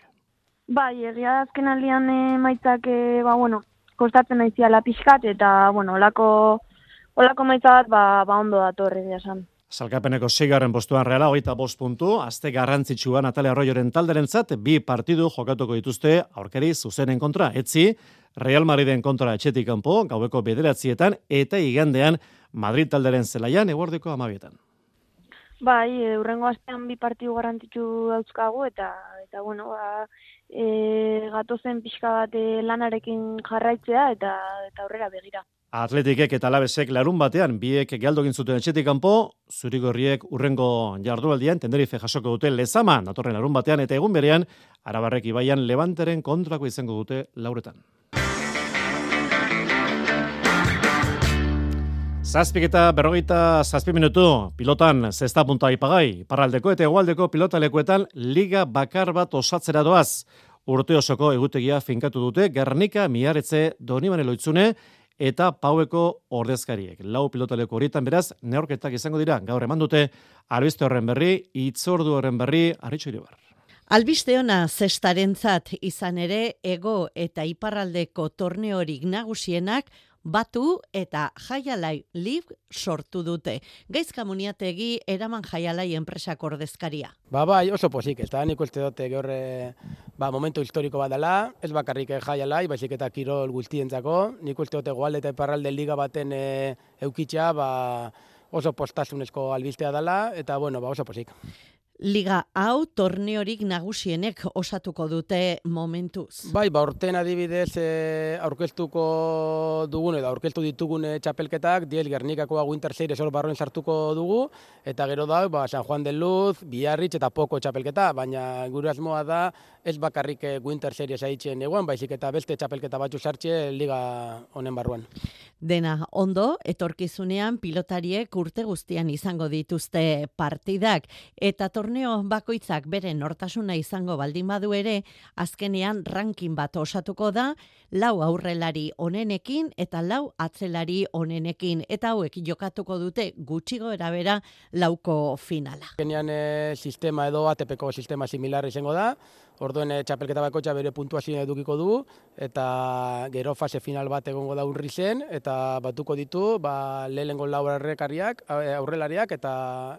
Bai, 0.71 1.03
egia 1.03 1.41
azken 1.41 1.67
aldean 1.67 2.09
e, 2.09 2.19
maitzak, 2.39 2.87
e, 2.87 3.21
ba, 3.23 3.35
bueno, 3.35 3.61
kostatzen 3.99 4.39
naizia 4.39 4.69
la 4.69 4.81
pixkat, 4.81 5.25
eta, 5.33 5.69
bueno, 5.75 5.97
olako, 5.99 6.27
olako 7.15 7.47
maitzat, 7.47 7.89
ba, 7.91 8.23
ba 8.27 8.37
ondo 8.39 8.61
datorri, 8.61 9.03
esan. 9.17 9.45
Salkapeneko 9.71 10.27
seigarren 10.27 10.73
postuan 10.75 11.05
reala, 11.07 11.29
hogeita 11.31 11.53
bost 11.55 11.77
puntu, 11.79 12.17
azte 12.19 12.49
garrantzitsua 12.51 13.21
Natalia 13.23 13.53
Arroyoren 13.53 13.91
talderen 13.95 14.25
zat, 14.27 14.51
bi 14.59 14.81
partidu 14.83 15.29
jokatuko 15.31 15.77
dituzte 15.77 16.17
aurkeri 16.35 16.73
zuzenen 16.75 17.19
kontra. 17.19 17.47
Etzi, 17.55 17.85
Real 18.43 18.67
Madriden 18.67 19.01
kontra 19.01 19.37
etxetik 19.37 19.69
kanpo, 19.69 20.01
gaueko 20.11 20.41
bederatzietan, 20.43 21.15
eta 21.29 21.59
igandean 21.63 22.19
Madrid 22.51 22.91
talderen 22.91 23.23
zelaian, 23.23 23.71
eguardeko 23.71 24.11
amabietan. 24.11 24.59
Bai, 25.63 26.17
urrengo 26.17 26.49
astean 26.49 26.83
bi 26.89 26.99
partidu 26.99 27.37
garrantzitsu 27.39 27.85
dauzkagu, 28.11 28.65
eta, 28.67 28.91
eta 29.23 29.43
bueno, 29.45 29.71
ba, 29.71 30.03
e, 30.51 31.29
gatozen 31.31 31.81
pixka 31.81 32.11
bat 32.11 32.35
e, 32.35 32.61
lanarekin 32.61 33.39
jarraitzea, 33.47 34.11
eta, 34.17 34.35
eta 34.67 34.85
aurrera 34.85 35.09
begira. 35.09 35.43
Atletikek 35.71 36.33
eta 36.35 36.49
labesek 36.51 36.89
larun 36.91 37.15
batean 37.19 37.53
biek 37.59 37.93
galdogin 38.01 38.33
zuten 38.35 38.57
etxetik 38.59 38.83
kanpo, 38.83 39.13
zurigorriek 39.47 40.25
urrengo 40.27 40.97
jardualdian 41.05 41.63
tenderife 41.63 41.99
jasoko 42.01 42.35
dute 42.35 42.51
lezama, 42.51 42.97
datorren 43.05 43.37
larun 43.39 43.55
batean 43.55 43.79
eta 43.79 43.95
egun 43.95 44.11
berean, 44.11 44.43
arabarrek 44.83 45.31
ibaian 45.31 45.63
levanteren 45.67 46.21
kontrako 46.21 46.67
izango 46.67 46.99
dute 46.99 47.23
lauretan. 47.35 47.79
Zazpik 52.31 52.63
eta 52.63 52.85
berrogeita 52.95 53.37
zazpi 53.67 53.91
minutu 53.91 54.21
pilotan 54.55 55.09
zesta 55.11 55.43
punta 55.43 55.67
ipagai, 55.73 56.23
parraldeko 56.23 56.71
eta 56.71 56.85
egualdeko 56.85 57.25
pilotalekuetan 57.27 58.05
liga 58.15 58.61
bakar 58.63 59.09
bat 59.11 59.33
osatzera 59.35 59.81
doaz. 59.83 60.23
Urte 60.63 60.95
osoko 60.95 61.33
egutegia 61.35 61.81
finkatu 61.83 62.21
dute, 62.23 62.45
Gernika, 62.55 63.09
Miaretze, 63.11 63.73
Donibane 63.79 64.23
Loitzune, 64.23 64.69
eta 65.19 65.49
paueko 65.51 66.05
ordezkariek. 66.29 67.01
Lau 67.03 67.25
pilotaleko 67.33 67.75
horietan 67.75 68.07
beraz, 68.07 68.29
neorketak 68.41 68.95
izango 68.95 69.19
dira, 69.19 69.41
gaur 69.43 69.67
eman 69.67 69.83
dute, 69.83 70.05
albiste 70.47 70.87
horren 70.87 71.11
berri, 71.11 71.33
itzordu 71.51 72.15
horren 72.15 72.39
berri, 72.39 72.69
arritxo 72.79 73.11
iribar. 73.11 73.35
Albiste 73.91 74.37
ona 74.39 74.69
zestarentzat 74.69 75.73
izan 75.81 76.15
ere, 76.23 76.53
ego 76.63 77.09
eta 77.11 77.43
iparraldeko 77.43 78.29
torneorik 78.39 79.03
nagusienak, 79.03 79.91
batu 80.23 80.79
eta 80.93 81.29
jaialai 81.47 82.03
lib 82.13 82.51
sortu 82.71 83.23
dute. 83.23 83.59
Gaizka 83.89 84.25
muniategi 84.25 84.99
eraman 85.07 85.43
jaialai 85.45 85.93
enpresak 85.97 86.43
ordezkaria. 86.43 87.11
Ba 87.31 87.45
bai, 87.45 87.71
oso 87.71 87.89
posik, 87.89 88.19
ez 88.19 88.29
da, 88.29 88.43
nik 88.45 88.61
uste 88.61 88.81
dute 88.81 89.09
gaur 89.09 89.27
eh, 89.33 89.73
ba, 90.17 90.31
momentu 90.31 90.61
historiko 90.61 91.01
bat 91.01 91.11
dela, 91.11 91.51
ez 91.61 91.71
bakarrik 91.73 92.13
jaialai, 92.21 92.67
baizik 92.67 92.93
eta 92.97 93.09
kirol 93.09 93.51
guztientzako, 93.51 94.17
nik 94.45 94.59
uste 94.59 94.77
dute 94.77 94.93
goalde 94.95 95.23
eta 95.23 95.33
iparralde 95.33 95.71
liga 95.73 95.97
baten 95.97 96.33
e, 96.35 96.45
eukitza, 97.01 97.51
ba, 97.57 97.69
oso 98.51 98.73
postasunezko 98.75 99.51
albistea 99.55 99.91
dela, 99.95 100.31
eta 100.35 100.57
bueno, 100.57 100.81
ba, 100.81 100.91
oso 100.93 101.05
posik. 101.07 101.31
Liga 102.01 102.47
hau 102.57 102.87
torneorik 102.97 103.59
nagusienek 103.61 104.39
osatuko 104.57 105.05
dute 105.05 105.59
momentuz. 105.69 106.47
Bai, 106.49 106.71
ba, 106.73 106.81
orten 106.81 107.13
adibidez 107.19 107.75
e, 107.77 108.39
aurkeztuko 108.41 109.03
dugun 109.85 110.17
edo 110.17 110.31
aurkeztu 110.31 110.63
ditugun 110.65 111.05
e, 111.05 111.11
txapelketak, 111.21 111.85
diel 111.91 112.09
Gernikakoa 112.09 112.63
Winter 112.65 112.95
Series 112.97 113.21
hor 113.21 113.29
barroen 113.29 113.53
sartuko 113.53 114.15
dugu, 114.17 114.39
eta 114.81 115.05
gero 115.11 115.27
da, 115.29 115.43
ba, 115.45 115.67
San 115.69 115.85
Juan 115.85 116.01
de 116.01 116.15
Luz, 116.15 116.63
Biarritz 116.65 117.19
eta 117.19 117.29
Poko 117.29 117.59
txapelketa, 117.61 118.07
baina 118.17 118.65
gure 118.73 118.89
asmoa 118.89 119.21
da 119.21 119.43
ez 119.85 119.99
bakarrik 120.01 120.41
Winter 120.65 120.97
Series 120.97 121.21
haitzen 121.21 121.61
eguan, 121.61 121.85
baizik 121.85 122.17
eta 122.17 122.33
beste 122.33 122.57
txapelketa 122.57 122.97
batzu 122.97 123.21
sartxe 123.21 123.69
liga 123.77 124.01
honen 124.57 124.73
barruan. 124.73 125.05
Dena, 125.61 126.07
ondo, 126.17 126.55
etorkizunean 126.65 127.59
pilotariek 127.61 128.35
urte 128.41 128.65
guztian 128.65 129.11
izango 129.13 129.45
dituzte 129.49 130.25
partidak, 130.35 131.05
eta 131.37 131.69
torneo 131.91 132.23
bakoitzak 132.23 132.85
bere 132.87 133.11
nortasuna 133.13 133.75
izango 133.75 134.15
baldin 134.15 134.47
badu 134.47 134.71
ere, 134.71 135.01
azkenean 135.35 136.05
ranking 136.07 136.55
bat 136.55 136.77
osatuko 136.79 137.31
da, 137.35 137.49
lau 137.91 138.21
aurrelari 138.23 138.85
onenekin 138.97 139.73
eta 139.75 139.99
lau 140.01 140.31
atzelari 140.39 141.03
onenekin, 141.11 141.83
eta 141.89 142.13
hauek 142.13 142.37
jokatuko 142.47 142.95
dute 142.97 143.33
gutxigo 143.35 143.91
erabera 143.91 144.37
lauko 144.71 145.35
finala. 145.35 145.91
Azkenean 145.91 146.31
e, 146.31 146.39
sistema 146.77 147.27
edo 147.27 147.43
ATPko 147.51 147.91
sistema 147.91 148.27
similar 148.27 148.65
izango 148.71 148.95
da, 148.95 149.11
Orduen 149.61 149.91
e, 149.93 149.99
txapelketa 150.01 150.41
bakotxa 150.41 150.73
bere 150.73 150.89
puntuazio 150.95 151.41
edukiko 151.45 151.75
du 151.77 151.89
eta 152.41 153.27
gero 153.33 153.53
fase 153.53 153.79
final 153.83 154.09
bat 154.09 154.25
egongo 154.31 154.55
da 154.57 154.65
urri 154.65 154.89
zen 154.89 155.21
eta 155.29 155.79
batuko 155.85 156.15
ditu 156.17 156.57
ba 156.59 157.07
lehengo 157.09 157.45
lau 157.45 157.67
errekarriak 157.69 158.41
aurrelariak 158.49 159.35
eta 159.37 159.51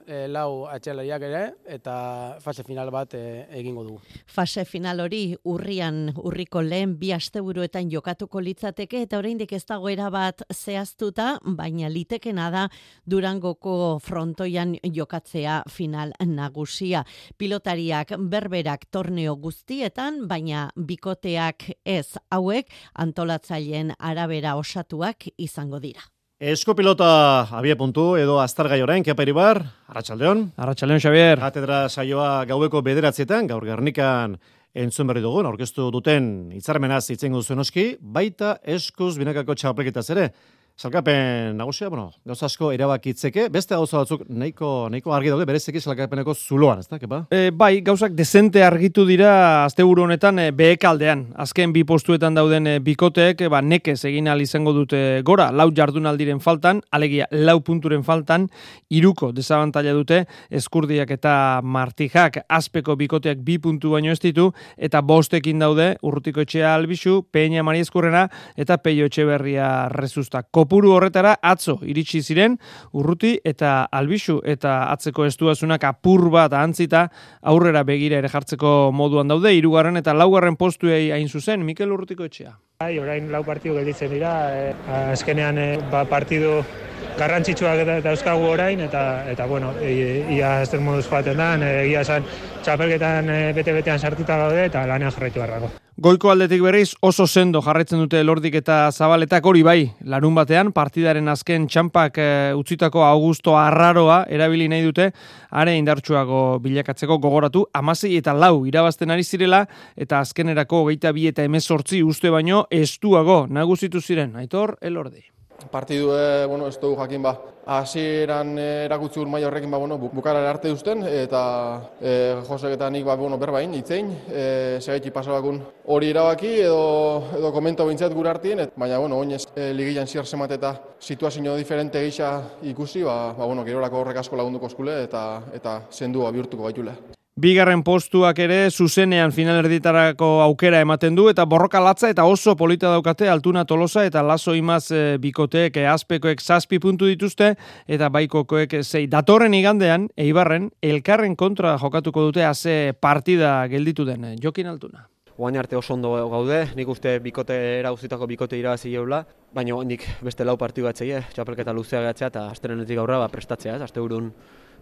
e, 0.06 0.26
lau 0.26 0.66
atxelariak 0.66 1.26
ere 1.28 1.42
eta 1.76 1.94
fase 2.42 2.64
final 2.66 2.90
bat 2.90 3.14
e, 3.14 3.46
egingo 3.60 3.84
dugu. 3.86 4.00
Fase 4.26 4.64
final 4.66 5.04
hori 5.04 5.36
urrian 5.46 6.10
urriko 6.16 6.62
lehen 6.62 6.96
bi 6.98 7.12
asteburuetan 7.14 7.90
jokatuko 7.92 8.42
litzateke 8.42 9.04
eta 9.06 9.22
oraindik 9.22 9.54
ez 9.54 9.62
dago 9.68 9.92
era 9.92 10.10
bat 10.10 10.42
zehaztuta 10.50 11.36
baina 11.44 11.88
litekena 11.92 12.50
da 12.50 12.66
Durangoko 13.06 14.00
frontoian 14.02 14.74
jokatzea 14.82 15.62
final 15.70 16.12
nagusia. 16.26 17.04
Pilotariak 17.38 18.16
berberak 18.18 18.88
torneo 18.90 19.36
guztietan, 19.52 20.24
baina 20.28 20.70
bikoteak 20.76 21.68
ez 21.84 22.16
hauek 22.32 22.70
antolatzaileen 23.04 23.92
arabera 23.98 24.56
osatuak 24.56 25.28
izango 25.36 25.80
dira. 25.82 26.00
Esko 26.40 26.74
pilota 26.74 27.08
abie 27.54 27.76
puntu 27.78 28.16
edo 28.18 28.38
aztargai 28.42 28.80
orain, 28.82 29.04
kepa 29.04 29.22
iribar, 29.22 29.60
Arratxaldeon. 29.92 30.40
Arratxaldeon, 30.56 31.02
Xavier. 31.04 31.38
Katedra 31.38 31.84
saioa 31.88 32.46
gaueko 32.48 32.80
bederatzietan, 32.82 33.46
gaur 33.46 33.66
garnikan 33.68 34.38
entzun 34.74 35.06
berri 35.06 35.22
dugun, 35.22 35.46
aurkeztu 35.46 35.90
duten 35.92 36.50
hitzarmenaz 36.56 37.04
itzengu 37.12 37.44
zuen 37.44 37.62
oski, 37.62 37.92
baita 38.00 38.56
eskuz 38.64 39.14
binakako 39.20 39.54
txapelketaz 39.54 40.08
ere. 40.16 40.30
Salkapen 40.76 41.56
nagusia, 41.56 41.88
bueno, 41.88 42.10
gauza 42.24 42.46
asko 42.48 42.70
erabakitzeke, 42.72 43.44
beste 43.52 43.76
gauza 43.76 44.00
batzuk 44.00 44.22
nahiko, 44.32 44.88
nahiko 44.90 45.12
argi 45.14 45.28
daude, 45.30 45.44
berezeki 45.46 45.80
salkapeneko 45.82 46.32
zuloan, 46.34 46.80
ez 46.80 46.88
da, 46.88 46.98
kepa? 46.98 47.20
E, 47.30 47.50
bai, 47.54 47.82
gauzak 47.84 48.16
dezente 48.16 48.64
argitu 48.64 49.04
dira 49.06 49.32
asteburu 49.66 50.06
honetan 50.06 50.40
e, 50.40 50.46
behekaldean. 50.56 51.26
Azken 51.44 51.74
bi 51.76 51.84
postuetan 51.84 52.34
dauden 52.34 52.66
e, 52.66 52.78
bikoteek, 52.82 53.44
e, 53.44 53.50
ba, 53.52 53.60
nekez 53.62 53.98
egin 54.08 54.30
izango 54.40 54.72
dute 54.72 55.20
gora, 55.22 55.50
lau 55.52 55.68
jardunaldiren 55.70 56.40
faltan, 56.40 56.80
alegia 56.90 57.28
lau 57.30 57.60
punturen 57.60 58.02
faltan, 58.02 58.48
iruko 58.90 59.30
desabantalla 59.32 59.92
dute, 59.92 60.24
eskurdiak 60.50 61.10
eta 61.10 61.60
martijak, 61.62 62.40
azpeko 62.48 62.96
bikoteak 62.96 63.44
bi 63.44 63.58
puntu 63.58 63.92
baino 63.92 64.10
ez 64.10 64.20
ditu, 64.20 64.50
eta 64.76 65.02
bostekin 65.02 65.60
daude, 65.60 65.92
urrutiko 66.02 66.42
etxea 66.42 66.74
albisu, 66.74 67.20
peina 67.30 67.62
mariezkurrena, 67.62 68.26
eta 68.56 68.80
peio 68.82 69.06
etxe 69.06 69.28
berria 69.28 69.88
rezusta 69.92 70.42
kopuru 70.62 70.94
horretara 70.94 71.34
atzo 71.42 71.78
iritsi 71.82 72.22
ziren 72.22 72.56
urruti 72.94 73.34
eta 73.44 73.74
albisu 73.90 74.38
eta 74.46 74.78
atzeko 74.92 75.26
estuazunak 75.26 75.84
apur 75.90 76.28
bat 76.30 76.54
antzita 76.54 77.08
aurrera 77.52 77.82
begira 77.88 78.20
ere 78.22 78.30
jartzeko 78.30 78.92
moduan 78.94 79.32
daude 79.32 79.54
hirugarren 79.56 79.98
eta 79.98 80.14
laugarren 80.14 80.56
postuei 80.56 81.10
hain 81.10 81.28
zuzen 81.28 81.66
Mikel 81.66 81.92
Urrutiko 81.92 82.28
etxea. 82.28 82.54
Bai, 82.82 82.94
orain 82.98 83.28
lau 83.30 83.42
partidu 83.46 83.76
gelditzen 83.78 84.10
dira, 84.10 84.32
eh, 84.54 84.72
azkenean 85.12 85.58
eh, 85.58 85.68
ba, 85.90 86.02
partidu 86.10 86.56
garrantzitsuak 87.18 87.84
dauzkagu 88.04 88.48
orain 88.54 88.80
eta 88.86 89.02
eta 89.32 89.46
bueno, 89.46 89.74
ia 89.82 90.54
ez 90.62 90.80
moduz 90.80 91.06
joaten 91.08 91.38
da, 91.38 91.52
egia 91.84 92.06
esan 92.06 92.26
txapelketan 92.64 93.30
e, 93.30 93.40
bete-betean 93.58 94.00
sartuta 94.00 94.40
gaude 94.46 94.66
eta 94.70 94.86
lanean 94.88 95.12
jarraitu 95.12 95.42
beharrako. 95.42 95.81
Goiko 96.00 96.30
aldetik 96.32 96.62
berriz 96.64 96.94
oso 97.04 97.26
sendo 97.26 97.60
jarretzen 97.60 98.00
dute 98.00 98.22
lordik 98.24 98.54
eta 98.56 98.76
zabaletak 98.90 99.44
hori 99.44 99.60
bai, 99.62 99.90
larun 100.08 100.32
batean 100.34 100.70
partidaren 100.72 101.28
azken 101.28 101.66
txampak 101.68 102.16
e, 102.16 102.28
utzitako 102.56 103.02
augusto 103.04 103.58
arraroa 103.60 104.22
erabili 104.32 104.70
nahi 104.72 104.86
dute, 104.86 105.10
are 105.50 105.74
indartsuago 105.76 106.40
bilakatzeko 106.64 107.18
gogoratu, 107.20 107.66
amasei 107.76 108.14
eta 108.16 108.32
lau 108.32 108.64
irabazten 108.64 109.12
ari 109.12 109.22
zirela, 109.22 109.66
eta 109.94 110.22
azkenerako 110.24 110.86
geita 110.88 111.12
bi 111.12 111.26
eta 111.28 111.44
emezortzi 111.44 112.00
uste 112.02 112.32
baino 112.32 112.64
estuago 112.70 113.42
nagusitu 113.50 114.00
ziren, 114.00 114.32
aitor, 114.40 114.78
elordi 114.80 115.31
partidu 115.70 116.12
e, 116.16 116.46
bueno, 116.46 116.66
ez 116.66 116.78
dugu 116.80 116.96
jakin 117.00 117.22
ba. 117.22 117.36
Hasieran 117.66 118.56
e, 118.58 118.66
erakutsi 118.86 119.20
ur 119.22 119.28
maila 119.30 119.46
horrekin 119.46 119.70
ba, 119.70 119.78
bueno, 119.78 119.98
bukara 119.98 120.42
arte 120.50 120.68
duzten 120.68 121.04
eta 121.06 121.42
e, 122.00 122.42
Josek 122.48 122.74
eta 122.74 122.90
nik 122.90 123.06
ba, 123.06 123.14
bueno, 123.16 123.38
berbain, 123.38 123.74
itzein, 123.78 124.10
e, 124.28 124.78
segaitzi 124.80 125.14
pasabakun 125.14 125.62
hori 125.86 126.10
erabaki 126.10 126.52
edo, 126.64 127.30
edo 127.38 127.52
komento 127.54 127.86
bintzat 127.86 128.12
gure 128.14 128.30
artien, 128.34 128.66
et, 128.66 128.74
baina 128.76 128.98
bueno, 128.98 129.18
oinez 129.22 129.44
e, 129.54 129.70
ligilan 129.72 130.10
ziar 130.10 130.26
semat 130.26 130.58
eta 130.58 130.74
situazio 130.98 131.56
diferente 131.56 132.02
gisa 132.04 132.34
ikusi, 132.62 133.02
ba, 133.06 133.32
ba, 133.38 133.46
bueno, 133.46 133.64
gerorako 133.64 134.02
horrek 134.02 134.22
asko 134.24 134.36
lagunduko 134.36 134.66
eskule 134.66 135.02
eta, 135.04 135.42
eta 135.54 135.82
zendua 135.90 136.30
bihurtuko 136.32 136.64
gaitule. 136.66 137.21
Bigarren 137.42 137.80
postuak 137.82 138.38
ere 138.38 138.68
zuzenean 138.70 139.32
finalerditarako 139.34 140.26
aukera 140.44 140.78
ematen 140.84 141.16
du 141.18 141.24
eta 141.30 141.42
borroka 141.48 141.80
latza 141.82 142.10
eta 142.12 142.22
oso 142.30 142.54
polita 142.54 142.92
daukate 142.92 143.26
altuna 143.32 143.64
tolosa 143.66 144.04
eta 144.06 144.22
laso 144.22 144.54
imaz 144.54 144.92
e, 144.94 145.00
bikoteek 145.18 145.80
e, 145.80 145.86
azpekoek 145.90 146.38
zazpi 146.38 146.78
puntu 146.78 147.08
dituzte 147.10 147.48
eta 147.88 148.12
baikokoek 148.14 148.76
zei. 148.84 149.08
Datorren 149.10 149.56
igandean, 149.58 150.06
eibarren, 150.14 150.70
elkarren 150.82 151.34
kontra 151.34 151.74
jokatuko 151.82 152.28
dute 152.28 152.46
haze 152.46 152.94
partida 153.00 153.56
gelditu 153.72 154.06
den. 154.06 154.36
Jokin 154.38 154.70
altuna. 154.70 155.08
Oain 155.34 155.58
arte 155.58 155.74
oso 155.74 155.96
ondo 155.96 156.14
gaude, 156.30 156.68
nik 156.78 156.94
uste 156.94 157.18
bikote 157.24 157.56
erauzitako 157.80 158.28
bikote 158.30 158.60
irabazi 158.60 158.92
geula, 158.94 159.24
baina 159.50 159.82
nik 159.82 160.06
beste 160.22 160.46
lau 160.46 160.54
partidu 160.60 160.86
batzei, 160.86 161.16
txapelketa 161.34 161.74
luzea 161.74 162.06
gatzea 162.06 162.30
eta 162.30 162.50
astrenetik 162.52 163.02
aurra 163.02 163.18
ba, 163.24 163.32
prestatzea, 163.32 163.80
ez, 163.80 163.88
aste 163.88 164.04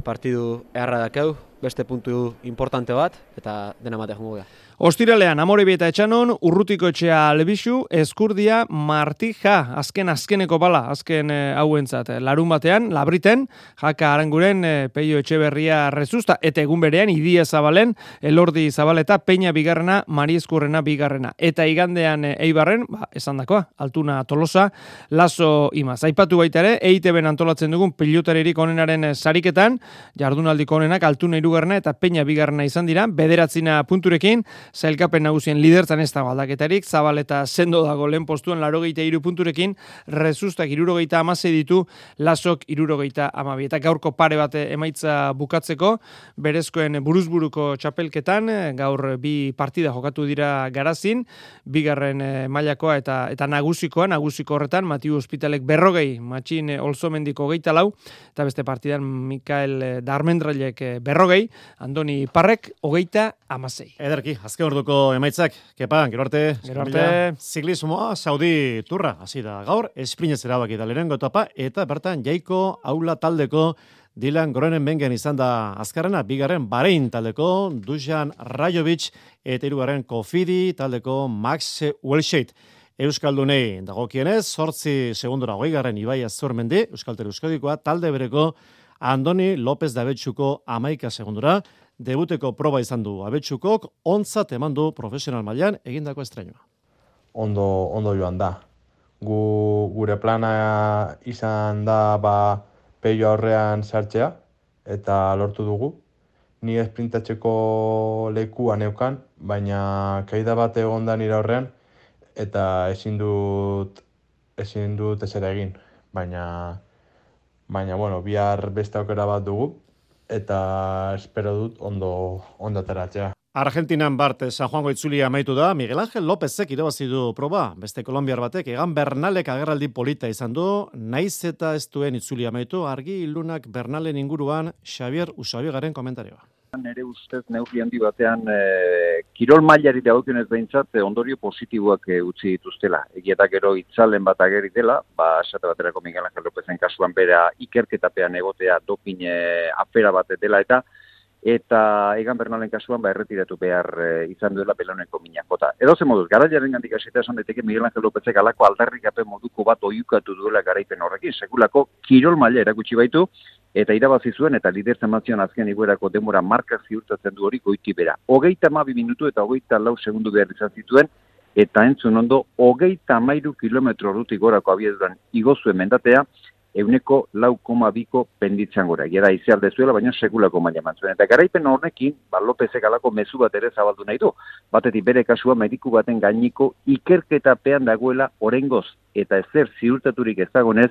partidu 0.04 0.64
erra 0.74 0.98
dakeu, 0.98 1.34
beste 1.61 1.84
puntu 1.84 2.34
importante 2.48 2.92
bat, 2.96 3.16
eta 3.36 3.74
dena 3.84 3.98
mate 4.00 4.16
jongo 4.16 4.38
Ostiralean, 4.81 5.37
Amorebi 5.43 5.74
eta 5.76 5.91
Etxanon, 5.91 6.31
Urrutiko 6.49 6.89
etxea 6.89 7.18
Albisu, 7.28 7.83
Eskurdia, 7.93 8.62
Martija, 8.72 9.74
azken 9.76 10.09
azkeneko 10.09 10.57
bala, 10.57 10.87
azken 10.89 11.28
e, 11.28 11.37
hauentzat, 11.53 12.09
larun 12.24 12.49
batean, 12.49 12.87
labriten, 12.97 13.43
jaka 13.76 14.14
aranguren, 14.14 14.64
e, 14.64 14.70
peio 14.89 15.20
etxeberria 15.20 15.83
rezusta, 15.93 16.39
eta 16.41 16.64
egun 16.64 16.81
berean, 16.81 17.12
idia 17.12 17.45
zabalen, 17.45 17.93
elordi 18.24 18.64
zabaleta, 18.72 19.18
peina 19.20 19.53
bigarrena, 19.53 19.99
marieskurrena 20.09 20.81
bigarrena. 20.87 21.35
Eta 21.37 21.68
igandean 21.68 22.24
e, 22.24 22.33
eibarren, 22.49 22.89
ba, 22.89 23.11
esan 23.12 23.45
dakoa, 23.45 23.66
altuna 23.85 24.16
tolosa, 24.24 24.70
laso 25.11 25.68
imaz. 25.76 25.99
Aipatu 26.09 26.41
baita 26.41 26.64
ere, 26.64 26.72
EITB 26.81 27.20
antolatzen 27.35 27.76
dugun 27.76 27.93
pilotaririk 28.01 28.57
onenaren 28.64 29.11
sariketan, 29.12 29.76
jardunaldiko 30.24 30.81
onenak, 30.81 31.05
altuna 31.05 31.37
irugarrena 31.37 31.76
eta 31.85 31.93
peina 32.01 32.24
bigarrena 32.24 32.64
izan 32.64 32.89
dira, 32.89 33.05
bederatzina 33.20 33.83
punturekin, 33.85 34.49
zailkapen 34.75 35.23
nagusien 35.23 35.61
lidertzan 35.61 36.01
ez 36.01 36.11
dago 36.12 36.31
aldaketarik, 36.31 36.85
zabaleta 36.85 37.43
sendo 37.47 37.83
dago 37.85 38.07
lehen 38.09 38.27
postuan 38.27 38.61
larogeita 38.61 39.03
iru 39.03 39.21
punturekin, 39.25 39.77
rezustak 40.07 40.71
irurogeita 40.71 41.21
amase 41.21 41.51
ditu, 41.55 41.85
lasok 42.18 42.64
irurogeita 42.71 43.31
amabi. 43.35 43.66
Eta 43.71 43.81
gaurko 43.83 44.12
pare 44.16 44.39
bat 44.41 44.55
emaitza 44.61 45.33
bukatzeko, 45.37 45.97
berezkoen 46.37 47.01
buruzburuko 47.05 47.75
txapelketan, 47.81 48.51
gaur 48.79 49.16
bi 49.21 49.53
partida 49.57 49.93
jokatu 49.95 50.27
dira 50.29 50.71
garazin, 50.75 51.25
bigarren 51.64 52.21
eh, 52.21 52.49
mailakoa 52.49 52.97
eta 53.01 53.21
eta 53.33 53.47
nagusikoa, 53.51 54.09
nagusiko 54.11 54.57
horretan, 54.57 54.87
Matiu 54.89 55.16
Hospitalek 55.18 55.64
berrogei, 55.66 56.18
matxin 56.21 56.71
Olzomendiko 56.81 57.49
geita 57.51 57.75
lau, 57.77 57.91
eta 58.33 58.47
beste 58.49 58.64
partidan 58.64 59.05
Mikael 59.05 60.03
Darmendrailek 60.07 60.83
berrogei, 61.05 61.49
Andoni 61.79 62.25
Parrek, 62.31 62.73
hogeita 62.83 63.31
amasei. 63.51 63.91
Ederki, 63.99 64.37
azken 64.45 64.59
azken 64.61 64.74
orduko 64.74 65.14
emaitzak, 65.16 65.54
kepa, 65.78 66.02
gero 66.12 66.24
arte, 66.26 66.40
gero 66.61 66.82
arte, 66.82 67.34
ziklismoa, 67.40 68.14
Saudi 68.14 68.82
turra, 68.84 69.14
hasi 69.22 69.40
da 69.40 69.62
gaur, 69.64 69.88
esprinez 69.96 70.44
erabaki 70.44 70.76
da 70.76 70.84
lehenengo 70.84 71.16
etapa, 71.16 71.46
eta 71.56 71.86
bertan 71.86 72.20
jaiko 72.22 72.78
aula 72.84 73.16
taldeko 73.16 73.74
Dylan 74.20 74.52
Groenen 74.52 74.84
bengen 74.84 75.12
izan 75.12 75.38
da 75.38 75.72
azkarrena, 75.80 76.20
bigarren 76.28 76.68
Barein 76.68 77.08
taldeko 77.08 77.70
Dujan 77.72 78.34
Rajovic 78.36 79.08
eta 79.44 79.66
irugarren 79.66 80.04
Kofidi 80.04 80.74
taldeko 80.76 81.26
Max 81.28 81.80
Welsheit. 82.02 82.52
Euskaldunei 83.00 83.80
dagokienez, 83.80 84.44
sortzi 84.44 85.14
segundura 85.14 85.56
hogei 85.56 85.72
garren 85.72 85.96
Ibai 85.96 86.20
Azormendi, 86.26 86.84
Euskalter 86.92 87.32
Euskadikoa, 87.32 87.78
talde 87.80 88.12
bereko 88.12 88.50
Andoni 89.00 89.54
López 89.56 89.94
de 89.94 90.02
Abetxuko 90.02 90.58
amaika 90.66 91.08
segundura, 91.08 91.62
debuteko 92.01 92.53
proba 92.57 92.80
izan 92.80 93.03
du 93.05 93.20
Abetxukok, 93.28 93.90
ontzat 94.09 94.55
eman 94.57 94.74
du 94.74 94.88
profesional 94.96 95.44
mailan 95.44 95.76
egindako 95.84 96.24
estrenua. 96.24 96.61
Ondo, 97.34 97.64
ondo 97.92 98.14
joan 98.16 98.38
da. 98.40 98.55
Gu, 99.20 99.40
gure 99.94 100.16
plana 100.20 100.53
izan 101.28 101.84
da 101.84 102.16
ba, 102.18 102.36
peio 103.05 103.28
aurrean 103.28 103.84
sartzea, 103.84 104.30
eta 104.88 105.18
lortu 105.36 105.66
dugu. 105.68 105.92
Ni 106.64 106.76
esprintatzeko 106.80 107.53
lekua 108.36 108.76
neukan, 108.80 109.20
baina 109.36 110.24
kaida 110.28 110.57
bat 110.57 110.76
egon 110.80 111.07
da 111.09 111.16
nire 111.20 111.36
aurrean, 111.36 111.68
eta 112.36 112.64
ezin 112.92 113.20
dut 113.20 114.03
ezin 114.61 114.96
dut 114.96 115.22
ezera 115.24 115.53
egin, 115.53 115.72
baina 116.12 116.44
baina 117.68 117.96
bueno, 117.96 118.20
bihar 118.24 118.68
beste 118.76 118.98
aukera 118.98 119.24
bat 119.28 119.44
dugu 119.44 119.70
eta 120.31 121.14
espero 121.18 121.55
dut 121.59 121.76
ondo 121.81 122.11
ondo 122.59 122.81
ateratzea. 122.81 123.33
Argentinan 123.61 124.16
bart 124.16 124.45
San 124.51 124.68
Juango 124.70 124.93
itzulia 124.95 125.26
amaitu 125.26 125.57
da, 125.59 125.72
Miguel 125.74 125.99
Ángel 125.99 126.22
Lópezek 126.24 126.70
irabazi 126.70 127.09
du 127.11 127.33
proba, 127.35 127.74
beste 127.76 128.05
kolombiar 128.07 128.39
batek, 128.39 128.70
egan 128.76 128.95
Bernalek 128.95 129.51
agerraldi 129.51 129.89
polita 129.89 130.31
izan 130.31 130.55
du, 130.55 130.68
naiz 130.95 131.35
eta 131.45 131.74
ez 131.74 131.89
duen 131.91 132.14
itzulia 132.14 132.55
amaitu, 132.55 132.87
argi 132.87 133.24
ilunak 133.24 133.66
Bernalen 133.66 134.22
inguruan 134.22 134.70
Xavier 134.87 135.35
Usabiegaren 135.37 135.93
komentarioa 135.93 136.47
nere 136.79 137.03
ustez 137.03 137.43
neurri 137.49 137.81
handi 137.83 137.99
batean 137.99 138.45
e, 138.49 139.23
kirol 139.35 139.62
mailari 139.66 140.01
dagokionez 140.07 140.47
behintzat 140.49 140.95
e, 140.95 141.03
ondorio 141.03 141.37
positiboak 141.37 142.09
e, 142.09 142.21
utzi 142.23 142.55
dituztela. 142.55 143.03
Egia 143.16 143.35
da 143.39 143.49
gero 143.51 143.75
itzalen 143.77 144.25
bat 144.25 144.41
ageri 144.41 144.71
dela, 144.71 145.01
ba 145.16 145.41
esate 145.43 145.66
baterako 145.66 146.03
Miguel 146.05 146.29
Angel 146.29 146.47
Lopezen 146.47 146.79
kasuan 146.79 147.14
bera 147.16 147.49
ikerketapean 147.59 148.37
egotea 148.43 148.79
dopin 148.87 149.25
e, 149.27 149.37
afera 149.85 150.12
bat 150.14 150.31
dela 150.41 150.61
eta 150.61 150.83
eta 151.43 152.18
egan 152.20 152.36
bernalen 152.36 152.68
kasuan 152.68 153.01
ba 153.01 153.11
erretiratu 153.11 153.57
behar 153.57 153.86
e, 153.99 154.09
izan 154.28 154.55
duela 154.55 154.74
beloneko 154.76 155.20
minakota. 155.20 155.72
Edo 155.80 155.97
ze 155.97 156.05
moduz, 156.05 156.28
garaiaren 156.28 156.72
gandik 156.72 156.93
asita 156.93 157.20
esan 157.20 157.36
daiteke 157.36 157.62
Miguel 157.62 157.84
Angel 157.84 158.03
Lopezek 158.03 158.36
alako 158.36 158.66
aldarrikapen 158.66 159.26
moduko 159.26 159.64
bat 159.64 159.78
oiukatu 159.82 160.34
duela 160.34 160.62
garaipen 160.62 161.01
horrekin, 161.01 161.32
sekulako 161.32 161.88
kirol 162.07 162.36
maila 162.36 162.61
erakutsi 162.61 162.97
baitu, 162.97 163.26
eta 163.74 163.95
irabazi 163.95 164.32
zuen 164.32 164.55
eta 164.55 164.70
lider 164.70 164.99
zemazion 165.01 165.41
azken 165.41 165.68
iguerako 165.68 166.11
demora 166.11 166.43
marka 166.43 166.78
ziurtatzen 166.88 167.34
du 167.34 167.47
hori 167.47 167.61
goiti 167.64 167.95
bera. 167.95 168.16
Hogeita 168.26 168.70
mabi 168.70 168.95
minutu 168.95 169.26
eta 169.26 169.43
hogeita 169.43 169.78
lau 169.78 169.97
segundu 169.97 170.30
behar 170.30 170.53
izan 170.53 170.70
zituen, 170.74 171.09
eta 171.55 171.84
entzun 171.86 172.16
ondo, 172.16 172.45
hogeita 172.57 173.18
mairu 173.20 173.55
kilometro 173.55 174.12
rutik 174.12 174.41
gorako 174.41 174.72
abieduran 174.72 175.16
igozuen 175.32 175.76
mendatea, 175.76 176.24
euneko 176.75 177.29
lau 177.33 177.57
koma 177.57 177.91
biko 177.91 178.27
penditzan 178.39 178.87
gora. 178.87 179.09
Gera 179.09 179.33
izealde 179.33 179.71
zuela, 179.71 179.93
baina 179.93 180.12
sekulako 180.12 180.61
maila 180.61 180.83
mantzuen. 180.83 181.12
Eta 181.12 181.27
garaipen 181.27 181.66
hornekin, 181.66 182.14
ba, 182.31 182.41
Lopezek 182.41 182.85
alako 182.85 183.11
mezu 183.11 183.39
bat 183.39 183.55
ere 183.55 183.71
zabaldu 183.75 184.07
nahi 184.07 184.18
du. 184.18 184.33
Batetik 184.73 185.05
bere 185.05 185.25
kasua 185.25 185.55
mediku 185.55 185.91
baten 185.91 186.21
gainiko 186.21 186.75
ikerketapean 186.87 187.85
dagoela 187.85 188.31
orengoz 188.41 188.87
eta 189.14 189.39
ezer 189.43 189.71
ziurtaturik 189.81 190.39
ezagonez, 190.47 190.91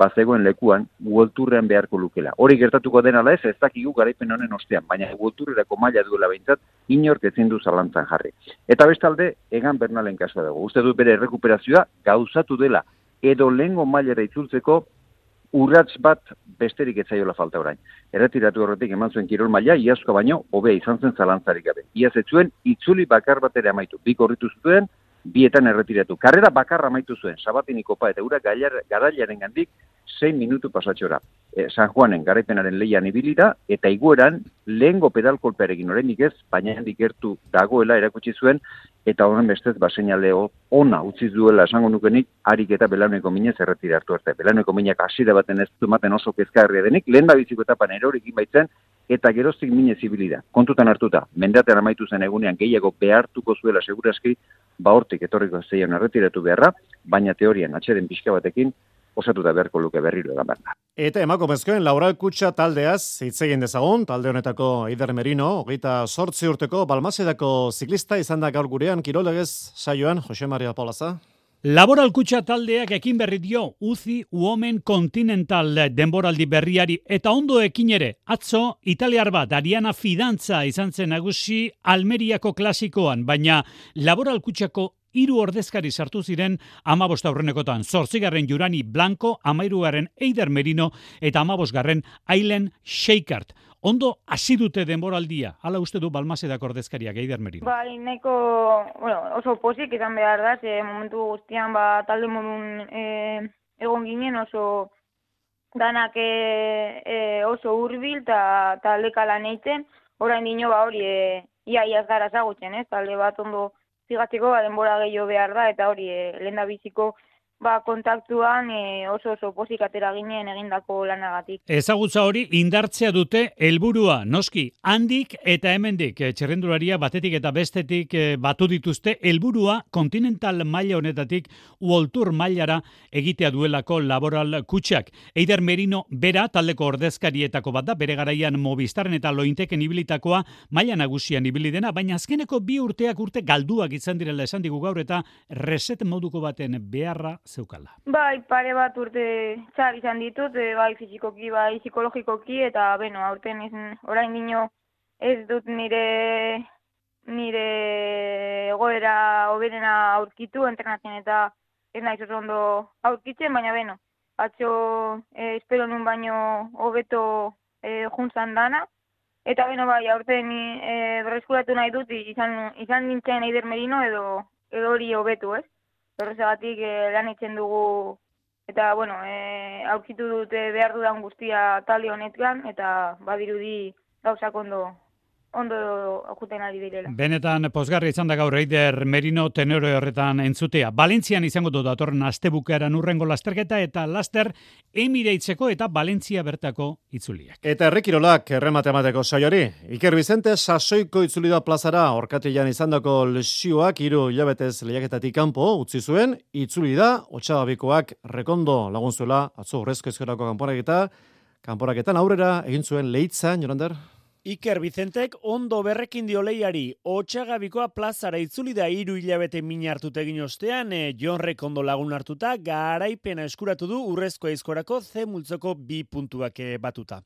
bazegoen 0.00 0.44
lekuan 0.44 0.86
uolturrean 1.04 1.68
beharko 1.68 1.98
lukela. 1.98 2.32
Hori 2.38 2.56
gertatuko 2.60 3.02
dena 3.02 3.22
da 3.26 3.34
ez, 3.34 3.40
ez 3.44 3.56
dakigu 3.60 3.92
garaipen 3.96 4.30
honen 4.32 4.52
ostean, 4.54 4.84
baina 4.88 5.10
uolturrerako 5.16 5.76
maila 5.76 6.04
duela 6.06 6.28
behintzat, 6.30 6.60
inork 6.88 7.26
ezin 7.30 7.50
du 7.50 7.58
zalantzan 7.60 8.06
jarri. 8.10 8.32
Eta 8.68 8.86
bestalde, 8.86 9.34
egan 9.50 9.78
bernalen 9.78 10.16
kasua 10.16 10.46
dago. 10.46 10.62
Uste 10.64 10.82
du 10.86 10.94
bere 10.94 11.16
rekuperazioa 11.18 11.84
gauzatu 12.06 12.56
dela, 12.60 12.84
edo 13.22 13.50
lehengo 13.50 13.84
mailera 13.86 14.22
itzultzeko, 14.22 14.84
urrats 15.52 15.96
bat 15.98 16.20
besterik 16.58 16.98
etzaiola 17.02 17.34
falta 17.34 17.60
orain. 17.60 17.78
Erretiratu 18.12 18.62
horretik 18.62 18.92
eman 18.94 19.10
zuen 19.10 19.26
kirol 19.26 19.48
maila, 19.48 19.76
iazko 19.76 20.14
baino, 20.14 20.42
hobea 20.50 20.76
izan 20.78 20.98
zen 21.00 21.14
zalantzarik 21.16 21.64
gabe. 21.64 21.86
Iaz 21.94 22.12
etzuen, 22.22 22.50
itzuli 22.64 23.06
bakar 23.06 23.40
bat 23.40 23.56
ere 23.56 23.70
amaitu. 23.70 23.98
Bik 24.04 24.20
horritu 24.20 24.50
zuen, 24.62 24.86
bietan 25.24 25.66
erretiratu. 25.66 26.16
Karrera 26.16 26.50
bakarra 26.50 26.88
amaitu 26.88 27.16
zuen, 27.16 27.36
sabatiniko 27.38 27.96
pa 27.96 28.10
eta 28.10 28.22
ura 28.22 28.38
garailaren 28.40 29.38
gandik, 29.38 29.68
6 30.18 30.34
minutu 30.36 30.70
pasatxora. 30.70 31.20
E, 31.52 31.68
San 31.70 31.88
Juanen 31.92 32.24
garaipenaren 32.24 32.78
leian 32.78 33.06
ibilita, 33.06 33.54
eta 33.68 33.90
igueran 33.90 34.40
lehengo 34.66 35.10
pedalkolpearekin 35.10 35.90
oraindik 35.90 36.20
ez, 36.28 36.32
baina 36.50 36.76
handik 36.78 36.98
gertu 36.98 37.36
dagoela 37.52 37.96
erakutsi 37.98 38.32
zuen, 38.32 38.60
eta 39.06 39.26
horren 39.26 39.48
bestez 39.48 39.76
baseinale 39.78 40.30
ona 40.70 41.02
utzi 41.02 41.30
duela 41.32 41.64
esango 41.68 41.88
nukenik, 41.88 42.28
harik 42.44 42.70
eta 42.76 42.86
belauneko 42.86 43.30
minez 43.30 43.56
erretiratu 43.58 44.14
arte. 44.14 44.34
Belauneko 44.38 44.72
minak 44.76 45.00
hasiera 45.06 45.34
baten 45.34 45.60
ez 45.64 45.68
dumaten 45.80 46.12
oso 46.12 46.32
kezkarria 46.32 46.82
denik, 46.82 47.08
lehen 47.08 47.26
da 47.26 47.36
biziko 47.38 47.66
etapan 47.66 47.96
erorikin 47.96 48.34
baitzen, 48.36 48.68
eta 49.10 49.32
geroztik 49.34 49.72
minez 49.74 49.98
ibilida. 50.06 50.42
Kontutan 50.54 50.88
hartuta, 50.88 51.24
mendatean 51.34 51.80
amaitu 51.80 52.06
zen 52.06 52.22
egunean 52.22 52.58
gehiago 52.60 52.92
behartuko 53.00 53.56
zuela 53.56 53.82
seguraski, 53.82 54.36
ba 54.78 54.92
hortik 54.94 55.24
etorriko 55.26 55.62
zeian 55.62 55.96
erretiratu 55.98 56.42
beharra, 56.42 56.70
baina 57.04 57.34
teorian 57.34 57.74
atxeden 57.74 58.06
pixka 58.08 58.36
batekin, 58.36 58.70
osatu 59.14 59.42
da 59.42 59.52
beharko 59.52 59.80
luke 59.80 60.00
berriro 60.00 60.32
egan 60.34 60.46
behar. 60.46 60.76
Eta 60.96 61.22
emako 61.24 61.48
mezkoen, 61.48 61.82
Laura 61.84 62.12
Kutsa 62.14 62.52
taldeaz, 62.52 63.22
hitzegin 63.24 63.60
dezagun, 63.64 64.04
talde 64.06 64.28
honetako 64.28 64.88
Ider 64.92 65.14
Merino, 65.16 65.48
hogeita 65.62 66.06
sortzi 66.06 66.48
urteko, 66.50 66.84
balmazedako 66.86 67.70
ziklista 67.72 68.18
izan 68.20 68.40
da 68.40 68.50
gaur 68.50 68.68
gurean, 68.68 69.02
kirolegez 69.02 69.50
saioan, 69.74 70.20
Jose 70.28 70.46
Maria 70.46 70.74
Polaza. 70.74 71.16
Laboral 71.60 72.08
kutsa 72.08 72.38
taldeak 72.40 72.94
ekin 72.96 73.18
berri 73.20 73.36
dio 73.38 73.74
Uzi 73.84 74.22
Women 74.32 74.78
Continental 74.80 75.74
denboraldi 75.92 76.46
berriari 76.48 76.94
eta 77.04 77.34
ondo 77.36 77.58
ekin 77.60 77.90
ere. 77.92 78.14
Atzo, 78.32 78.78
italiar 78.88 79.28
bat, 79.30 79.52
Ariana 79.52 79.92
Fidantza 79.92 80.62
izan 80.64 80.88
zen 80.92 81.12
nagusi 81.12 81.66
Almeriako 81.84 82.54
klasikoan, 82.56 83.26
baina 83.28 83.58
laboral 83.94 84.40
kutsako 84.40 84.94
hiru 85.12 85.40
ordezkari 85.42 85.90
sartu 85.90 86.22
ziren 86.22 86.58
amabost 86.84 87.26
aurrenekotan. 87.26 87.84
Zortzigarren 87.84 88.48
Jurani 88.48 88.82
Blanco, 88.82 89.38
amairugarren 89.44 90.10
Eider 90.16 90.50
Merino 90.50 90.90
eta 91.20 91.40
amabosgarren 91.40 92.02
Ailen 92.26 92.70
Sheikart 92.82 93.52
ondo 93.80 94.18
hasi 94.26 94.56
dute 94.56 94.84
denboraldia. 94.84 95.54
Hala 95.62 95.80
uste 95.80 96.00
du 96.00 96.10
Balmasedak 96.10 96.62
ordezkariak 96.62 97.16
Eider 97.16 97.40
Merino. 97.40 97.66
Bai, 97.66 97.96
nahiko, 97.98 98.32
bueno, 99.00 99.22
oso 99.38 99.56
posik 99.60 99.92
izan 99.92 100.14
behar 100.14 100.42
da, 100.44 100.56
ze 100.60 100.82
momentu 100.82 101.24
guztian 101.32 101.72
ba 101.72 102.02
talde 102.06 102.28
modun 102.28 102.80
e, 102.90 103.04
egon 103.80 104.04
ginen 104.04 104.36
oso 104.44 104.90
danak 105.74 106.16
e, 106.16 107.02
e, 107.06 107.44
oso 107.46 107.74
hurbil 107.78 108.20
eta 108.20 108.78
talde 108.82 109.12
kalan 109.12 109.46
egiten, 109.46 109.86
orain 110.18 110.44
dino 110.44 110.68
ba 110.70 110.84
hori 110.84 111.00
e, 111.04 111.44
ia 111.66 111.86
iaz 111.86 112.06
gara 112.08 112.30
zagutzen, 112.30 112.74
ez? 112.74 112.86
Talde 112.90 113.16
bat 113.16 113.38
ondo 113.40 113.70
zigatzeko 114.10 114.50
ba, 114.50 114.62
denbora 114.66 114.98
gehiago 115.04 115.28
behar 115.30 115.54
da 115.54 115.68
eta 115.70 115.88
hori 115.92 116.08
e, 116.10 116.22
da 116.42 116.66
biziko 116.66 117.12
ba, 117.60 117.82
kontaktuan 117.84 118.70
e, 118.70 119.08
oso 119.08 119.34
oso 119.36 119.52
pozik 119.52 119.82
atera 119.84 120.12
ginen 120.16 120.48
egindako 120.48 121.04
lanagatik. 121.06 121.60
Ezagutza 121.68 122.24
hori 122.24 122.46
indartzea 122.60 123.12
dute 123.12 123.42
helburua 123.60 124.22
noski 124.24 124.66
handik 124.82 125.36
eta 125.44 125.74
hemendik 125.76 126.20
e, 126.20 126.32
txerrendularia 126.32 126.98
batetik 126.98 127.36
eta 127.38 127.52
bestetik 127.52 128.14
e, 128.14 128.24
batu 128.40 128.68
dituzte 128.70 129.18
helburua 129.20 129.80
kontinental 129.90 130.64
maila 130.64 130.96
honetatik 130.98 131.50
uoltur 131.80 132.32
mailara 132.32 132.80
egitea 133.12 133.52
duelako 133.52 134.00
laboral 134.00 134.62
kutsak. 134.66 135.12
Eider 135.34 135.60
Merino 135.60 136.04
bera 136.10 136.46
taldeko 136.48 136.88
ordezkarietako 136.94 137.76
bat 137.76 137.90
da 137.90 137.94
bere 137.94 138.16
garaian 138.16 138.56
mobistaren 138.60 139.14
eta 139.14 139.32
lointeken 139.32 139.82
ibilitakoa 139.84 140.42
maila 140.70 140.96
nagusian 140.96 141.46
ibili 141.46 141.70
dena, 141.70 141.92
baina 141.92 142.16
azkeneko 142.16 142.60
bi 142.64 142.80
urteak 142.80 143.20
urte 143.20 143.44
galduak 143.44 143.92
izan 143.92 144.18
direla 144.18 144.48
esan 144.48 144.62
digu 144.64 144.80
gaur 144.80 144.98
eta 144.98 145.22
reset 145.50 146.04
moduko 146.04 146.40
baten 146.40 146.78
beharra 146.80 147.36
zeukala. 147.50 147.94
Bai, 148.06 148.40
pare 148.48 148.74
bat 148.74 148.96
urte 149.02 149.24
txar 149.76 149.96
izan 149.98 150.20
ditut, 150.22 150.56
e, 150.56 150.74
bai 150.78 150.94
fizikoki, 150.98 151.50
bai 151.54 151.78
psikologikoki, 151.80 152.60
eta 152.68 152.90
beno, 153.02 153.22
aurten 153.26 153.62
ez, 153.66 153.72
orain 154.08 154.36
dino 154.36 154.68
ez 155.20 155.38
dut 155.48 155.66
nire 155.66 156.04
nire 157.30 157.64
egoera 158.74 159.14
oberena 159.54 159.94
aurkitu, 160.18 160.64
entrenatzen 160.66 161.18
eta 161.18 161.50
ez 161.94 162.02
nahi 162.02 162.30
ondo 162.38 162.60
aurkitzen, 163.02 163.52
baina 163.52 163.72
beno, 163.72 163.96
atxo 164.38 164.70
e, 165.34 165.56
espero 165.56 165.86
nun 165.86 166.04
baino 166.04 166.70
hobeto 166.86 167.54
e, 167.82 168.06
juntzan 168.16 168.54
dana, 168.54 168.84
eta 169.44 169.66
beno 169.68 169.86
bai, 169.86 170.06
aurten 170.08 170.50
e, 170.52 170.94
berreskuratu 171.26 171.74
nahi 171.74 171.90
dut, 171.90 172.10
izan, 172.10 172.72
izan 172.78 173.08
nintzen 173.08 173.44
eider 173.44 173.66
merino 173.66 174.02
edo, 174.06 174.24
edo 174.70 174.94
hori 174.94 175.12
hobetu, 175.14 175.54
ez? 175.58 175.64
Horrezegatik 176.20 176.80
e, 176.84 176.94
lan 177.14 177.30
itzen 177.32 177.54
dugu 177.56 178.16
eta 178.70 178.92
bueno, 178.94 179.16
e, 179.26 179.84
aurkitu 179.92 180.28
dute 180.28 180.70
behar 180.76 180.94
dudan 180.94 181.22
guztia 181.24 181.82
tali 181.86 182.10
honetkan, 182.12 182.62
eta 182.70 183.16
badirudi 183.26 183.92
gauzak 184.24 184.54
ondo 184.54 184.82
ondo 185.52 185.76
okuten 186.30 186.62
ari 186.62 186.78
direla. 186.78 187.10
Benetan 187.16 187.66
posgarri 187.74 188.12
izan 188.12 188.28
da 188.30 188.36
gaur 188.38 188.54
Eider 188.54 189.04
Merino 189.04 189.48
tenore 189.50 189.92
horretan 189.96 190.40
entzutea. 190.44 190.90
Valentzian 190.94 191.44
izango 191.44 191.72
du 191.74 191.82
datorren 191.82 192.22
astebukeran 192.28 192.94
urrengo 192.94 193.26
lasterketa 193.26 193.80
eta 193.82 194.06
laster 194.06 194.52
emireitzeko 194.94 195.70
eta 195.70 195.88
Valentzia 195.90 196.44
bertako 196.46 196.90
itzuliak. 197.10 197.58
Eta 197.62 197.88
errekirolak 197.90 198.50
erremate 198.60 198.94
mateko 198.94 199.24
saioari. 199.24 199.64
Iker 199.96 200.14
Vicente 200.14 200.56
sasoiko 200.56 201.24
itzuli 201.26 201.50
da 201.50 201.60
plazara 201.66 202.06
orkatilan 202.18 202.70
izandako 202.70 203.24
lesioak 203.34 204.00
hiru 204.00 204.28
hilabetez 204.30 204.82
lehiaketatik 204.86 205.34
kanpo 205.34 205.72
utzi 205.80 206.00
zuen 206.00 206.36
itzuli 206.52 206.94
da 206.94 207.16
otxababikoak 207.30 208.14
rekondo 208.36 208.84
lagun 208.90 209.12
zuela 209.12 209.48
atzo 209.56 209.82
horrezko 209.82 210.10
ezkerako 210.14 210.52
kanporaketa 210.52 211.02
kanporaketan 211.66 212.16
aurrera 212.16 212.62
egin 212.66 212.86
zuen 212.86 213.10
leitzan 213.12 213.62
Jorander 213.62 213.96
Iker 214.40 214.78
Vicentek 214.80 215.34
ondo 215.44 215.82
berrekin 215.84 216.24
dio 216.24 216.40
leiari, 216.40 216.94
otxagabikoa 217.04 217.90
plazara 217.92 218.38
itzuli 218.40 218.72
da 218.72 218.86
iru 218.88 219.18
hilabete 219.20 219.60
min 219.60 219.82
hartut 219.84 220.16
egin 220.16 220.38
ostean, 220.40 220.94
e, 220.96 221.12
John 221.12 221.42
ondo 221.60 221.82
lagun 221.82 222.14
hartuta, 222.14 222.56
garaipena 222.56 223.44
eskuratu 223.44 223.86
du 223.86 223.98
urrezko 224.00 224.48
eizkorako 224.48 225.02
ze 225.02 225.26
multzoko 225.26 225.74
bi 225.74 226.04
puntuak 226.04 226.58
eh, 226.60 226.78
batuta. 226.78 227.20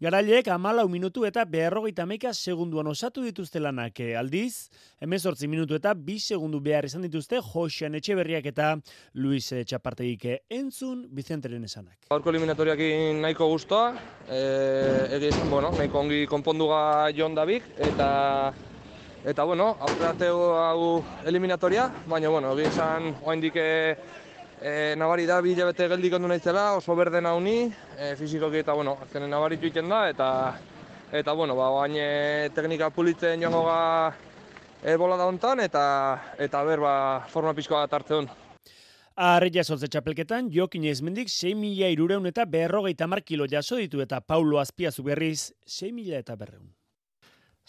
Garaileek 0.00 0.46
amalau 0.46 0.88
minutu 0.88 1.24
eta 1.24 1.44
beharrogeita 1.44 2.06
meka 2.06 2.32
segunduan 2.32 2.86
osatu 2.86 3.24
dituzte 3.24 3.58
lanak 3.58 3.98
e, 3.98 4.14
aldiz, 4.14 4.70
emezortzi 5.00 5.48
minutu 5.48 5.74
eta 5.74 5.92
bi 5.94 6.20
segundu 6.20 6.60
behar 6.60 6.84
izan 6.84 7.02
dituzte 7.02 7.40
Josean 7.42 7.96
Etxeberriak 7.96 8.46
eta 8.46 8.76
Luis 9.14 9.50
Txapartegik 9.50 10.46
entzun 10.48 11.08
Vicenteren 11.10 11.64
esanak. 11.64 11.98
Gaurko 12.10 12.30
eliminatoriakin 12.30 13.20
nahiko 13.20 13.50
guztua, 13.50 13.90
e, 14.28 14.40
egizan, 15.18 15.50
bueno, 15.50 15.74
nahiko 15.74 15.98
ongi 15.98 16.26
konpondu 16.30 16.59
munduga 16.60 17.08
Jon 17.16 17.34
Dabik 17.34 17.64
eta 17.78 18.52
eta 19.24 19.44
bueno, 19.44 19.76
aurrateo 19.80 20.56
hau 20.60 21.04
eliminatoria, 21.24 21.86
baina 22.04 22.28
bueno, 22.28 22.52
egin 22.52 22.68
izan 22.68 23.14
oraindik 23.22 23.56
e, 23.56 23.96
e, 24.60 24.72
nabari 24.96 25.24
da 25.28 25.40
bi 25.40 25.54
hilabete 25.54 25.88
geldik 25.88 26.18
ondu 26.18 26.28
naizela, 26.28 26.74
oso 26.76 26.96
berde 26.96 27.20
nauni, 27.20 27.72
e, 27.96 28.14
fizikoki 28.16 28.60
eta 28.60 28.76
bueno, 28.76 28.98
azkenen 29.06 29.32
nabaritu 29.32 29.70
egiten 29.70 29.88
da 29.88 30.02
eta 30.12 30.28
eta 31.12 31.32
bueno, 31.32 31.56
ba 31.56 31.70
bain 31.78 31.96
teknika 32.52 32.90
pulitzen 32.90 33.40
joango 33.40 33.64
ga 33.64 33.80
e, 34.84 34.96
bola 34.96 35.16
da 35.16 35.32
hontan 35.32 35.64
eta 35.64 35.82
eta 36.36 36.64
ber 36.64 36.80
ba 36.84 36.94
forma 37.28 37.56
pizkoa 37.56 37.86
hartze 37.88 38.20
hon. 38.20 38.28
Arreia 39.16 39.64
soltze 39.64 39.88
txapelketan, 39.88 40.50
Jokin 40.52 40.84
Ezmendik 40.84 41.28
6 41.28 41.54
mila 41.58 41.88
irureun 41.90 42.26
eta 42.26 42.44
berrogeita 42.46 43.06
kilo 43.24 43.46
jaso 43.46 43.76
ditu 43.76 44.00
eta 44.00 44.20
Paulo 44.20 44.58
Azpiazu 44.58 45.02
berriz 45.02 45.52
6 45.66 45.92
mila 45.92 46.18
eta 46.18 46.36
berreun. 46.36 46.70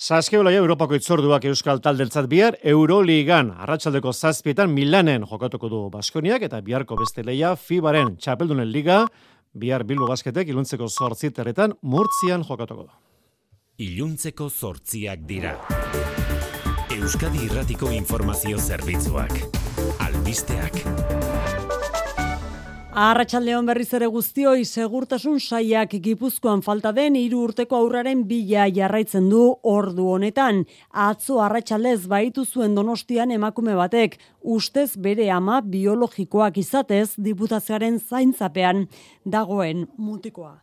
Zaskebolaia 0.02 0.58
Europako 0.58 0.96
itzorduak 0.96 1.44
Euskal 1.46 1.80
Taldeltzat 1.80 2.26
bihar 2.26 2.56
Euroligan 2.64 3.52
arratsaldeko 3.52 4.14
zazpietan 4.14 4.72
Milanen 4.74 5.28
jokatuko 5.30 5.70
du 5.70 5.82
Baskoniak 5.94 6.42
eta 6.42 6.62
biharko 6.62 6.96
beste 6.98 7.22
leia 7.24 7.56
Fibaren 7.56 8.16
txapeldunen 8.18 8.72
liga 8.72 9.06
bihar 9.54 9.84
Bilbo 9.84 10.08
Basketek 10.10 10.50
iluntzeko 10.50 10.88
zortziterretan 10.89 11.76
Murtzian 11.82 12.42
jokatuko 12.48 12.88
du. 12.88 12.92
Iluntzeko 13.78 14.50
zortziak 14.50 15.22
dira. 15.28 15.54
Euskadi 16.98 17.46
Irratiko 17.46 17.92
Informazio 17.92 18.58
Zerbitzuak. 18.58 19.38
Albisteak. 20.00 20.82
Arratxaldeon 22.92 23.64
berriz 23.70 23.94
ere 23.96 24.08
guztioi 24.12 24.66
segurtasun 24.68 25.38
saiak 25.39 25.94
gipuzkoan 26.04 26.60
falta 26.62 26.92
den 26.92 27.16
hiru 27.16 27.46
urteko 27.48 27.78
aurraren 27.78 28.26
bila 28.28 28.66
jarraitzen 28.68 29.30
du 29.32 29.44
ordu 29.64 30.10
honetan. 30.12 30.66
Atzo 30.92 31.39
arratsaldez 31.39 32.02
baitu 32.12 32.44
zuen 32.44 32.76
donostian 32.76 33.32
emakume 33.32 33.78
batek, 33.80 34.18
ustez 34.44 34.98
bere 34.98 35.30
ama 35.32 35.62
biologikoak 35.62 36.58
izatez 36.58 37.14
diputazioaren 37.16 38.00
zaintzapean 38.00 38.89
dagoen 39.24 39.88
mutikoa. 39.96 40.58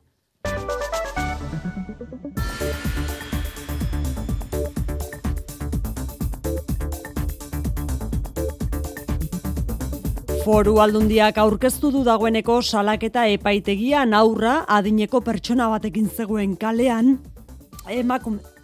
Foru 10.49 10.78
aldundiak 10.80 11.36
aurkeztu 11.42 11.90
du 11.92 12.01
dagoeneko 12.07 12.55
salaketa 12.64 13.26
epaitegian 13.34 14.14
aurra 14.16 14.55
adineko 14.76 15.20
pertsona 15.26 15.66
batekin 15.68 16.07
zegoen 16.09 16.55
kalean. 16.62 17.18
Emakume 17.92 18.57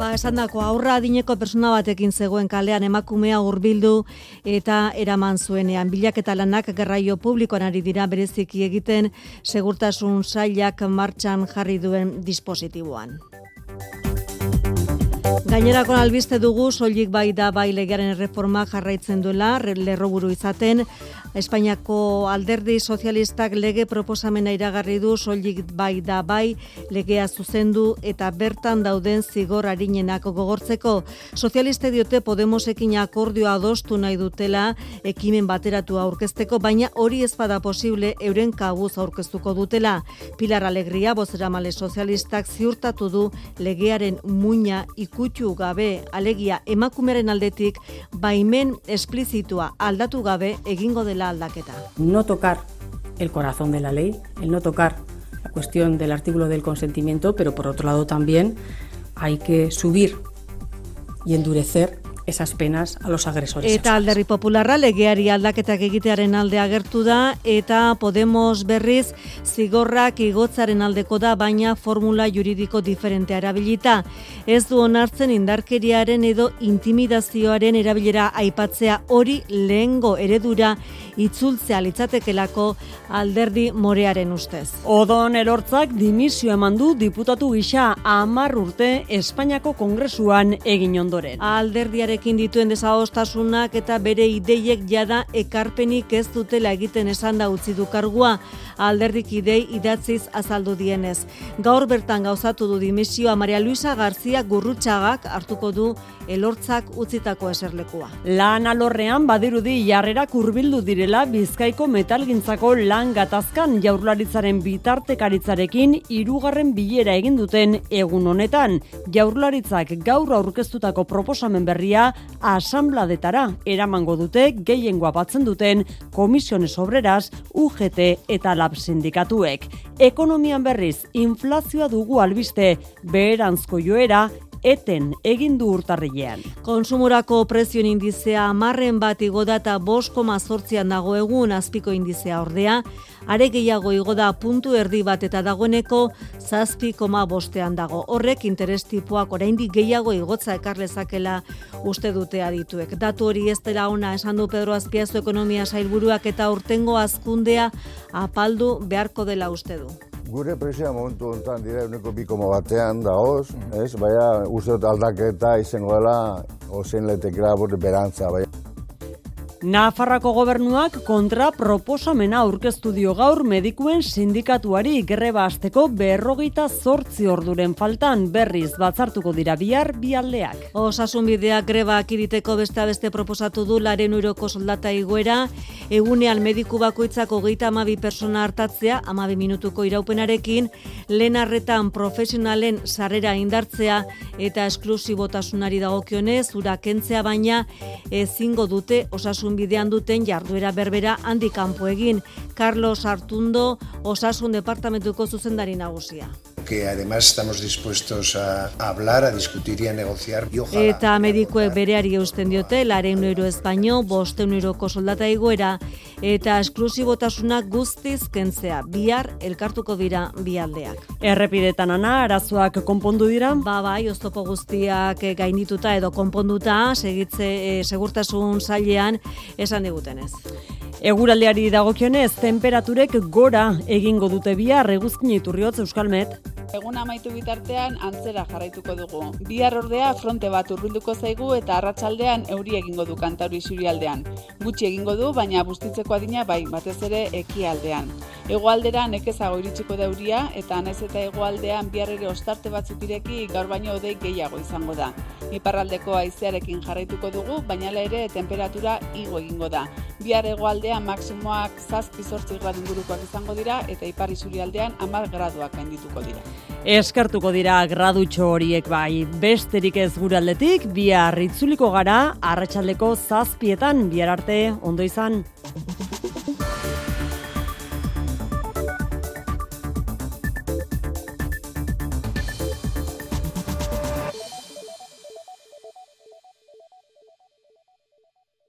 Ba, 0.00 0.14
esan 0.16 0.38
dako, 0.38 0.62
aurra 0.64 0.94
adineko 0.96 1.34
persona 1.36 1.74
batekin 1.74 2.08
zegoen 2.08 2.46
kalean 2.48 2.86
emakumea 2.86 3.42
hurbildu 3.44 4.06
eta 4.48 4.78
eraman 4.96 5.36
zuenean. 5.36 5.90
Bilaketa 5.92 6.32
lanak 6.40 6.70
garraio 6.78 7.18
publikoan 7.20 7.66
ari 7.66 7.82
dira 7.84 8.06
bereziki 8.08 8.64
egiten 8.64 9.10
segurtasun 9.44 10.22
sailak 10.24 10.80
martxan 10.88 11.44
jarri 11.52 11.76
duen 11.84 12.14
dispositiboan. 12.24 13.18
Gainerako 15.50 15.92
albiste 15.98 16.38
dugu, 16.40 16.70
soilik 16.72 17.12
bai 17.12 17.34
da 17.36 17.50
bai 17.52 17.68
legearen 17.76 18.16
reforma 18.16 18.64
jarraitzen 18.72 19.20
duela, 19.20 19.58
lerroburu 19.60 20.30
izaten, 20.32 20.86
Espainiako 21.30 22.26
alderdi 22.26 22.80
sozialistak 22.80 23.52
lege 23.54 23.84
proposamena 23.86 24.50
iragarri 24.50 24.96
du 24.98 25.12
soilik 25.16 25.60
bai 25.78 26.00
da 26.02 26.22
bai 26.26 26.56
legea 26.90 27.28
zuzendu 27.28 27.94
eta 28.02 28.32
bertan 28.34 28.82
dauden 28.82 29.22
zigor 29.22 29.68
harinenako 29.70 30.32
gogortzeko. 30.34 31.04
Sozialiste 31.34 31.92
diote 31.94 32.20
Podemosekin 32.20 32.96
akordioa 32.98 33.52
adostu 33.60 33.96
nahi 33.96 34.16
dutela 34.18 34.74
ekimen 35.04 35.46
bateratu 35.46 36.00
aurkezteko, 36.02 36.58
baina 36.58 36.90
hori 36.96 37.22
ez 37.22 37.36
bada 37.38 37.60
posible 37.60 38.16
euren 38.20 38.50
kabuz 38.50 38.98
aurkeztuko 38.98 39.54
dutela. 39.54 40.02
Pilar 40.36 40.64
Alegria, 40.64 41.14
bozera 41.14 41.48
male 41.48 41.70
sozialistak 41.70 42.50
ziurtatu 42.50 43.08
du 43.08 43.24
legearen 43.58 44.18
muina 44.24 44.82
ikutxu 44.96 45.54
gabe 45.54 46.02
alegia 46.10 46.60
emakumeren 46.66 47.30
aldetik 47.30 47.78
baimen 48.10 48.74
esplizitua 48.88 49.76
aldatu 49.78 50.24
gabe 50.26 50.56
egingo 50.66 51.04
dela 51.04 51.19
No 51.96 52.24
tocar 52.24 52.60
el 53.18 53.30
corazón 53.30 53.72
de 53.72 53.80
la 53.80 53.92
ley, 53.92 54.20
el 54.40 54.50
no 54.50 54.60
tocar 54.60 54.96
la 55.44 55.50
cuestión 55.50 55.98
del 55.98 56.12
artículo 56.12 56.48
del 56.48 56.62
consentimiento, 56.62 57.36
pero 57.36 57.54
por 57.54 57.66
otro 57.66 57.86
lado 57.86 58.06
también 58.06 58.56
hay 59.14 59.38
que 59.38 59.70
subir 59.70 60.16
y 61.24 61.34
endurecer 61.34 62.00
esas 62.30 62.54
penas 62.54 62.96
a 63.02 63.10
los 63.10 63.26
agresores. 63.26 63.72
Eta 63.72 63.94
alderri 63.96 64.24
popularra 64.24 64.78
legeari 64.78 65.28
aldaketak 65.28 65.82
egitearen 65.90 66.34
alde 66.34 66.58
agertu 66.58 67.04
da 67.04 67.36
eta 67.44 67.96
Podemos 68.00 68.64
berriz 68.64 69.12
zigorrak 69.44 70.20
igotzaren 70.24 70.82
aldeko 70.82 71.18
da 71.18 71.34
baina 71.36 71.74
formula 71.76 72.28
juridiko 72.30 72.80
diferente 72.80 73.34
erabilita. 73.34 74.00
Ez 74.46 74.66
du 74.68 74.80
onartzen 74.80 75.30
indarkeriaren 75.30 76.24
edo 76.24 76.50
intimidazioaren 76.60 77.76
erabilera 77.76 78.30
aipatzea 78.34 79.02
hori 79.08 79.40
lehengo 79.48 80.16
eredura 80.16 80.76
itzultzea 81.20 81.80
litzatekelako 81.84 82.66
alderdi 83.10 83.70
morearen 83.72 84.32
ustez. 84.32 84.68
Odon 84.84 85.36
erortzak 85.36 85.92
dimisio 85.98 86.54
eman 86.54 86.78
du 86.78 86.92
diputatu 86.98 87.50
gisa 87.52 87.90
amar 88.04 88.54
urte 88.56 88.90
Espainiako 89.20 89.74
Kongresuan 89.78 90.54
egin 90.64 90.98
ondoren. 91.00 91.40
Alderdiare 91.40 92.19
Ekin 92.20 92.36
dituen 92.36 92.68
desagostasunak 92.68 93.72
eta 93.80 93.96
bere 94.04 94.26
ideiek 94.28 94.82
jada 94.90 95.22
ekarpenik 95.32 96.12
ez 96.18 96.26
dutela 96.34 96.74
egiten 96.76 97.08
esan 97.08 97.38
da 97.40 97.46
utzi 97.48 97.72
du 97.72 97.86
kargua 97.88 98.34
alderdik 98.76 99.32
idei 99.38 99.62
idatziz 99.76 100.26
azaldu 100.36 100.74
dienez. 100.76 101.24
Gaur 101.64 101.86
bertan 101.88 102.28
gauzatu 102.28 102.68
du 102.68 102.76
dimisioa 102.80 103.38
Maria 103.40 103.60
Luisa 103.60 103.94
Garzia 103.96 104.42
Gurrutxagak 104.42 105.24
hartuko 105.32 105.70
du 105.72 105.86
elortzak 106.30 106.90
utzitako 107.00 107.50
eserlekua. 107.50 108.10
Lan 108.24 108.68
alorrean 108.70 109.26
badirudi 109.26 109.78
jarrerak 109.88 110.34
hurbildu 110.36 110.82
direla 110.86 111.24
Bizkaiko 111.30 111.88
metalgintzako 111.90 112.74
lan 112.90 113.14
gatazkan 113.16 113.78
jaurlaritzaren 113.84 114.60
bitartekaritzarekin 114.64 115.96
hirugarren 116.08 116.74
bilera 116.76 117.16
egin 117.18 117.40
duten 117.40 117.80
egun 117.90 118.28
honetan. 118.30 118.78
Jaurlaritzak 119.12 119.96
gaur 120.06 120.36
aurkeztutako 120.40 121.04
proposamen 121.10 121.66
berria 121.68 121.99
asambladetara 122.40 123.46
eramango 123.68 124.16
dute 124.20 124.50
gehiengoa 124.66 125.12
batzen 125.16 125.46
duten 125.46 125.84
komisiones 126.14 126.76
obreras, 126.82 127.30
UGT 127.54 128.00
eta 128.36 128.54
lab 128.58 128.76
sindikatuek. 128.76 129.66
Ekonomian 130.10 130.64
berriz, 130.64 131.06
inflazioa 131.12 131.90
dugu 131.92 132.20
albiste, 132.24 132.76
beheranzko 133.12 133.80
joera 133.84 134.28
eten 134.62 135.12
egin 135.24 135.58
du 135.58 135.70
urtarrilean. 135.74 136.42
Konsumorako 136.62 137.44
prezioen 137.48 137.86
indizea 137.86 138.50
marren 138.52 139.00
bat 139.00 139.22
igodata 139.22 139.78
bos 139.78 140.10
koma 140.10 140.38
zortzian 140.38 140.88
dago 140.88 141.16
egun 141.16 141.52
azpiko 141.52 141.92
indizea 141.92 142.40
ordea, 142.42 142.82
are 143.26 143.48
gehiago 143.52 143.92
igo 143.92 144.14
da 144.14 144.32
puntu 144.32 144.74
erdi 144.74 145.02
bat 145.06 145.22
eta 145.22 145.42
dagoeneko 145.42 146.00
zazpi 146.40 146.92
koma 146.92 147.24
bostean 147.26 147.76
dago. 147.76 148.04
Horrek 148.08 148.44
interes 148.44 148.82
tipuak 148.84 149.32
oraindik 149.32 149.72
gehiago 149.72 150.12
igotza 150.12 150.54
ekarlezakela 150.58 151.40
uste 151.84 152.12
dute 152.12 152.42
adituek. 152.42 152.96
Datu 152.98 153.30
hori 153.30 153.48
ez 153.50 153.60
dela 153.64 153.88
ona 153.88 154.14
esan 154.14 154.36
du 154.36 154.48
Pedro 154.48 154.74
Azpiazu 154.74 155.18
ekonomia 155.18 155.66
sailburuak 155.66 156.26
eta 156.26 156.50
urtengo 156.50 156.96
azkundea 156.98 157.70
apaldu 158.12 158.78
beharko 158.82 159.24
dela 159.24 159.50
uste 159.50 159.78
du. 159.78 160.09
Gure 160.30 160.54
prezioa 160.54 160.92
momentu 160.94 161.32
honetan 161.32 161.62
dira 161.64 161.80
uneko 161.88 162.12
bikoma 162.14 162.46
batean 162.52 163.00
da 163.02 163.16
hoz, 163.18 163.48
ez? 163.74 163.88
Baina 163.98 164.26
uste 164.46 164.76
dut 164.76 164.86
aldaketa 164.92 165.56
izango 165.58 165.96
dela 165.96 166.16
ozen 166.70 167.10
letekera 167.10 167.56
berantza, 167.76 168.30
baina. 168.30 168.69
Nafarrako 169.60 170.30
gobernuak 170.32 170.94
kontra 171.04 171.50
proposamena 171.52 172.38
aurkeztu 172.40 172.94
dio 172.96 173.10
gaur 173.12 173.42
medikuen 173.44 173.98
sindikatuari 174.00 175.02
greba 175.04 175.42
hasteko 175.44 175.82
berrogeita 175.92 176.64
zortzi 176.70 177.26
orduren 177.28 177.74
faltan 177.76 178.22
berriz 178.32 178.70
batzartuko 178.80 179.34
dira 179.36 179.58
bihar 179.60 179.90
bialdeak. 180.00 180.70
Osasun 180.80 181.28
bideak 181.28 181.66
greba 181.68 181.98
akiriteko 182.00 182.56
beste 182.56 182.86
beste 182.88 183.10
proposatu 183.12 183.66
du 183.68 183.76
laren 183.84 184.14
uroko 184.16 184.48
soldata 184.48 184.94
iguera, 184.96 185.42
egunean 185.90 186.40
mediku 186.40 186.80
bakoitzako 186.80 187.42
geita 187.44 187.68
amabi 187.68 187.98
persona 188.00 188.46
hartatzea, 188.46 189.02
amabi 189.04 189.36
minutuko 189.36 189.84
iraupenarekin, 189.84 190.70
lehen 191.08 191.36
arretan 191.36 191.90
profesionalen 191.90 192.80
sarrera 192.86 193.36
indartzea 193.36 194.06
eta 194.38 194.64
esklusibotasunari 194.72 195.84
dagokionez, 195.84 196.54
ura 196.56 196.78
kentzea 196.80 197.20
baina 197.22 197.66
ezingo 198.10 198.64
dute 198.66 199.04
osasun 199.12 199.49
bidean 199.56 199.90
duten 199.90 200.26
jarduera 200.26 200.72
berbera 200.72 201.18
handi 201.22 201.50
kanpo 201.50 201.88
egin. 201.88 202.22
Carlos 202.54 203.06
Artundo, 203.06 203.78
Osasun 204.02 204.52
Departamentuko 204.52 205.26
zuzendari 205.26 205.76
nagusia 205.76 206.28
que 206.70 206.86
además 206.86 207.26
estamos 207.26 207.60
dispuestos 207.60 208.36
a 208.36 208.70
hablar, 208.78 209.24
a 209.24 209.32
discutir 209.32 209.80
y 209.80 209.88
a 209.88 209.92
negociar. 209.92 210.46
Y 210.52 210.60
ojalá, 210.60 210.84
eta 210.86 211.16
medikuek 211.18 211.74
bereari 211.74 212.12
eusten 212.14 212.52
diote, 212.52 212.84
laren 212.84 213.24
euro 213.26 213.42
espaino, 213.44 214.04
bosten 214.06 214.54
euroko 214.54 214.86
soldata 214.88 215.26
egoera, 215.26 215.72
eta 216.22 216.60
esklusibotasunak 216.62 217.66
guztiz 217.74 218.28
kentzea, 218.30 218.84
bihar 218.86 219.32
elkartuko 219.40 219.96
dira 219.98 220.28
bialdeak. 220.46 221.02
Errepidetan 221.18 221.90
ana, 221.90 222.20
arazoak 222.28 222.84
konpondu 222.86 223.26
dira? 223.26 223.50
Ba, 223.58 223.80
bai, 223.82 224.04
oztopo 224.08 224.46
guztiak 224.46 225.26
gaindituta 225.42 225.96
edo 225.98 226.12
konponduta, 226.14 226.94
segitze, 226.94 227.50
e, 227.50 227.74
segurtasun 227.82 228.62
zailean, 228.62 229.18
esan 229.58 229.90
digutenez. 229.90 230.30
Eguraldeari 230.98 231.70
dagokionez, 231.70 232.32
temperaturek 232.42 233.14
gora 233.32 233.66
egingo 233.86 234.28
dute 234.28 234.56
bihar 234.58 234.90
eguzkin 234.90 235.30
iturriotz 235.38 235.78
Euskalmet. 235.84 236.34
Egun 236.70 236.98
amaitu 237.00 237.32
bitartean 237.34 237.96
antzera 238.06 238.44
jarraituko 238.50 238.94
dugu. 238.98 239.20
Bihar 239.48 239.74
ordea 239.80 240.12
fronte 240.14 240.50
bat 240.52 240.68
urbilduko 240.70 241.16
zaigu 241.16 241.48
eta 241.56 241.78
arratsaldean 241.80 242.44
euri 242.56 242.76
egingo 242.78 243.06
du 243.08 243.16
kantauri 243.18 243.58
surialdean. 243.60 244.22
Gutxi 244.62 244.86
egingo 244.86 245.16
du, 245.18 245.32
baina 245.34 245.64
bustitzeko 245.66 246.14
adina 246.14 246.44
bai, 246.44 246.62
batez 246.70 247.00
ere 247.08 247.24
ekialdean. 247.40 248.12
Egoaldera 248.50 249.06
nekezago 249.10 249.58
iritsiko 249.58 249.96
da 249.98 250.06
euria 250.10 250.44
eta 250.58 250.78
naiz 250.82 251.00
eta 251.06 251.24
egoaldean 251.32 251.90
bihar 251.90 252.10
ere 252.14 252.28
ostarte 252.30 252.70
batzuk 252.70 253.02
ireki 253.06 253.48
gaur 253.50 253.66
baino 253.70 253.96
odei 253.98 254.14
gehiago 254.22 254.58
izango 254.62 254.94
da. 254.94 255.10
Iparraldeko 255.50 256.14
haizearekin 256.20 256.82
jarraituko 256.86 257.30
dugu, 257.34 257.60
baina 257.66 257.90
ere 257.90 258.28
temperatura 258.28 258.98
igo 259.14 259.38
egingo 259.42 259.68
da. 259.68 259.88
Bihar 260.22 260.46
egoaldean 260.80 261.04
maksimoak 261.04 261.72
zazpi 261.90 262.22
sortzi 262.24 262.58
gradu 262.58 262.80
ingurukoak 262.80 263.20
izango 263.22 263.54
dira 263.54 263.80
eta 263.88 264.06
ipar 264.06 264.30
isurialdean 264.32 264.94
amar 264.98 265.28
graduak 265.28 265.74
gaindituko 265.76 266.22
dira. 266.24 266.40
Eskartuko 266.84 267.52
dira 267.52 267.84
gradutxo 267.86 268.48
horiek 268.54 268.88
bai, 268.88 269.26
besterik 269.40 269.96
ez 269.96 270.16
gure 270.16 270.38
aldetik, 270.38 270.86
bihar 270.96 271.36
itzuliko 271.38 271.90
gara, 271.92 272.34
arratsaldeko 272.40 273.14
zazpietan, 273.16 274.08
bihar 274.08 274.38
arte, 274.38 274.72
ondo 274.80 275.02
izan. 275.02 275.44